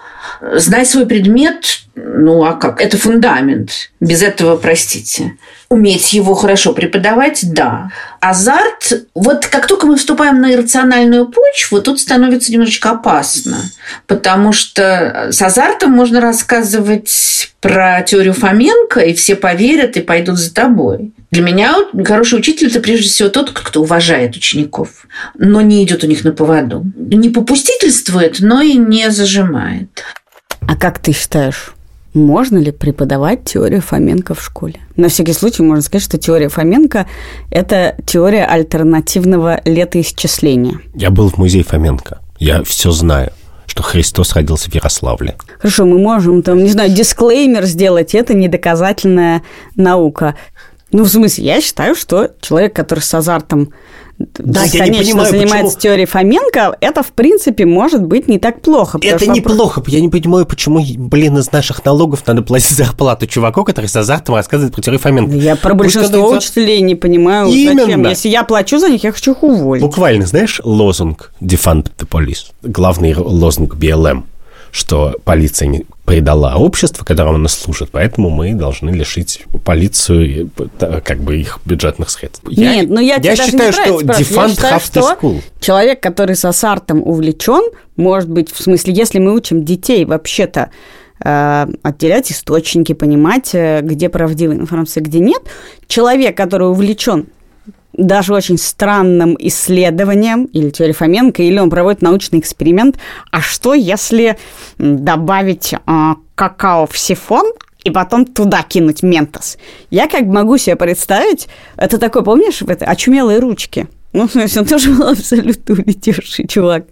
Знать 0.56 0.90
свой 0.90 1.06
предмет, 1.06 1.84
ну 1.96 2.44
а 2.44 2.54
как? 2.54 2.82
Это 2.82 2.98
фундамент. 2.98 3.92
Без 4.00 4.24
этого, 4.24 4.58
простите. 4.58 5.38
Уметь 5.70 6.14
его 6.14 6.34
хорошо 6.34 6.74
преподавать, 6.74 7.42
да. 7.54 7.92
Азарт, 8.20 9.06
вот 9.14 9.46
как 9.46 9.68
только 9.68 9.86
мы 9.86 9.98
вступаем 9.98 10.42
на 10.42 10.54
иррациональную 10.54 11.28
почву, 11.28 11.82
тут 11.82 12.00
становится 12.00 12.52
немножечко 12.52 12.92
опасно. 12.92 13.58
Потому 14.08 14.54
что 14.54 15.30
с 15.32 15.42
азартом 15.42 15.92
можно 15.92 16.20
рассказывать 16.20 17.54
про 17.62 18.02
теорию 18.02 18.34
Фоменко, 18.34 19.00
и 19.00 19.14
все 19.14 19.36
поверят 19.36 19.96
и 19.96 20.02
пойдут 20.02 20.40
за 20.40 20.54
тобой. 20.54 21.14
Для 21.30 21.44
меня 21.44 21.76
хороший 22.06 22.40
учитель– 22.40 22.68
это 22.70 22.80
прежде 22.80 23.08
всего 23.08 23.30
тот, 23.30 23.52
кто 23.52 23.82
уважает 23.82 24.36
учеников, 24.36 25.06
но 25.38 25.62
не 25.62 25.84
идет 25.84 26.04
у 26.04 26.08
них 26.08 26.24
на 26.24 26.32
поводу. 26.32 26.86
Не 26.96 27.30
попустительствует, 27.30 28.38
но 28.40 28.62
и 28.62 28.74
не 28.74 29.12
зажимает. 29.12 30.04
А 30.68 30.76
как 30.76 31.00
ты 31.00 31.12
считаешь, 31.12 31.74
можно 32.14 32.58
ли 32.58 32.72
преподавать 32.72 33.44
теорию 33.46 33.82
Фоменко 33.82 34.34
в 34.34 34.42
школе? 34.44 34.76
На 34.96 35.10
всякий 35.10 35.34
случай 35.34 35.64
можно 35.64 35.82
сказать, 35.82 36.04
что 36.04 36.18
теория 36.18 36.50
Фоменко– 36.50 37.08
это 37.52 37.96
теория 38.06 38.46
альтернативного 38.46 39.62
летоисчисления. 39.66 40.80
Я 40.94 41.10
был 41.10 41.30
в 41.30 41.38
музее 41.38 41.64
Фоменко. 41.64 42.20
Я 42.40 42.64
все 42.64 42.92
знаю. 42.92 43.32
что 43.66 43.82
Христос 43.82 44.34
родился 44.34 44.70
в 44.70 44.76
Ярославле. 44.76 45.36
Хорошо, 45.58 45.86
мы 45.86 45.98
можем 45.98 46.44
там, 46.44 46.64
не 46.64 46.70
знаю, 46.70 46.92
дисклеймер 46.92 47.66
сделать, 47.66 48.14
это 48.14 48.34
недоказательная 48.36 49.42
наука. 49.76 50.36
Ну, 50.92 51.04
в 51.04 51.10
смысле, 51.10 51.46
я 51.46 51.62
считаю, 51.62 51.96
что 51.96 52.30
человек, 52.40 52.76
который 52.76 53.00
с 53.00 53.12
азартом 53.14 53.74
да, 54.38 54.64
я 54.64 54.80
конечно, 54.80 55.04
понимаю, 55.04 55.30
занимается 55.32 55.76
почему... 55.76 55.82
теорией 55.82 56.06
Фоменко, 56.06 56.78
это, 56.80 57.04
в 57.04 57.12
принципе, 57.12 57.66
может 57.66 58.04
быть 58.04 58.28
не 58.28 58.40
так 58.40 58.62
плохо. 58.62 59.00
Это 59.02 59.28
неплохо. 59.28 59.80
Вопрос... 59.80 59.94
Я 59.94 60.02
не 60.02 60.10
понимаю, 60.10 60.46
почему, 60.46 60.84
блин, 60.98 61.38
из 61.38 61.52
наших 61.52 61.84
налогов 61.86 62.26
надо 62.26 62.42
платить 62.42 62.72
зарплату 62.78 63.28
чуваку, 63.28 63.64
который 63.64 63.88
с 63.88 63.96
азартом 63.96 64.36
рассказывает 64.36 64.74
про 64.74 64.82
теорию 64.82 65.00
Фоменко. 65.00 65.36
Я 65.36 65.56
про 65.56 65.74
большинство 65.74 66.32
Пусть 66.32 66.48
учителей 66.48 66.82
не 66.82 66.96
понимаю, 66.96 67.48
Именно. 67.48 67.82
зачем. 67.82 68.08
Если 68.08 68.30
я 68.30 68.44
плачу 68.44 68.80
за 68.80 68.90
них, 68.90 69.04
я 69.04 69.12
хочу 69.12 69.32
их 69.32 69.44
уволить. 69.44 69.84
Буквально, 69.84 70.26
знаешь, 70.26 70.62
лозунг 70.64 71.32
«Defund 71.42 71.92
the 71.98 72.08
police», 72.08 72.52
главный 72.62 73.16
лозунг 73.16 73.76
БЛМ– 73.76 74.26
что 74.74 75.16
полиция 75.24 75.68
не 75.68 75.86
предала 76.04 76.56
общество, 76.56 77.06
которому 77.06 77.36
она 77.36 77.48
служит, 77.48 77.90
поэтому 77.92 78.32
мы 78.32 78.56
должны 78.56 78.90
лишить 78.90 79.44
полицию 79.64 80.50
как 80.80 81.20
бы 81.20 81.38
их 81.38 81.60
бюджетных 81.64 82.10
средств. 82.10 82.44
Нет, 82.48 82.58
я, 82.58 82.84
но 82.88 83.00
я, 83.00 83.18
я 83.18 83.36
считаю, 83.36 83.72
что 83.72 84.02
дефант 84.02 84.58
have 84.60 84.82
to 84.92 85.18
school. 85.22 85.42
Человек, 85.60 86.02
который 86.02 86.36
с 86.36 86.44
азартом 86.44 87.04
увлечен, 87.04 87.62
может 87.98 88.30
быть, 88.30 88.52
в 88.52 88.60
смысле, 88.62 88.96
если 88.96 89.20
мы 89.20 89.36
учим 89.36 89.64
детей 89.64 90.06
вообще-то 90.06 90.72
э, 91.24 91.68
отделять 91.84 92.32
источники, 92.32 92.94
понимать, 92.94 93.52
э, 93.54 93.82
где 93.84 94.10
правдивая 94.10 94.56
информация, 94.56 95.04
где 95.04 95.20
нет. 95.20 95.44
Человек, 95.88 96.36
который 96.36 96.68
увлечен 96.68 97.28
даже 97.94 98.34
очень 98.34 98.58
странным 98.58 99.36
исследованием, 99.40 100.46
или 100.46 100.70
теория 100.70 100.94
Фоменко, 100.94 101.44
или 101.44 101.60
он 101.60 101.70
проводит 101.70 102.02
научный 102.02 102.40
эксперимент. 102.40 102.98
А 103.32 103.42
что, 103.42 103.74
если 103.74 104.38
добавить 104.78 105.74
э, 105.74 106.14
какао 106.36 106.88
в 106.88 106.98
сифон, 106.98 107.46
и 107.84 107.92
потом 107.92 108.26
туда 108.26 108.64
кинуть 108.64 109.04
ментос? 109.04 109.58
Я 109.90 110.08
как 110.08 110.24
могу 110.24 110.58
себе 110.58 110.76
представить, 110.76 111.48
это 111.76 111.98
такой, 111.98 112.24
помнишь, 112.24 112.62
это 112.62 112.86
очумелые 112.86 113.40
ручки? 113.40 113.88
Ну, 114.14 114.28
то 114.28 114.40
есть 114.40 114.56
он 114.58 114.66
тоже 114.66 114.92
был 114.92 115.08
абсолютно 115.10 115.76
улетевший 115.76 116.48
чувак. 116.48 116.86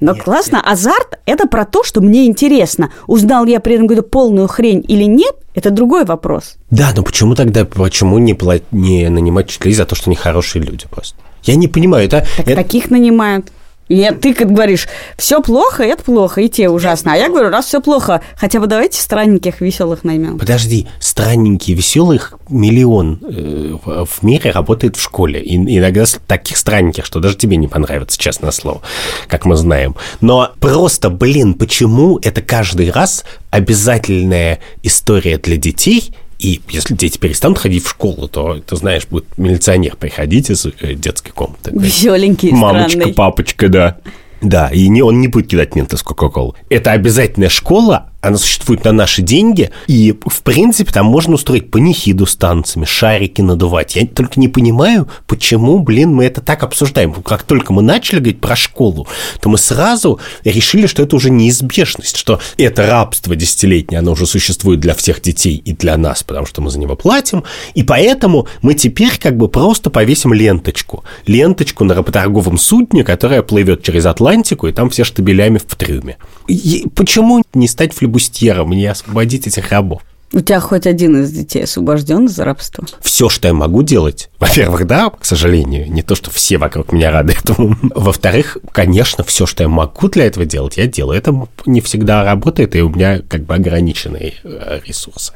Но 0.00 0.12
нет, 0.12 0.22
классно. 0.22 0.56
Нет. 0.56 0.66
Азарт– 0.66 1.18
это 1.26 1.46
про 1.46 1.64
то, 1.64 1.84
что 1.84 2.00
мне 2.00 2.26
интересно. 2.26 2.90
Узнал 3.06 3.46
я 3.46 3.60
при 3.60 3.74
этом 3.74 3.86
какую-то 3.86 4.08
полную 4.08 4.48
хрень 4.48 4.84
или 4.88 5.04
нет, 5.04 5.34
это 5.54 5.70
другой 5.70 6.04
вопрос. 6.04 6.56
Да, 6.70 6.92
но 6.96 7.02
почему 7.02 7.34
тогда, 7.34 7.64
почему 7.64 8.18
не, 8.18 8.34
плат, 8.34 8.62
не 8.72 9.08
нанимать 9.08 9.46
учителей 9.46 9.74
за 9.74 9.84
то, 9.84 9.94
что 9.94 10.10
они 10.10 10.16
хорошие 10.16 10.62
люди 10.62 10.86
просто? 10.90 11.16
Я 11.44 11.56
не 11.56 11.68
понимаю, 11.68 12.06
это... 12.06 12.26
Так 12.36 12.48
это... 12.48 12.56
таких 12.56 12.90
нанимают. 12.90 13.52
И 13.88 14.10
ты 14.20 14.32
говоришь, 14.32 14.88
все 15.18 15.42
плохо, 15.42 15.82
это 15.82 16.02
плохо, 16.02 16.40
и 16.40 16.48
те 16.48 16.68
ужасно. 16.68 17.12
А 17.12 17.16
я 17.16 17.28
говорю, 17.28 17.50
раз 17.50 17.66
все 17.66 17.80
плохо, 17.80 18.22
хотя 18.36 18.60
бы 18.60 18.66
давайте 18.66 19.00
странненьких, 19.00 19.60
веселых 19.60 20.04
наймем. 20.04 20.38
Подожди, 20.38 20.86
странненькие, 21.00 21.76
веселых 21.76 22.34
миллион 22.48 23.20
э, 23.22 23.76
в 23.84 24.22
мире 24.22 24.50
работает 24.50 24.96
в 24.96 25.02
школе. 25.02 25.40
И 25.40 25.56
иногда 25.56 26.04
таких 26.26 26.56
странненьких, 26.56 27.04
что 27.04 27.20
даже 27.20 27.36
тебе 27.36 27.56
не 27.56 27.68
понравится, 27.68 28.18
честное 28.18 28.52
слово, 28.52 28.80
как 29.28 29.44
мы 29.44 29.56
знаем. 29.56 29.96
Но 30.20 30.52
просто, 30.60 31.10
блин, 31.10 31.54
почему 31.54 32.18
это 32.22 32.40
каждый 32.40 32.90
раз 32.90 33.24
обязательная 33.50 34.60
история 34.82 35.38
для 35.38 35.56
детей– 35.56 36.14
и 36.38 36.60
если 36.68 36.94
дети 36.94 37.18
перестанут 37.18 37.58
ходить 37.58 37.84
в 37.84 37.90
школу, 37.90 38.28
то, 38.28 38.60
ты 38.60 38.76
знаешь, 38.76 39.06
будет 39.06 39.26
милиционер 39.36 39.96
приходить 39.96 40.50
из 40.50 40.66
э, 40.66 40.94
детской 40.94 41.30
комнаты. 41.30 41.70
Веселенький, 41.72 42.50
Мамочка, 42.52 42.90
странный. 42.90 43.14
папочка, 43.14 43.68
да. 43.68 43.98
Да, 44.40 44.68
и 44.68 44.88
не, 44.88 45.02
он 45.02 45.20
не 45.20 45.28
будет 45.28 45.48
кидать 45.48 45.74
мента 45.74 45.96
с 45.96 46.02
Кока-Колы. 46.02 46.52
Это 46.68 46.92
обязательная 46.92 47.48
школа, 47.48 48.10
она 48.26 48.38
существует 48.38 48.84
на 48.84 48.92
наши 48.92 49.22
деньги, 49.22 49.70
и, 49.86 50.14
в 50.26 50.42
принципе, 50.42 50.92
там 50.92 51.06
можно 51.06 51.34
устроить 51.34 51.70
панихиду 51.70 52.26
с 52.26 52.36
танцами, 52.36 52.84
шарики 52.84 53.40
надувать. 53.40 53.96
Я 53.96 54.06
только 54.06 54.40
не 54.40 54.48
понимаю, 54.48 55.08
почему, 55.26 55.78
блин, 55.80 56.14
мы 56.14 56.24
это 56.24 56.40
так 56.40 56.62
обсуждаем. 56.62 57.12
Как 57.14 57.42
только 57.42 57.72
мы 57.72 57.82
начали 57.82 58.18
говорить 58.18 58.40
про 58.40 58.56
школу, 58.56 59.06
то 59.40 59.48
мы 59.48 59.58
сразу 59.58 60.18
решили, 60.44 60.86
что 60.86 61.02
это 61.02 61.16
уже 61.16 61.30
неизбежность, 61.30 62.16
что 62.16 62.40
это 62.56 62.86
рабство 62.86 63.36
десятилетнее, 63.36 63.98
оно 63.98 64.12
уже 64.12 64.26
существует 64.26 64.80
для 64.80 64.94
всех 64.94 65.20
детей 65.20 65.56
и 65.56 65.72
для 65.72 65.96
нас, 65.96 66.22
потому 66.22 66.46
что 66.46 66.62
мы 66.62 66.70
за 66.70 66.78
него 66.78 66.96
платим, 66.96 67.44
и 67.74 67.82
поэтому 67.82 68.48
мы 68.62 68.74
теперь 68.74 69.18
как 69.18 69.36
бы 69.36 69.48
просто 69.48 69.90
повесим 69.90 70.32
ленточку. 70.32 71.04
Ленточку 71.26 71.84
на 71.84 71.94
работорговом 71.94 72.58
судне, 72.58 73.04
которая 73.04 73.42
плывет 73.42 73.82
через 73.82 74.06
Атлантику, 74.06 74.66
и 74.66 74.72
там 74.72 74.90
все 74.90 75.04
штабелями 75.04 75.58
в 75.58 75.74
трюме. 75.76 76.16
И 76.48 76.86
почему 76.94 77.42
не 77.52 77.68
стать 77.68 77.92
флеб 77.92 78.13
флебустьером, 78.14 78.68
мне 78.68 78.90
освободить 78.90 79.46
этих 79.46 79.70
рабов. 79.70 80.02
У 80.32 80.40
тебя 80.40 80.58
хоть 80.58 80.84
один 80.86 81.22
из 81.22 81.30
детей 81.30 81.62
освобожден 81.62 82.26
из 82.26 82.36
рабства? 82.40 82.84
Все, 83.00 83.28
что 83.28 83.46
я 83.46 83.54
могу 83.54 83.82
делать, 83.84 84.30
во-первых, 84.40 84.84
да, 84.86 85.10
к 85.10 85.24
сожалению, 85.24 85.90
не 85.92 86.02
то, 86.02 86.16
что 86.16 86.30
все 86.32 86.58
вокруг 86.58 86.92
меня 86.92 87.12
рады 87.12 87.34
этому. 87.34 87.76
Во-вторых, 87.94 88.58
конечно, 88.72 89.22
все, 89.22 89.46
что 89.46 89.62
я 89.62 89.68
могу 89.68 90.08
для 90.08 90.24
этого 90.24 90.44
делать, 90.44 90.76
я 90.76 90.86
делаю. 90.88 91.18
Это 91.18 91.46
не 91.66 91.80
всегда 91.80 92.24
работает, 92.24 92.74
и 92.74 92.82
у 92.82 92.88
меня 92.88 93.20
как 93.20 93.44
бы 93.44 93.54
ограниченные 93.54 94.34
э, 94.42 94.80
ресурсы. 94.84 95.34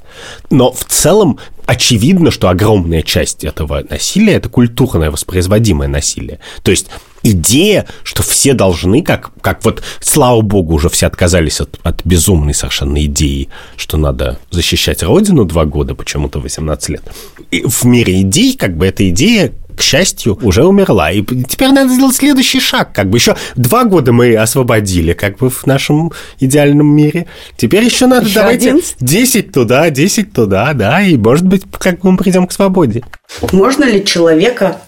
Но 0.51 0.72
в 0.72 0.85
целом 0.85 1.39
очевидно, 1.66 2.33
что 2.33 2.49
огромная 2.49 3.03
часть 3.03 3.45
этого 3.45 3.85
насилия– 3.89 4.33
это 4.35 4.49
культурное 4.49 5.12
воспроизводимое 5.12 5.87
насилие. 5.87 6.41
То 6.62 6.72
есть 6.72 6.89
идея, 7.22 7.86
что 8.02 8.22
все 8.22 8.54
должны, 8.54 9.02
как, 9.02 9.30
как 9.40 9.64
вот, 9.64 9.82
слава 10.00 10.40
богу, 10.40 10.74
уже 10.74 10.88
все 10.88 11.06
отказались 11.06 11.60
от, 11.60 11.78
от 11.82 12.04
безумной 12.04 12.54
совершенно 12.54 13.04
идеи, 13.04 13.48
что 13.76 13.96
надо 13.96 14.38
защищать 14.50 15.02
Родину 15.02 15.44
два 15.44 15.64
года, 15.64 15.94
почему-то 15.94 16.40
18 16.40 16.88
лет. 16.90 17.02
И 17.50 17.62
в 17.66 17.84
мире 17.84 18.22
идей, 18.22 18.56
как 18.56 18.76
бы, 18.76 18.86
эта 18.86 19.08
идея 19.08 19.52
к 19.78 19.82
счастью, 19.82 20.36
уже 20.42 20.64
умерла. 20.64 21.12
И 21.12 21.22
теперь 21.22 21.68
надо 21.68 21.94
сделать 21.94 22.16
следующий 22.16 22.58
шаг. 22.58 22.92
Как 22.92 23.08
бы 23.08 23.18
еще 23.18 23.36
два 23.54 23.84
года 23.84 24.12
мы 24.12 24.34
освободили, 24.34 25.12
как 25.12 25.38
бы 25.38 25.50
в 25.50 25.66
нашем 25.66 26.12
идеальном 26.40 26.88
мире. 26.88 27.26
Теперь 27.56 27.84
еще 27.84 28.06
надо, 28.06 28.26
еще 28.26 28.40
давайте, 28.40 28.70
11? 28.70 28.96
10 28.98 29.52
туда, 29.52 29.88
10 29.90 30.32
туда, 30.32 30.72
да, 30.74 31.00
и, 31.00 31.16
может 31.16 31.46
быть, 31.46 31.62
как 31.78 32.00
бы 32.00 32.10
мы 32.10 32.18
придем 32.18 32.48
к 32.48 32.52
свободе. 32.52 33.04
Можно 33.52 33.84
ли 33.84 34.04
человека 34.04 34.80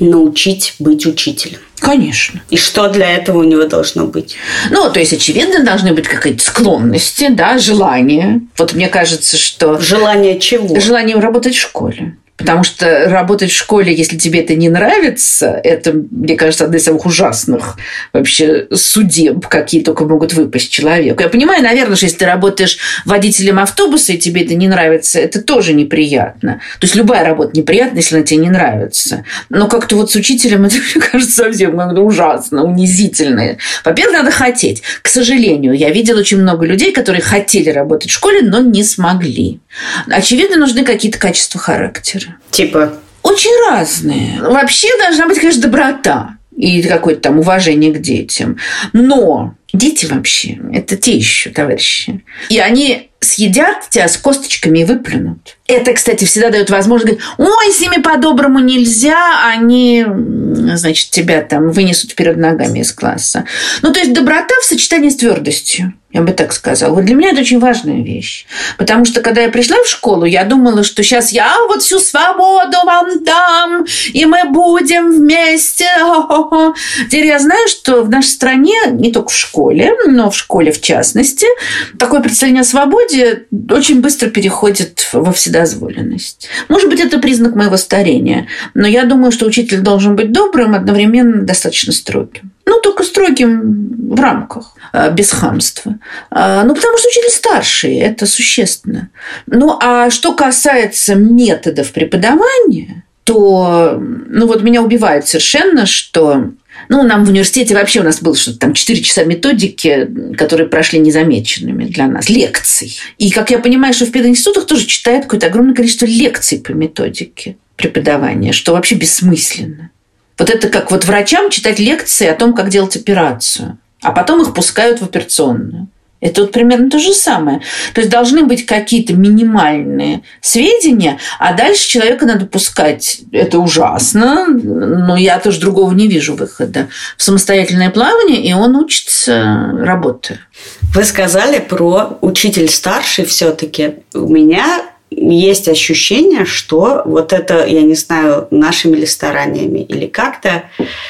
научить 0.00 0.74
быть 0.78 1.06
учителем? 1.06 1.58
Конечно. 1.78 2.40
И 2.50 2.56
что 2.56 2.88
для 2.88 3.10
этого 3.14 3.38
у 3.38 3.42
него 3.44 3.64
должно 3.64 4.06
быть? 4.06 4.36
Ну, 4.70 4.90
то 4.90 5.00
есть, 5.00 5.12
очевидно, 5.12 5.64
должны 5.64 5.92
быть 5.92 6.08
какие-то 6.08 6.42
склонности, 6.42 7.28
да, 7.28 7.58
желания. 7.58 8.40
Вот 8.56 8.72
мне 8.72 8.88
кажется, 8.88 9.36
что... 9.36 9.78
Желание 9.78 10.38
чего? 10.38 10.80
Желание 10.80 11.18
работать 11.18 11.54
в 11.54 11.60
школе. 11.60 12.16
Потому 12.36 12.64
что 12.64 13.08
работать 13.08 13.52
в 13.52 13.56
школе, 13.56 13.94
если 13.94 14.16
тебе 14.16 14.40
это 14.40 14.56
не 14.56 14.68
нравится, 14.68 15.60
это, 15.62 15.92
мне 15.92 16.34
кажется, 16.34 16.64
одна 16.64 16.78
из 16.78 16.84
самых 16.84 17.06
ужасных 17.06 17.76
вообще 18.12 18.66
судеб, 18.72 19.46
какие 19.46 19.84
только 19.84 20.04
могут 20.04 20.32
выпасть 20.32 20.70
человеку. 20.70 21.22
Я 21.22 21.28
понимаю, 21.28 21.62
наверное, 21.62 21.94
что 21.94 22.06
если 22.06 22.18
ты 22.18 22.26
работаешь 22.26 22.78
водителем 23.04 23.60
автобуса, 23.60 24.14
и 24.14 24.18
тебе 24.18 24.42
это 24.42 24.54
не 24.54 24.66
нравится, 24.66 25.20
это 25.20 25.40
тоже 25.42 25.74
неприятно. 25.74 26.60
То 26.80 26.84
есть 26.86 26.96
любая 26.96 27.24
работа 27.24 27.56
неприятна, 27.56 27.98
если 27.98 28.16
она 28.16 28.24
тебе 28.24 28.40
не 28.40 28.50
нравится. 28.50 29.24
Но 29.48 29.68
как-то 29.68 29.94
вот 29.94 30.10
с 30.10 30.16
учителем 30.16 30.64
это, 30.64 30.76
мне 30.76 31.04
кажется, 31.04 31.44
совсем 31.44 31.76
как-то 31.76 32.00
ужасно, 32.00 32.64
унизительно. 32.64 33.58
Во-первых, 33.84 34.18
надо 34.18 34.30
хотеть. 34.32 34.82
К 35.02 35.08
сожалению, 35.08 35.74
я 35.74 35.90
видела 35.90 36.18
очень 36.18 36.38
много 36.38 36.66
людей, 36.66 36.92
которые 36.92 37.22
хотели 37.22 37.70
работать 37.70 38.10
в 38.10 38.14
школе, 38.14 38.40
но 38.42 38.60
не 38.60 38.82
смогли. 38.82 39.60
Очевидно, 40.08 40.56
нужны 40.56 40.84
какие-то 40.84 41.18
качества 41.18 41.60
характера. 41.60 42.23
Типа? 42.50 42.94
Очень 43.22 43.70
разные. 43.70 44.40
Вообще 44.40 44.88
должна 44.98 45.26
быть, 45.26 45.38
конечно, 45.38 45.62
доброта 45.62 46.36
и 46.56 46.82
какое-то 46.82 47.22
там 47.22 47.38
уважение 47.38 47.92
к 47.92 48.00
детям. 48.00 48.58
Но 48.92 49.54
дети 49.72 50.06
вообще– 50.06 50.58
это 50.72 50.96
те 50.96 51.16
еще 51.16 51.50
товарищи. 51.50 52.24
И 52.48 52.58
они 52.58 53.10
съедят 53.20 53.88
тебя 53.88 54.06
с 54.06 54.16
косточками 54.16 54.80
и 54.80 54.84
выплюнут. 54.84 55.56
Это, 55.66 55.92
кстати, 55.94 56.24
всегда 56.24 56.50
дает 56.50 56.70
возможность 56.70 57.18
говорить, 57.18 57.26
ой, 57.38 57.72
с 57.72 57.80
ними 57.80 58.00
по-доброму 58.02 58.58
нельзя, 58.60 59.48
они, 59.48 60.04
значит, 60.74 61.10
тебя 61.10 61.40
там 61.42 61.70
вынесут 61.70 62.12
вперед 62.12 62.36
ногами 62.36 62.80
из 62.80 62.92
класса. 62.92 63.46
Ну, 63.82 63.92
то 63.92 63.98
есть 63.98 64.12
доброта 64.12 64.54
в 64.60 64.64
сочетании 64.64 65.08
с 65.08 65.16
твердостью. 65.16 65.94
Я 66.14 66.22
бы 66.22 66.32
так 66.32 66.52
сказала. 66.52 66.94
Вот 66.94 67.06
для 67.06 67.16
меня 67.16 67.30
это 67.30 67.40
очень 67.40 67.58
важная 67.58 68.00
вещь. 68.00 68.46
Потому 68.78 69.04
что, 69.04 69.20
когда 69.20 69.40
я 69.40 69.48
пришла 69.48 69.78
в 69.82 69.88
школу, 69.88 70.24
я 70.24 70.44
думала, 70.44 70.84
что 70.84 71.02
сейчас 71.02 71.32
я 71.32 71.52
вот 71.68 71.82
всю 71.82 71.98
свободу 71.98 72.76
вам 72.86 73.24
дам, 73.24 73.84
и 74.12 74.24
мы 74.24 74.44
будем 74.44 75.10
вместе. 75.10 75.88
Теперь 77.10 77.26
я 77.26 77.40
знаю, 77.40 77.66
что 77.66 78.02
в 78.02 78.10
нашей 78.10 78.28
стране, 78.28 78.76
не 78.92 79.10
только 79.10 79.30
в 79.30 79.36
школе, 79.36 79.92
но 80.06 80.30
в 80.30 80.36
школе 80.36 80.70
в 80.70 80.80
частности, 80.80 81.48
такое 81.98 82.20
представление 82.20 82.60
о 82.60 82.64
свободе 82.64 83.46
очень 83.68 84.00
быстро 84.00 84.30
переходит 84.30 85.08
во 85.12 85.32
вседозволенность. 85.32 86.48
Может 86.68 86.90
быть, 86.90 87.00
это 87.00 87.18
признак 87.18 87.56
моего 87.56 87.76
старения. 87.76 88.46
Но 88.74 88.86
я 88.86 89.04
думаю, 89.04 89.32
что 89.32 89.46
учитель 89.46 89.80
должен 89.80 90.14
быть 90.14 90.30
добрым, 90.30 90.76
одновременно 90.76 91.42
достаточно 91.42 91.92
строгим. 91.92 92.52
Ну, 92.66 92.80
только 92.80 93.02
строгим 93.02 94.14
в 94.14 94.20
рамках. 94.20 94.74
А, 94.96 95.10
без 95.10 95.32
хамства. 95.32 95.98
А, 96.30 96.62
ну, 96.62 96.72
потому 96.72 96.96
что 96.96 97.08
учитель 97.08 97.32
старший, 97.32 97.96
это 97.96 98.26
существенно. 98.26 99.08
Ну, 99.48 99.76
а 99.82 100.08
что 100.08 100.34
касается 100.34 101.16
методов 101.16 101.90
преподавания, 101.90 103.02
то, 103.24 103.98
ну, 103.98 104.46
вот 104.46 104.62
меня 104.62 104.82
убивает 104.82 105.26
совершенно, 105.26 105.86
что 105.86 106.52
ну, 106.88 107.02
нам 107.02 107.24
в 107.24 107.30
университете 107.30 107.74
вообще 107.74 108.00
у 108.00 108.04
нас 108.04 108.20
было 108.22 108.36
что-то 108.36 108.60
там 108.60 108.72
4 108.72 109.02
часа 109.02 109.24
методики, 109.24 110.08
которые 110.38 110.68
прошли 110.68 111.00
незамеченными 111.00 111.86
для 111.86 112.06
нас, 112.06 112.28
лекций. 112.28 112.96
И, 113.18 113.32
как 113.32 113.50
я 113.50 113.58
понимаю, 113.58 113.94
что 113.94 114.06
в 114.06 114.12
пединститутах 114.12 114.66
тоже 114.66 114.86
читают 114.86 115.24
какое-то 115.24 115.48
огромное 115.48 115.74
количество 115.74 116.06
лекций 116.06 116.60
по 116.60 116.70
методике 116.70 117.56
преподавания, 117.74 118.52
что 118.52 118.72
вообще 118.72 118.94
бессмысленно. 118.94 119.90
Вот 120.38 120.50
это 120.50 120.68
как 120.68 120.92
вот 120.92 121.04
врачам 121.04 121.50
читать 121.50 121.80
лекции 121.80 122.28
о 122.28 122.34
том, 122.34 122.54
как 122.54 122.68
делать 122.68 122.94
операцию, 122.94 123.78
а 124.04 124.12
потом 124.12 124.42
их 124.42 124.54
пускают 124.54 125.00
в 125.00 125.04
операционную. 125.04 125.88
Это 126.24 126.40
вот 126.40 126.52
примерно 126.52 126.88
то 126.88 126.98
же 126.98 127.12
самое. 127.12 127.60
То 127.92 128.00
есть 128.00 128.10
должны 128.10 128.44
быть 128.44 128.64
какие-то 128.64 129.12
минимальные 129.12 130.22
сведения, 130.40 131.18
а 131.38 131.52
дальше 131.52 131.86
человека 131.86 132.24
надо 132.24 132.46
пускать. 132.46 133.20
Это 133.30 133.58
ужасно, 133.58 134.46
но 134.46 135.16
я 135.16 135.38
тоже 135.38 135.60
другого 135.60 135.92
не 135.92 136.08
вижу 136.08 136.34
выхода. 136.34 136.88
В 137.18 137.22
самостоятельное 137.22 137.90
плавание, 137.90 138.42
и 138.42 138.54
он 138.54 138.74
учится 138.74 139.70
работая. 139.78 140.40
Вы 140.94 141.04
сказали 141.04 141.58
про 141.58 142.16
учитель 142.22 142.70
старший 142.70 143.26
все-таки. 143.26 143.96
У 144.14 144.28
меня 144.28 144.82
есть 145.16 145.68
ощущение, 145.68 146.44
что 146.44 147.02
вот 147.04 147.32
это, 147.32 147.66
я 147.66 147.82
не 147.82 147.94
знаю, 147.94 148.48
нашими 148.50 148.96
ли 148.96 149.06
стараниями 149.06 149.80
или 149.80 150.06
как-то, 150.06 150.64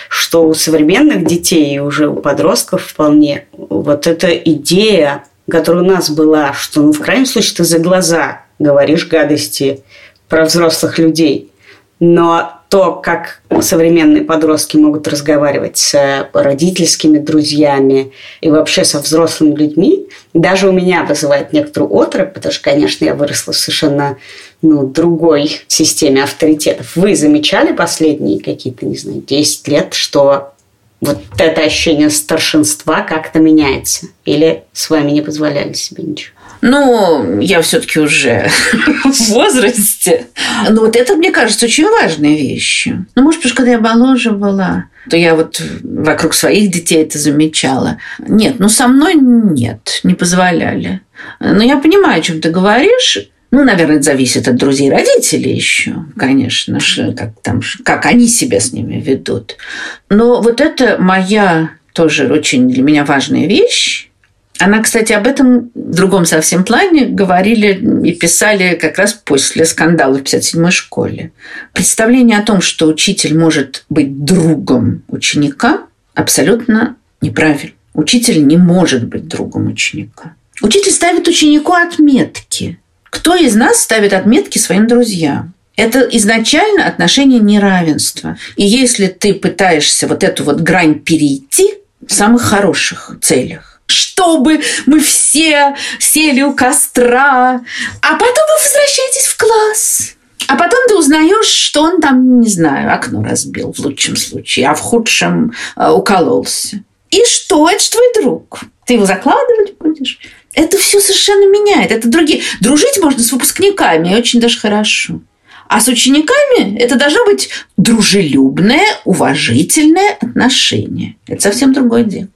что 0.08 0.46
у 0.46 0.54
современных 0.54 1.24
детей 1.24 1.74
и 1.74 1.78
уже 1.78 2.08
у 2.08 2.16
подростков 2.16 2.82
вполне 2.82 3.46
вот 3.52 4.06
эта 4.06 4.28
идея, 4.28 5.24
которая 5.50 5.82
у 5.82 5.86
нас 5.86 6.10
была, 6.10 6.52
что 6.52 6.82
ну 6.82 6.92
в 6.92 7.00
крайнем 7.00 7.26
случае 7.26 7.56
ты 7.56 7.64
за 7.64 7.78
глаза 7.78 8.42
говоришь 8.58 9.06
гадости 9.06 9.82
про 10.28 10.44
взрослых 10.44 10.98
людей, 10.98 11.50
но 12.00 12.60
то, 12.74 13.00
как 13.00 13.40
современные 13.60 14.24
подростки 14.24 14.76
могут 14.76 15.06
разговаривать 15.06 15.76
с 15.76 16.28
родительскими 16.32 17.18
друзьями 17.18 18.10
и 18.40 18.50
вообще 18.50 18.84
со 18.84 18.98
взрослыми 18.98 19.54
людьми, 19.54 20.08
даже 20.32 20.68
у 20.68 20.72
меня 20.72 21.04
вызывает 21.04 21.52
некоторую 21.52 21.94
отрыв, 21.94 22.32
потому 22.32 22.52
что, 22.52 22.64
конечно, 22.64 23.04
я 23.04 23.14
выросла 23.14 23.52
в 23.52 23.56
совершенно 23.56 24.16
ну, 24.60 24.88
другой 24.88 25.60
системе 25.68 26.24
авторитетов. 26.24 26.96
Вы 26.96 27.14
замечали 27.14 27.72
последние 27.72 28.40
какие-то, 28.40 28.86
не 28.86 28.96
знаю, 28.96 29.22
10 29.24 29.68
лет, 29.68 29.94
что 29.94 30.54
вот 31.00 31.18
это 31.38 31.60
ощущение 31.60 32.10
старшинства 32.10 33.02
как-то 33.02 33.38
меняется? 33.38 34.06
Или 34.24 34.64
с 34.72 34.90
вами 34.90 35.12
не 35.12 35.22
позволяли 35.22 35.74
себе 35.74 36.02
ничего? 36.02 36.34
Ну, 36.66 37.40
я 37.40 37.60
все-таки 37.60 38.00
уже 38.00 38.48
в 39.04 39.28
возрасте. 39.28 40.28
Но 40.70 40.80
вот 40.80 40.96
это, 40.96 41.14
мне 41.14 41.30
кажется, 41.30 41.66
очень 41.66 41.86
важной 41.86 42.36
вещью. 42.36 43.04
Ну, 43.14 43.22
может, 43.22 43.42
потому 43.42 43.50
что 43.50 43.56
когда 43.58 43.72
я 43.72 43.78
моложе 43.78 44.30
была, 44.30 44.86
то 45.10 45.14
я 45.14 45.34
вот 45.34 45.60
вокруг 45.82 46.32
своих 46.32 46.70
детей 46.70 47.02
это 47.02 47.18
замечала. 47.18 47.98
Нет, 48.18 48.54
ну, 48.60 48.70
со 48.70 48.88
мной 48.88 49.12
нет, 49.14 50.00
не 50.04 50.14
позволяли. 50.14 51.02
Но 51.38 51.62
я 51.62 51.76
понимаю, 51.76 52.20
о 52.20 52.22
чем 52.22 52.40
ты 52.40 52.48
говоришь. 52.48 53.18
Ну, 53.50 53.62
наверное, 53.62 53.96
это 53.96 54.04
зависит 54.04 54.48
от 54.48 54.56
друзей 54.56 54.90
родителей 54.90 55.54
еще, 55.54 56.06
конечно, 56.16 56.78
как, 57.14 57.38
там, 57.42 57.60
как 57.84 58.06
они 58.06 58.26
себя 58.26 58.58
с 58.58 58.72
ними 58.72 59.02
ведут. 59.02 59.58
Но 60.08 60.40
вот 60.40 60.62
это 60.62 60.96
моя 60.98 61.72
тоже 61.92 62.26
очень 62.32 62.70
для 62.70 62.82
меня 62.82 63.04
важная 63.04 63.46
вещь. 63.46 64.08
Она, 64.60 64.82
кстати, 64.82 65.12
об 65.12 65.26
этом 65.26 65.70
в 65.74 65.94
другом 65.94 66.26
совсем 66.26 66.64
плане 66.64 67.06
говорили 67.06 68.06
и 68.06 68.12
писали 68.12 68.76
как 68.76 68.98
раз 68.98 69.12
после 69.12 69.64
скандала 69.64 70.18
в 70.18 70.22
57-й 70.22 70.70
школе. 70.70 71.32
Представление 71.72 72.38
о 72.38 72.42
том, 72.42 72.60
что 72.60 72.86
учитель 72.86 73.36
может 73.36 73.84
быть 73.90 74.24
другом 74.24 75.02
ученика, 75.08 75.82
абсолютно 76.14 76.96
неправильно. 77.20 77.74
Учитель 77.94 78.46
не 78.46 78.56
может 78.56 79.04
быть 79.04 79.26
другом 79.26 79.68
ученика. 79.68 80.34
Учитель 80.62 80.92
ставит 80.92 81.26
ученику 81.26 81.72
отметки. 81.72 82.78
Кто 83.04 83.34
из 83.34 83.54
нас 83.54 83.80
ставит 83.80 84.12
отметки 84.12 84.58
своим 84.58 84.86
друзьям? 84.86 85.52
Это 85.76 86.00
изначально 86.12 86.86
отношение 86.86 87.40
неравенства. 87.40 88.36
И 88.56 88.64
если 88.64 89.08
ты 89.08 89.34
пытаешься 89.34 90.06
вот 90.06 90.22
эту 90.22 90.44
вот 90.44 90.60
грань 90.60 91.00
перейти 91.00 91.74
в 92.06 92.12
самых 92.12 92.42
хороших 92.42 93.16
целях, 93.20 93.73
чтобы 93.86 94.60
мы 94.86 95.00
все 95.00 95.76
сели 95.98 96.42
у 96.42 96.52
костра, 96.52 97.60
а 98.00 98.12
потом 98.12 98.44
вы 98.48 98.62
возвращаетесь 98.62 99.26
в 99.26 99.36
класс. 99.36 100.14
А 100.46 100.56
потом 100.56 100.80
ты 100.88 100.96
узнаешь, 100.96 101.46
что 101.46 101.82
он 101.82 102.00
там, 102.00 102.40
не 102.40 102.48
знаю, 102.48 102.92
окно 102.92 103.22
разбил 103.22 103.72
в 103.72 103.78
лучшем 103.80 104.16
случае, 104.16 104.68
а 104.68 104.74
в 104.74 104.80
худшем 104.80 105.52
э, 105.76 105.90
укололся. 105.90 106.82
И 107.10 107.24
что? 107.24 107.68
Это 107.68 107.82
же 107.82 107.90
твой 107.90 108.12
друг. 108.20 108.60
Ты 108.86 108.94
его 108.94 109.06
закладывать 109.06 109.78
будешь? 109.78 110.18
Это 110.52 110.78
все 110.78 111.00
совершенно 111.00 111.48
меняет. 111.50 111.90
Это 111.90 112.08
другие. 112.08 112.42
Дружить 112.60 112.98
можно 113.00 113.22
с 113.22 113.32
выпускниками, 113.32 114.12
и 114.12 114.16
очень 114.16 114.40
даже 114.40 114.58
хорошо. 114.58 115.20
А 115.68 115.80
с 115.80 115.88
учениками 115.88 116.78
это 116.78 116.96
должно 116.96 117.24
быть 117.24 117.48
дружелюбное, 117.76 118.84
уважительное 119.04 120.18
отношение. 120.20 121.16
Это 121.26 121.42
совсем 121.42 121.72
другое 121.72 122.04
дело. 122.04 122.28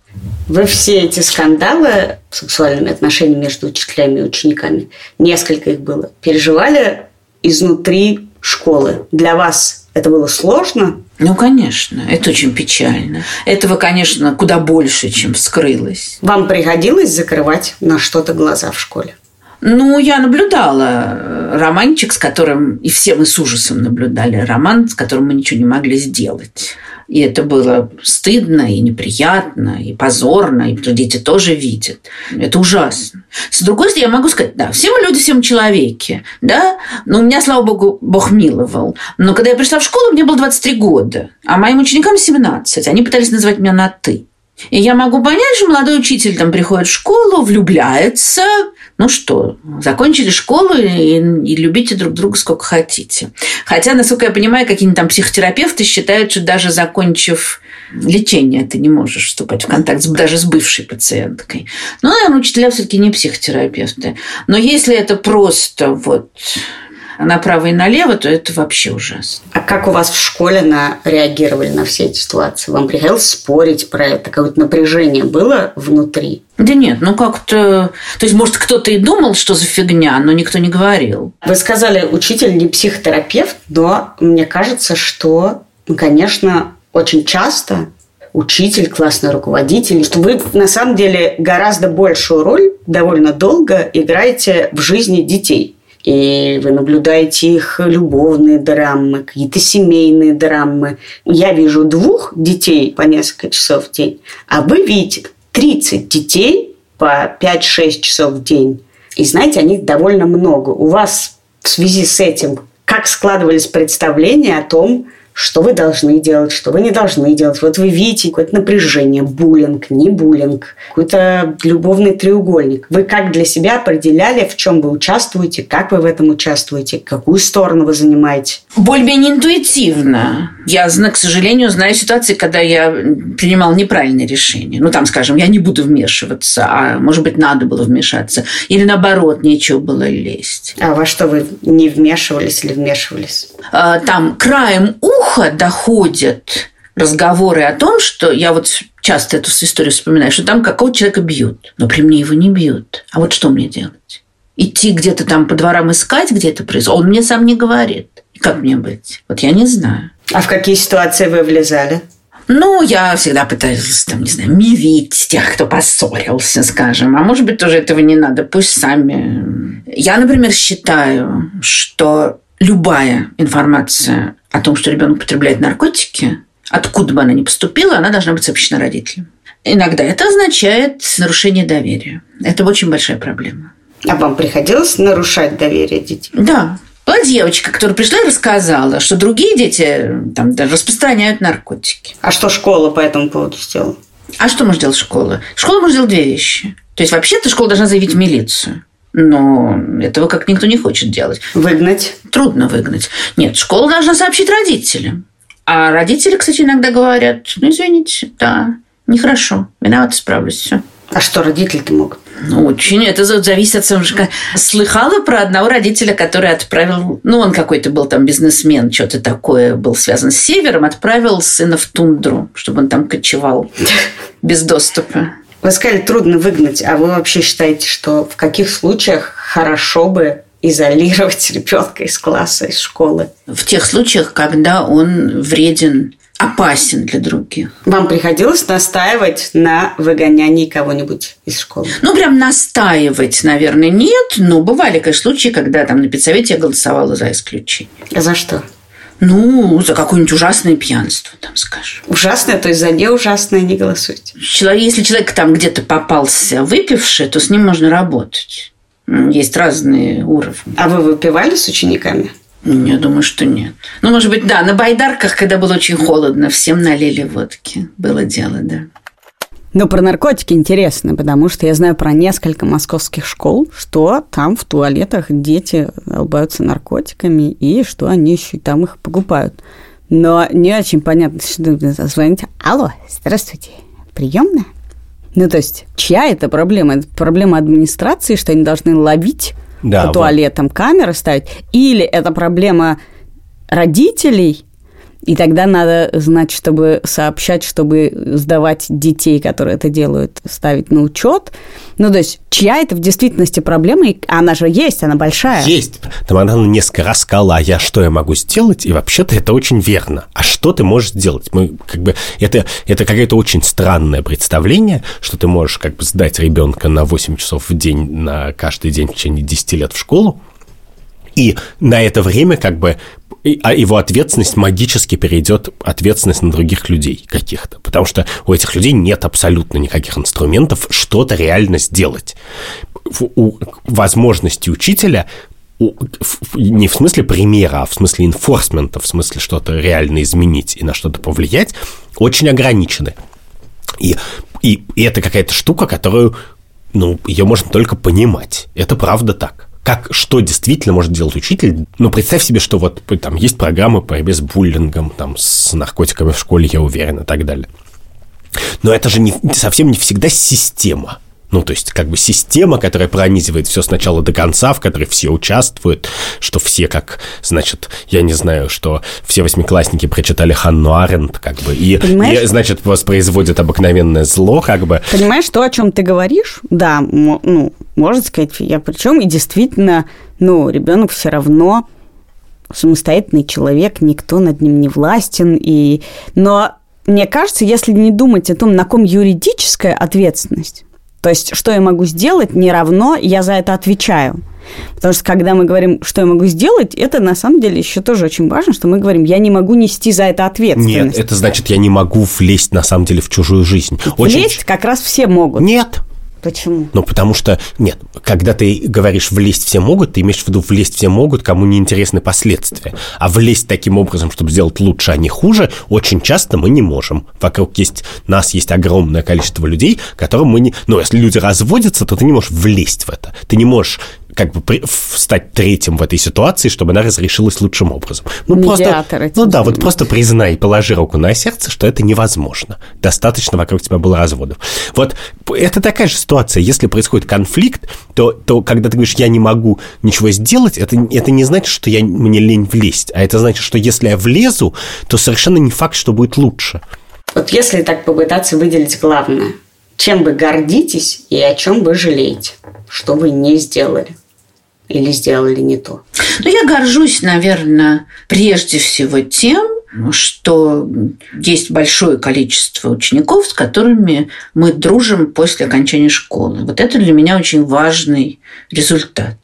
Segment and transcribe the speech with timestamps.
[0.48, 4.88] Вы все эти скандалы сексуальными отношениями между учителями и учениками,
[5.18, 7.02] несколько их было, переживали
[7.42, 9.06] изнутри школы.
[9.12, 11.02] Для вас это было сложно?
[11.18, 13.24] Ну, конечно, это очень печально.
[13.44, 16.18] Этого, конечно, куда больше, чем вскрылось.
[16.22, 19.16] Вам приходилось закрывать на что-то глаза в школе?
[19.60, 25.26] Ну, я наблюдала романчик, с которым, и все мы с ужасом наблюдали роман, с которым
[25.26, 26.76] мы ничего не могли сделать.
[27.08, 32.00] И это было стыдно и неприятно, и позорно, и дети тоже видят.
[32.38, 33.24] Это ужасно.
[33.50, 37.20] С другой стороны, я могу сказать, да, все мы люди, все мы человеки, да, но
[37.20, 38.94] у меня, слава богу, Бог миловал.
[39.16, 42.86] Но когда я пришла в школу, мне было 23 года, а моим ученикам 17.
[42.88, 44.26] Они пытались называть меня на «ты».
[44.70, 48.42] И я могу понять, что молодой учитель там приходит в школу, влюбляется.
[48.98, 53.30] Ну что, закончили школу и, и любите друг друга сколько хотите.
[53.64, 57.60] Хотя, насколько я понимаю, какие-нибудь там психотерапевты считают, что даже закончив
[57.92, 61.66] лечение, ты не можешь вступать в контакт с, даже с бывшей пациенткой.
[62.02, 64.16] Ну, наверное, учителя все-таки не психотерапевты.
[64.48, 66.32] Но если это просто вот
[67.18, 69.44] направо и налево, то это вообще ужасно.
[69.52, 72.70] А как у вас в школе на, реагировали на все эти ситуации?
[72.70, 74.30] Вам приходилось спорить про это?
[74.30, 76.42] Какое-то напряжение было внутри?
[76.56, 77.90] Да нет, ну как-то...
[78.18, 81.32] То есть, может, кто-то и думал, что за фигня, но никто не говорил.
[81.44, 85.62] Вы сказали, учитель не психотерапевт, но мне кажется, что,
[85.96, 87.88] конечно, очень часто
[88.32, 94.80] учитель, классный руководитель, что вы на самом деле гораздо большую роль довольно долго играете в
[94.80, 100.98] жизни детей и вы наблюдаете их любовные драмы, какие-то семейные драмы.
[101.24, 107.36] Я вижу двух детей по несколько часов в день, а вы видите 30 детей по
[107.40, 108.82] 5-6 часов в день.
[109.16, 110.70] И знаете, они довольно много.
[110.70, 115.08] У вас в связи с этим как складывались представления о том,
[115.38, 117.62] что вы должны делать, что вы не должны делать.
[117.62, 122.86] Вот вы видите какое-то напряжение, буллинг, не буллинг, какой-то любовный треугольник.
[122.90, 127.38] Вы как для себя определяли, в чем вы участвуете, как вы в этом участвуете, какую
[127.38, 128.62] сторону вы занимаете?
[128.74, 130.50] Более-менее интуитивно.
[130.66, 134.80] Я, к сожалению, знаю ситуации, когда я принимал неправильные решения.
[134.80, 138.42] Ну, там, скажем, я не буду вмешиваться, а, может быть, надо было вмешаться.
[138.68, 140.74] Или, наоборот, нечего было лезть.
[140.80, 143.50] А во что вы не вмешивались или вмешивались?
[143.70, 148.68] А, там краем уха доходят разговоры о том, что я вот
[149.00, 153.04] часто эту историю вспоминаю, что там какого-то человека бьют, но при мне его не бьют.
[153.12, 154.24] А вот что мне делать?
[154.56, 157.00] Идти где-то там по дворам искать, где это происходит?
[157.00, 158.24] Он мне сам не говорит.
[158.40, 159.22] Как мне быть?
[159.28, 160.10] Вот я не знаю.
[160.32, 162.02] А в какие ситуации вы влезали?
[162.48, 167.16] Ну, я всегда пытаюсь, там, не знаю, мирить тех, кто поссорился, скажем.
[167.16, 168.42] А может быть, тоже этого не надо.
[168.42, 169.84] Пусть сами.
[169.86, 176.38] Я, например, считаю, что любая информация о том, что ребенок употребляет наркотики,
[176.70, 179.28] откуда бы она ни поступила, она должна быть сообщена родителям.
[179.64, 182.22] Иногда это означает нарушение доверия.
[182.42, 183.72] Это очень большая проблема.
[184.06, 186.30] А вам приходилось нарушать доверие детей?
[186.32, 186.78] Да.
[187.04, 192.14] Была девочка, которая пришла и рассказала, что другие дети там, да, распространяют наркотики.
[192.20, 193.96] А что школа по этому поводу сделала?
[194.36, 195.40] А что может делать школа?
[195.54, 196.76] Школа может делать две вещи.
[196.94, 198.84] То есть, вообще-то школа должна заявить в милицию.
[199.12, 201.40] Но этого как никто не хочет делать.
[201.54, 202.16] Выгнать?
[202.30, 203.10] Трудно выгнать.
[203.36, 205.24] Нет, школа должна сообщить родителям.
[205.64, 208.76] А родители, кстати, иногда говорят, ну, извините, да,
[209.06, 210.82] нехорошо, виноват, справлюсь, все.
[211.10, 212.18] А что родители-то могут?
[212.42, 213.04] Ну, очень.
[213.04, 214.28] Это зависит от самого...
[214.54, 217.20] Слыхала про одного родителя, который отправил...
[217.22, 221.86] Ну, он какой-то был там бизнесмен, что-то такое был связан с севером, отправил сына в
[221.86, 223.70] тундру, чтобы он там кочевал
[224.42, 225.32] без доступа.
[225.62, 226.82] Вы сказали, трудно выгнать.
[226.82, 232.78] А вы вообще считаете, что в каких случаях хорошо бы изолировать ребенка из класса, из
[232.78, 233.30] школы?
[233.46, 237.70] В тех случаях, когда он вреден опасен для других.
[237.84, 241.88] Вам приходилось настаивать на выгонянии кого-нибудь из школы?
[242.00, 244.34] Ну, прям настаивать, наверное, нет.
[244.36, 247.90] Но бывали, конечно, случаи, когда там на педсовете я голосовала за исключение.
[248.14, 248.62] А за что?
[249.20, 252.04] Ну, за какое-нибудь ужасное пьянство, там, скажем.
[252.06, 254.38] Ужасное, то есть за не ужасное не голосуйте?
[254.38, 258.72] Человек, если человек там где-то попался выпивший, то с ним можно работать.
[259.30, 260.74] Есть разные уровни.
[260.76, 262.30] А вы выпивали с учениками?
[262.64, 263.72] Я думаю, что нет.
[264.02, 267.88] Ну, может быть, да, на байдарках, когда было очень холодно, всем налили водки.
[267.96, 268.82] Было дело, да.
[269.74, 274.64] Ну, про наркотики интересно, потому что я знаю про несколько московских школ, что там в
[274.64, 279.62] туалетах дети долбаются наркотиками, и что они еще и там их покупают.
[280.08, 281.76] Но не очень понятно, что
[282.08, 282.48] звоните.
[282.64, 283.70] Алло, здравствуйте,
[284.14, 284.64] приемная?
[285.34, 286.94] Ну, то есть, чья это проблема?
[286.94, 290.74] Это проблема администрации, что они должны ловить да, по туалетам вот.
[290.74, 291.44] камеры ставить?
[291.72, 292.98] Или это проблема
[293.68, 294.64] родителей,
[295.26, 301.52] и тогда надо знать, чтобы сообщать, чтобы сдавать детей, которые это делают, ставить на учет.
[301.98, 304.08] Ну, то есть, чья это в действительности проблема?
[304.08, 305.64] И она же есть, она большая.
[305.64, 306.00] Есть.
[306.26, 308.86] Там она несколько раз сказала, а я что я могу сделать?
[308.86, 310.26] И вообще-то это очень верно.
[310.32, 311.48] А что ты можешь сделать?
[311.52, 316.38] Мы как бы это, это какое-то очень странное представление, что ты можешь как бы сдать
[316.38, 320.40] ребенка на 8 часов в день, на каждый день в течение 10 лет в школу,
[321.38, 322.96] и на это время как бы
[323.62, 327.78] а его ответственность магически перейдет ответственность на других людей каких-то.
[327.78, 332.36] Потому что у этих людей нет абсолютно никаких инструментов что-то реально сделать.
[333.20, 335.26] У возможности учителя
[336.54, 340.92] не в смысле примера, а в смысле инфорсмента, в смысле что-то реально изменить и на
[340.92, 341.74] что-то повлиять,
[342.16, 343.14] очень ограничены.
[344.00, 344.16] И,
[344.62, 346.36] и, и это какая-то штука, которую,
[346.92, 348.66] ну, ее можно только понимать.
[348.74, 351.86] Это правда так как, что действительно может делать учитель.
[351.96, 356.32] Ну, представь себе, что вот там есть программы по борьбе с буллингом, там, с наркотиками
[356.32, 357.68] в школе, я уверен, и так далее.
[358.82, 361.20] Но это же не, совсем не всегда система.
[361.50, 365.30] Ну, то есть, как бы система, которая пронизывает все сначала до конца, в которой все
[365.30, 366.08] участвуют,
[366.40, 371.74] что все как, значит, я не знаю, что все восьмиклассники прочитали Ханну Аренд, как бы,
[371.74, 375.00] и, и значит, воспроизводят обыкновенное зло, как бы.
[375.10, 380.04] Понимаешь, то, о чем ты говоришь, да, ну, можно сказать, я причем, и действительно,
[380.38, 381.88] ну, ребенок все равно
[382.74, 386.02] самостоятельный человек, никто над ним не властен, и...
[386.34, 386.72] но
[387.06, 390.84] мне кажется, если не думать о том, на ком юридическая ответственность,
[391.20, 394.40] то есть, что я могу сделать, не равно я за это отвечаю.
[394.94, 398.26] Потому что когда мы говорим, что я могу сделать, это на самом деле еще тоже
[398.26, 401.16] очень важно, что мы говорим, я не могу нести за это ответственность.
[401.16, 403.98] Нет, это значит, я не могу влезть на самом деле в чужую жизнь.
[404.16, 404.64] Влезть очень...
[404.66, 405.62] как раз все могут.
[405.62, 406.00] Нет,
[406.42, 406.88] Почему?
[406.92, 410.94] Ну, потому что, нет, когда ты говоришь «влезть все могут», ты имеешь в виду «влезть
[410.94, 412.94] все могут», кому не интересны последствия.
[413.18, 417.26] А влезть таким образом, чтобы сделать лучше, а не хуже, очень часто мы не можем.
[417.40, 420.74] Вокруг есть, нас есть огромное количество людей, которым мы не...
[420.86, 423.34] Ну, если люди разводятся, то ты не можешь влезть в это.
[423.46, 424.00] Ты не можешь
[424.38, 428.24] как бы при, стать третьим в этой ситуации, чтобы она разрешилась лучшим образом.
[428.46, 432.78] Ну, Медиатор просто, ну да, вот просто признай, положи руку на сердце, что это невозможно.
[433.02, 434.58] Достаточно вокруг тебя было разводов.
[434.94, 435.16] Вот
[435.56, 436.60] это такая же ситуация.
[436.60, 441.32] Если происходит конфликт, то, то когда ты говоришь, я не могу ничего сделать, это, это
[441.32, 444.72] не значит, что я, мне лень влезть, а это значит, что если я влезу,
[445.08, 446.80] то совершенно не факт, что будет лучше.
[447.34, 449.54] Вот если так попытаться выделить главное,
[449.96, 452.52] чем вы гордитесь и о чем вы жалеете,
[452.88, 454.16] что вы не сделали?
[454.88, 456.02] Или сделали не то?
[456.40, 459.66] Ну, я горжусь, наверное, прежде всего тем,
[460.10, 460.88] что
[461.40, 466.64] есть большое количество учеников, с которыми мы дружим после окончания школы.
[466.64, 468.40] Вот это для меня очень важный
[468.70, 469.36] результат.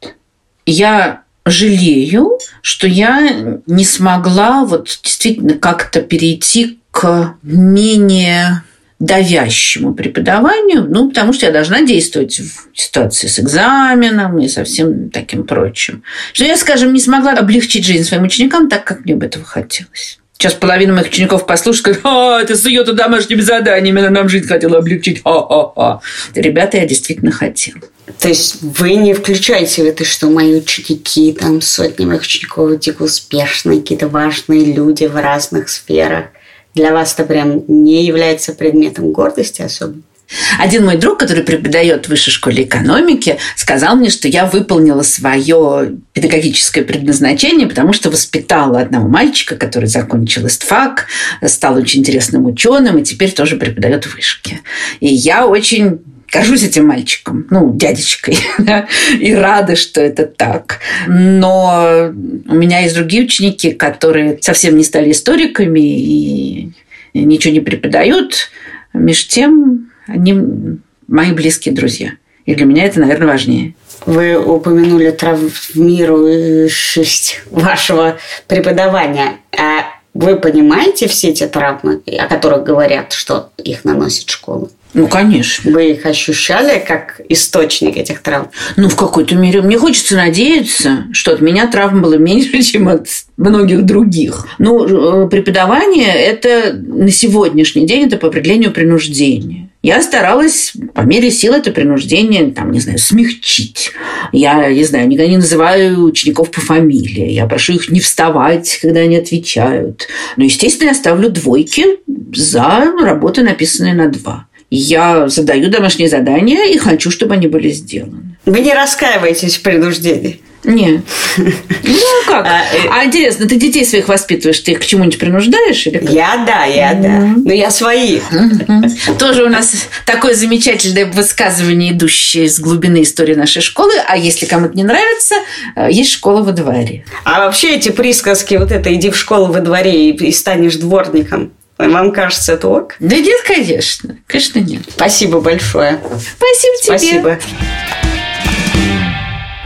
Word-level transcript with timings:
Я 0.67 1.23
жалею, 1.47 2.39
что 2.63 2.87
я 2.87 3.61
не 3.67 3.85
смогла 3.85 4.65
вот 4.65 4.99
действительно 5.03 5.55
как-то 5.55 6.01
перейти 6.01 6.79
к 6.91 7.37
менее 7.43 8.63
давящему 8.99 9.95
преподаванию, 9.95 10.87
ну, 10.89 11.09
потому 11.09 11.33
что 11.33 11.47
я 11.47 11.53
должна 11.53 11.83
действовать 11.83 12.39
в 12.39 12.69
ситуации 12.79 13.27
с 13.27 13.39
экзаменом 13.41 14.39
и 14.39 14.49
со 14.49 14.65
всем 14.65 15.11
таким 15.11 15.45
прочим. 15.45 16.03
Что 16.33 16.45
я, 16.45 16.57
скажем, 16.57 16.93
не 16.93 17.01
смогла 17.01 17.33
облегчить 17.33 17.85
жизнь 17.85 18.05
своим 18.05 18.25
ученикам 18.25 18.69
так, 18.69 18.85
как 18.85 19.05
мне 19.05 19.17
бы 19.17 19.27
этого 19.27 19.45
хотелось. 19.45 20.19
Сейчас 20.37 20.55
половина 20.55 20.93
моих 20.93 21.09
учеников 21.09 21.47
послушают, 21.47 21.79
скажут, 21.79 22.01
а, 22.05 22.41
это 22.41 22.55
с 22.55 22.67
ее-то 22.67 22.93
домашними 22.93 23.41
заданиями, 23.41 24.01
она 24.01 24.11
нам 24.11 24.29
жизнь 24.29 24.47
хотела 24.47 24.79
облегчить. 24.79 25.23
Ха-ха-ха. 25.23 26.01
Ребята, 26.35 26.77
я 26.77 26.87
действительно 26.87 27.31
хотела. 27.31 27.81
То 28.19 28.29
есть 28.29 28.59
вы 28.61 28.95
не 28.95 29.15
включаете 29.15 29.83
в 29.83 29.87
это, 29.87 30.05
что 30.05 30.29
мои 30.29 30.57
ученики, 30.57 31.33
там 31.33 31.61
сотни 31.61 32.05
моих 32.05 32.23
учеников, 32.23 32.79
дико 32.79 33.03
успешные, 33.05 33.81
какие-то 33.81 34.09
важные 34.09 34.73
люди 34.73 35.05
в 35.05 35.17
разных 35.17 35.69
сферах– 35.69 36.27
для 36.75 36.93
вас 36.93 37.15
это 37.15 37.25
прям 37.25 37.65
не 37.69 38.05
является 38.05 38.53
предметом 38.53 39.13
гордости 39.13 39.63
особо? 39.63 39.97
Один 40.59 40.87
мой 40.87 40.97
друг, 40.97 41.19
который 41.21 41.45
преподает 41.45 42.07
в 42.07 42.09
высшей 42.09 42.33
школе 42.33 42.65
экономики, 42.65 43.39
сказал 43.57 43.97
мне, 43.97 44.09
что 44.09 44.27
я 44.27 44.47
выполнила 44.47 45.03
свое 45.03 45.97
педагогическое 46.13 46.83
предназначение, 46.83 47.67
потому 47.69 47.93
что 47.93 48.11
воспитала 48.11 48.81
одного 48.81 49.07
мальчика, 49.07 49.57
который 49.57 49.87
закончил 49.87 50.47
ИСТФАК, 50.47 51.07
стал 51.47 51.77
очень 51.77 52.01
интересным 52.01 52.47
ученым 52.47 52.99
и 52.99 53.05
теперь 53.05 53.33
тоже 53.33 53.57
преподает 53.57 54.05
в 54.05 54.15
вышке. 54.15 54.61
И 55.01 55.07
я 55.07 55.47
очень 55.47 56.01
горжусь 56.35 56.65
этим 56.65 56.89
мальчиком, 56.89 57.47
ну, 57.51 57.73
дядечкой, 57.75 58.37
да, 58.59 58.89
и 59.19 59.33
рада, 59.33 59.77
что 59.77 60.01
это 60.01 60.27
так. 60.27 60.81
Но 61.07 62.11
у 62.49 62.55
меня 62.55 62.81
есть 62.81 62.97
другие 62.97 63.23
ученики, 63.25 63.71
которые 63.71 64.39
совсем 64.41 64.77
не 64.77 64.83
стали 64.85 65.13
историками 65.13 65.81
и 65.81 66.73
ничего 67.15 67.55
не 67.55 67.61
преподают. 67.61 68.51
Меж 68.93 69.29
тем, 69.29 69.91
они 70.07 70.37
мои 71.07 71.33
близкие 71.33 71.75
друзья. 71.75 72.11
И 72.47 72.55
для 72.55 72.67
меня 72.67 72.85
это, 72.85 73.01
наверное, 73.01 73.29
важнее. 73.29 73.75
Вы 74.05 74.37
упомянули 74.37 75.11
травмирующесть 75.11 77.41
вашего 77.51 78.19
преподавания. 78.49 79.39
А 79.57 79.87
вы 80.13 80.37
понимаете 80.37 81.09
все 81.09 81.31
эти 81.31 81.47
травмы, 81.47 82.03
о 82.19 82.27
которых 82.27 82.65
говорят, 82.65 83.13
что 83.13 83.51
их 83.57 83.85
наносит 83.85 84.29
школа? 84.29 84.69
Ну, 84.95 85.09
конечно. 85.09 85.73
Вы 85.73 85.91
их 85.91 86.07
ощущали 86.07 86.83
как 86.87 87.21
источник 87.29 87.97
этих 87.97 88.21
травм? 88.23 88.51
Ну, 88.77 88.89
в 88.89 88.97
какой-то 88.97 89.35
мере. 89.35 89.61
Мне 89.61 89.77
хочется 89.77 90.15
надеяться, 90.15 91.07
что 91.13 91.33
от 91.33 91.41
меня 91.41 91.67
травм 91.67 92.01
было 92.01 92.15
меньше, 92.15 92.63
чем 92.63 92.89
от 92.89 93.09
многих 93.37 93.85
других. 93.85 94.47
Ну, 94.59 95.25
э, 95.25 95.29
преподавание– 95.29 96.15
это 96.15 96.73
на 96.73 97.11
сегодняшний 97.11 97.87
день 97.87 98.07
это 98.07 98.17
по 98.17 98.29
определению 98.29 98.71
принуждение. 98.71 99.69
Я 99.83 100.01
старалась 100.01 100.73
по 100.95 101.03
мере 101.03 101.31
сил 101.31 101.53
это 101.53 101.71
принуждение, 101.71 102.53
там, 102.53 102.71
не 102.71 102.81
знаю, 102.81 102.99
смягчить. 102.99 103.93
Я, 104.33 104.73
не 104.73 104.85
знаю, 104.85 105.09
никогда 105.09 105.31
не 105.31 105.37
называю 105.37 106.05
учеников 106.05 106.51
по 106.51 106.61
фамилии. 106.61 107.33
Я 107.33 107.45
прошу 107.47 107.75
их 107.75 107.91
не 107.91 108.01
вставать, 108.01 108.79
когда 108.81 109.01
они 109.01 109.17
отвечают. 109.17 110.09
Но, 110.37 110.45
естественно, 110.45 110.89
я 110.89 110.95
ставлю 110.95 111.29
двойки 111.29 111.85
за 112.35 112.95
работы, 112.99 113.43
написанные 113.43 113.93
на 113.93 114.09
два 114.09 114.47
я 114.71 115.29
задаю 115.29 115.71
домашние 115.71 116.09
задания 116.09 116.65
и 116.65 116.79
хочу, 116.79 117.11
чтобы 117.11 117.35
они 117.35 117.47
были 117.47 117.71
сделаны. 117.71 118.37
Вы 118.45 118.61
не 118.61 118.75
раскаиваетесь 118.75 119.57
в 119.57 119.63
принуждении? 119.63 120.41
Нет. 120.65 121.03
Ну, 121.87 122.01
как? 122.27 122.47
А, 122.47 122.63
э, 122.73 122.89
а 122.91 123.05
интересно, 123.05 123.47
ты 123.47 123.57
детей 123.57 123.85
своих 123.85 124.09
воспитываешь, 124.09 124.59
ты 124.61 124.73
их 124.73 124.81
к 124.81 124.85
чему-нибудь 124.85 125.19
принуждаешь? 125.19 125.87
Или 125.87 125.99
как? 125.99 126.11
Я 126.11 126.45
да, 126.47 126.65
я 126.65 126.95
да. 126.95 127.35
Но 127.37 127.53
я 127.53 127.71
своих. 127.71 128.23
Тоже 129.19 129.45
у 129.45 129.49
нас 129.49 129.87
такое 130.07 130.35
замечательное 130.35 131.07
высказывание, 131.07 131.93
идущее 131.93 132.47
из 132.47 132.59
глубины 132.59 133.03
истории 133.03 133.35
нашей 133.35 133.61
школы. 133.63 133.93
А 134.09 134.17
если 134.17 134.47
кому-то 134.47 134.75
не 134.75 134.85
нравится, 134.85 135.35
э, 135.77 135.89
есть 135.91 136.11
школа 136.11 136.43
во 136.43 136.53
дворе. 136.53 137.05
А 137.25 137.45
вообще 137.45 137.75
эти 137.77 137.91
присказки, 137.91 138.55
вот 138.55 138.73
это 138.73 138.93
«иди 138.95 139.11
в 139.11 139.17
школу 139.17 139.53
во 139.53 139.61
дворе 139.61 140.11
и 140.11 140.33
станешь 140.33 140.77
дворником», 140.77 141.53
вам 141.79 142.13
кажется, 142.13 142.53
это 142.53 142.69
ок? 142.69 142.97
Да 143.01 143.17
нет, 143.17 143.41
конечно. 143.47 144.17
Конечно, 144.27 144.59
нет. 144.61 144.83
Спасибо 144.89 145.41
большое. 145.41 146.01
Спасибо 146.03 146.77
тебе. 146.83 146.99
Спасибо. 146.99 147.39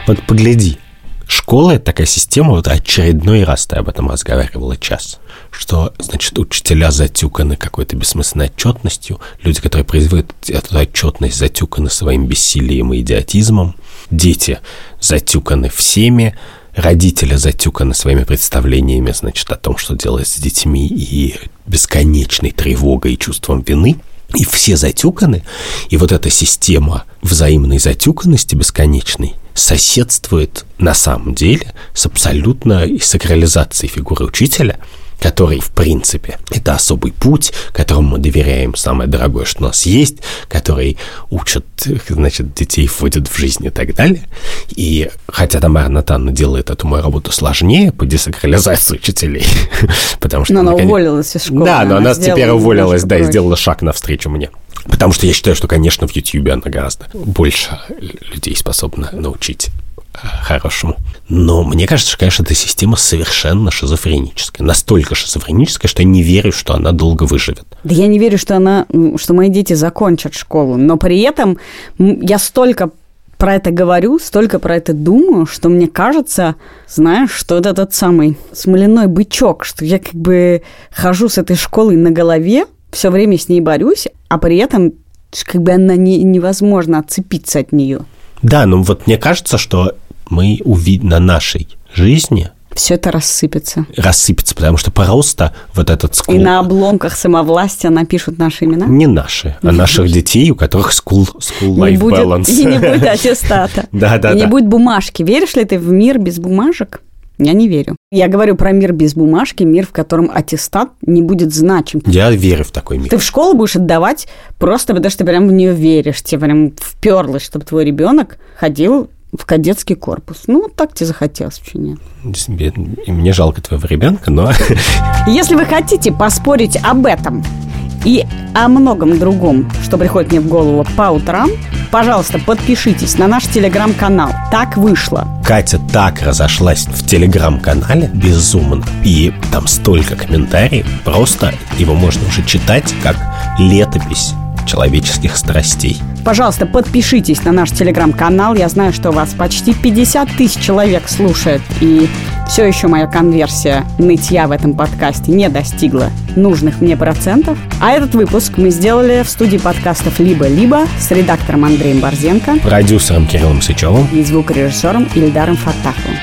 Вот 0.07 0.21
погляди. 0.25 0.79
Школа– 1.27 1.71
это 1.73 1.85
такая 1.85 2.07
система, 2.07 2.55
вот 2.55 2.67
очередной 2.67 3.43
раз 3.43 3.67
ты 3.67 3.75
об 3.75 3.87
этом 3.87 4.09
разговаривала 4.09 4.75
час, 4.75 5.19
что, 5.51 5.93
значит, 5.99 6.39
учителя 6.39 6.89
затюканы 6.89 7.55
какой-то 7.55 7.95
бессмысленной 7.95 8.47
отчетностью, 8.47 9.21
люди, 9.43 9.61
которые 9.61 9.85
производят 9.85 10.33
эту 10.47 10.79
отчетность, 10.79 11.37
затюканы 11.37 11.91
своим 11.91 12.25
бессилием 12.25 12.91
и 12.93 13.01
идиотизмом, 13.01 13.75
дети 14.09 14.57
затюканы 14.99 15.69
всеми, 15.69 16.35
родители 16.79 17.35
затюканы 17.35 17.93
своими 17.93 18.23
представлениями, 18.23 19.11
значит, 19.11 19.49
о 19.51 19.55
том, 19.55 19.77
что 19.77 19.95
делать 19.95 20.27
с 20.27 20.37
детьми, 20.37 20.87
и 20.87 21.35
бесконечной 21.67 22.51
тревогой 22.51 23.13
и 23.13 23.17
чувством 23.17 23.61
вины, 23.61 23.97
и 24.35 24.45
все 24.45 24.77
затюканы, 24.77 25.43
и 25.89 25.97
вот 25.97 26.11
эта 26.11 26.29
система 26.29 27.05
взаимной 27.21 27.79
затюканности 27.79 28.55
бесконечной 28.55 29.35
соседствует 29.53 30.65
на 30.77 30.93
самом 30.93 31.35
деле 31.35 31.73
с 31.93 32.05
абсолютной 32.05 32.99
сакрализацией 33.01 33.91
фигуры 33.91 34.25
учителя– 34.25 34.79
который, 35.19 35.59
в 35.59 35.71
принципе, 35.71 36.37
это 36.49 36.73
особый 36.73 37.11
путь, 37.11 37.51
которому 37.73 38.09
мы 38.09 38.17
доверяем 38.19 38.75
самое 38.75 39.09
дорогое, 39.09 39.45
что 39.45 39.63
у 39.63 39.67
нас 39.67 39.85
есть, 39.85 40.17
который 40.47 40.97
учат, 41.29 41.65
значит, 42.07 42.53
детей, 42.53 42.87
вводят 42.87 43.27
в 43.27 43.37
жизнь 43.37 43.65
и 43.65 43.69
так 43.69 43.93
далее. 43.95 44.23
И 44.69 45.09
хотя 45.27 45.59
Тамара 45.59 45.89
Натанна 45.89 46.31
делает 46.31 46.69
эту 46.69 46.87
мою 46.87 47.03
работу 47.03 47.31
сложнее 47.31 47.91
по 47.91 48.05
десакрализации 48.05 48.95
учителей, 48.95 49.45
потому 50.19 50.45
что... 50.45 50.53
Но 50.53 50.61
она 50.61 50.73
уволилась 50.73 51.35
из 51.35 51.45
школы. 51.45 51.65
Да, 51.65 51.83
но 51.83 51.97
она 51.97 52.15
теперь 52.15 52.49
уволилась, 52.49 53.03
да, 53.03 53.17
и 53.17 53.23
сделала 53.23 53.55
шаг 53.55 53.81
навстречу 53.81 54.29
мне. 54.29 54.49
Потому 54.85 55.13
что 55.13 55.25
я 55.25 55.33
считаю, 55.33 55.55
что, 55.55 55.67
конечно, 55.67 56.07
в 56.07 56.15
Ютьюбе 56.15 56.53
она 56.53 56.63
гораздо 56.65 57.05
больше 57.13 57.77
людей 58.33 58.55
способна 58.55 59.09
научить 59.11 59.69
хорошему. 60.13 60.97
Но 61.29 61.63
мне 61.63 61.85
кажется, 61.85 62.11
что, 62.11 62.19
конечно, 62.19 62.43
эта 62.43 62.55
система 62.55 62.97
совершенно 62.97 63.69
шизофреническая. 63.69 64.65
Настолько 64.65 65.13
шизофреническая, 65.13 65.87
что 65.87 66.01
я 66.01 66.07
не 66.07 66.23
верю, 66.23 66.51
что 66.51 66.73
она 66.73 66.91
долго 66.91 67.23
выживет. 67.23 67.65
Да 67.83 67.93
я 67.93 68.07
не 68.07 68.17
верю, 68.17 68.39
что, 68.39 68.55
она, 68.55 68.87
что 69.17 69.35
мои 69.35 69.49
дети 69.49 69.73
закончат 69.73 70.33
школу. 70.33 70.75
Но 70.75 70.97
при 70.97 71.21
этом 71.21 71.59
я 71.99 72.39
столько 72.39 72.89
про 73.37 73.55
это 73.55 73.71
говорю, 73.71 74.19
столько 74.19 74.59
про 74.59 74.75
это 74.75 74.93
думаю, 74.93 75.45
что 75.45 75.69
мне 75.69 75.87
кажется, 75.87 76.55
знаешь, 76.89 77.31
что 77.31 77.57
это 77.57 77.73
тот 77.73 77.93
самый 77.93 78.37
смоляной 78.51 79.07
бычок, 79.07 79.63
что 79.63 79.85
я 79.85 79.99
как 79.99 80.13
бы 80.13 80.63
хожу 80.91 81.29
с 81.29 81.37
этой 81.37 81.55
школой 81.55 81.95
на 81.95 82.11
голове, 82.11 82.65
все 82.91 83.11
время 83.11 83.37
с 83.37 83.47
ней 83.47 83.61
борюсь, 83.61 84.07
а 84.27 84.39
при 84.39 84.57
этом 84.57 84.93
как 85.45 85.61
бы 85.61 85.71
она 85.71 85.95
не, 85.95 86.21
невозможно 86.23 86.99
отцепиться 86.99 87.59
от 87.59 87.71
нее. 87.71 88.01
Да, 88.41 88.65
но 88.65 88.81
вот 88.81 89.07
мне 89.07 89.17
кажется, 89.17 89.57
что 89.57 89.93
мы 90.29 90.61
увидим 90.63 91.09
на 91.09 91.19
нашей 91.19 91.67
жизни 91.93 92.49
все 92.79 92.93
это 92.93 93.11
рассыпется. 93.11 93.85
Рассыпется, 93.97 94.55
потому 94.55 94.77
что 94.77 94.91
просто 94.91 95.53
вот 95.73 95.89
этот 95.89 96.15
скул... 96.15 96.35
И 96.35 96.39
на 96.39 96.59
обломках 96.59 97.15
самовластия 97.15 97.89
напишут 97.89 98.37
наши 98.37 98.65
имена? 98.65 98.85
Не 98.85 99.07
наши, 99.07 99.57
а 99.61 99.71
наших 99.71 100.09
детей, 100.09 100.49
у 100.51 100.55
которых 100.55 100.91
school, 100.91 101.27
school 101.39 101.75
life 101.75 101.97
будет, 101.97 102.19
balance. 102.19 102.49
И 102.49 102.65
не 102.65 102.77
будет 102.77 103.03
аттестата. 103.03 103.87
Да, 103.99 104.17
да, 104.17 104.31
И 104.31 104.35
не 104.37 104.45
будет 104.45 104.67
бумажки. 104.67 105.23
Веришь 105.23 105.55
ли 105.55 105.65
ты 105.65 105.77
в 105.77 105.89
мир 105.89 106.19
без 106.19 106.39
бумажек? 106.39 107.01
Я 107.37 107.53
не 107.53 107.67
верю. 107.67 107.95
Я 108.11 108.27
говорю 108.27 108.55
про 108.55 108.71
мир 108.71 108.93
без 108.93 109.13
бумажки, 109.13 109.63
мир, 109.63 109.85
в 109.85 109.91
котором 109.91 110.29
аттестат 110.33 110.89
не 111.01 111.21
будет 111.21 111.53
значим. 111.53 112.01
Я 112.05 112.31
верю 112.31 112.65
в 112.65 112.71
такой 112.71 112.97
мир. 112.97 113.09
Ты 113.09 113.17
в 113.17 113.23
школу 113.23 113.55
будешь 113.55 113.77
отдавать 113.77 114.27
просто 114.57 114.93
потому, 114.93 115.09
что 115.09 115.19
ты 115.19 115.25
прям 115.25 115.47
в 115.47 115.51
нее 115.51 115.73
веришь. 115.73 116.21
Тебе 116.21 116.41
прям 116.41 116.71
вперлось, 116.77 117.43
чтобы 117.43 117.65
твой 117.65 117.85
ребенок 117.85 118.37
ходил 118.57 119.09
в 119.37 119.45
кадетский 119.45 119.95
корпус. 119.95 120.43
Ну, 120.47 120.63
вот 120.63 120.75
так 120.75 120.93
тебе 120.93 121.07
захотелось, 121.07 121.59
почему 121.59 121.83
нет? 121.83 121.99
И 123.05 123.11
мне 123.11 123.33
жалко 123.33 123.61
твоего 123.61 123.87
ребенка, 123.87 124.31
но... 124.31 124.51
Если 125.27 125.55
вы 125.55 125.65
хотите 125.65 126.11
поспорить 126.11 126.77
об 126.83 127.05
этом 127.05 127.43
и 128.05 128.25
о 128.55 128.67
многом 128.67 129.19
другом, 129.19 129.69
что 129.83 129.97
приходит 129.97 130.31
мне 130.31 130.41
в 130.41 130.47
голову 130.47 130.85
по 130.95 131.11
утрам, 131.11 131.49
пожалуйста, 131.91 132.39
подпишитесь 132.39 133.17
на 133.17 133.27
наш 133.27 133.43
телеграм-канал. 133.45 134.31
Так 134.51 134.77
вышло. 134.77 135.27
Катя 135.45 135.79
так 135.91 136.21
разошлась 136.21 136.87
в 136.87 137.05
телеграм-канале 137.05 138.09
безумно. 138.13 138.83
И 139.03 139.33
там 139.51 139.67
столько 139.67 140.15
комментариев. 140.15 140.87
Просто 141.03 141.53
его 141.77 141.93
можно 141.93 142.27
уже 142.27 142.43
читать 142.45 142.93
как 143.03 143.17
летопись 143.59 144.33
человеческих 144.69 145.35
страстей. 145.35 145.97
Пожалуйста, 146.23 146.67
подпишитесь 146.67 147.43
на 147.43 147.51
наш 147.51 147.71
телеграм-канал. 147.71 148.53
Я 148.53 148.69
знаю, 148.69 148.93
что 148.93 149.11
вас 149.11 149.33
почти 149.33 149.73
50 149.73 150.29
тысяч 150.37 150.61
человек 150.61 151.09
слушает. 151.09 151.61
И 151.81 152.07
все 152.47 152.67
еще 152.67 152.87
моя 152.87 153.07
конверсия 153.07 153.83
нытья 153.97 154.47
в 154.47 154.51
этом 154.51 154.75
подкасте 154.75 155.31
не 155.31 155.49
достигла 155.49 156.11
нужных 156.35 156.81
мне 156.81 156.95
процентов. 156.95 157.57
А 157.81 157.91
этот 157.91 158.13
выпуск 158.13 158.53
мы 158.57 158.69
сделали 158.69 159.23
в 159.23 159.29
студии 159.29 159.57
подкастов 159.57 160.19
«Либо-либо» 160.19 160.85
с 160.99 161.09
редактором 161.09 161.65
Андреем 161.65 161.99
Борзенко, 161.99 162.59
продюсером 162.59 163.25
Кириллом 163.25 163.61
Сычевым 163.61 164.07
и 164.13 164.23
звукорежиссером 164.23 165.09
Ильдаром 165.15 165.57
Фатаховым. 165.57 166.17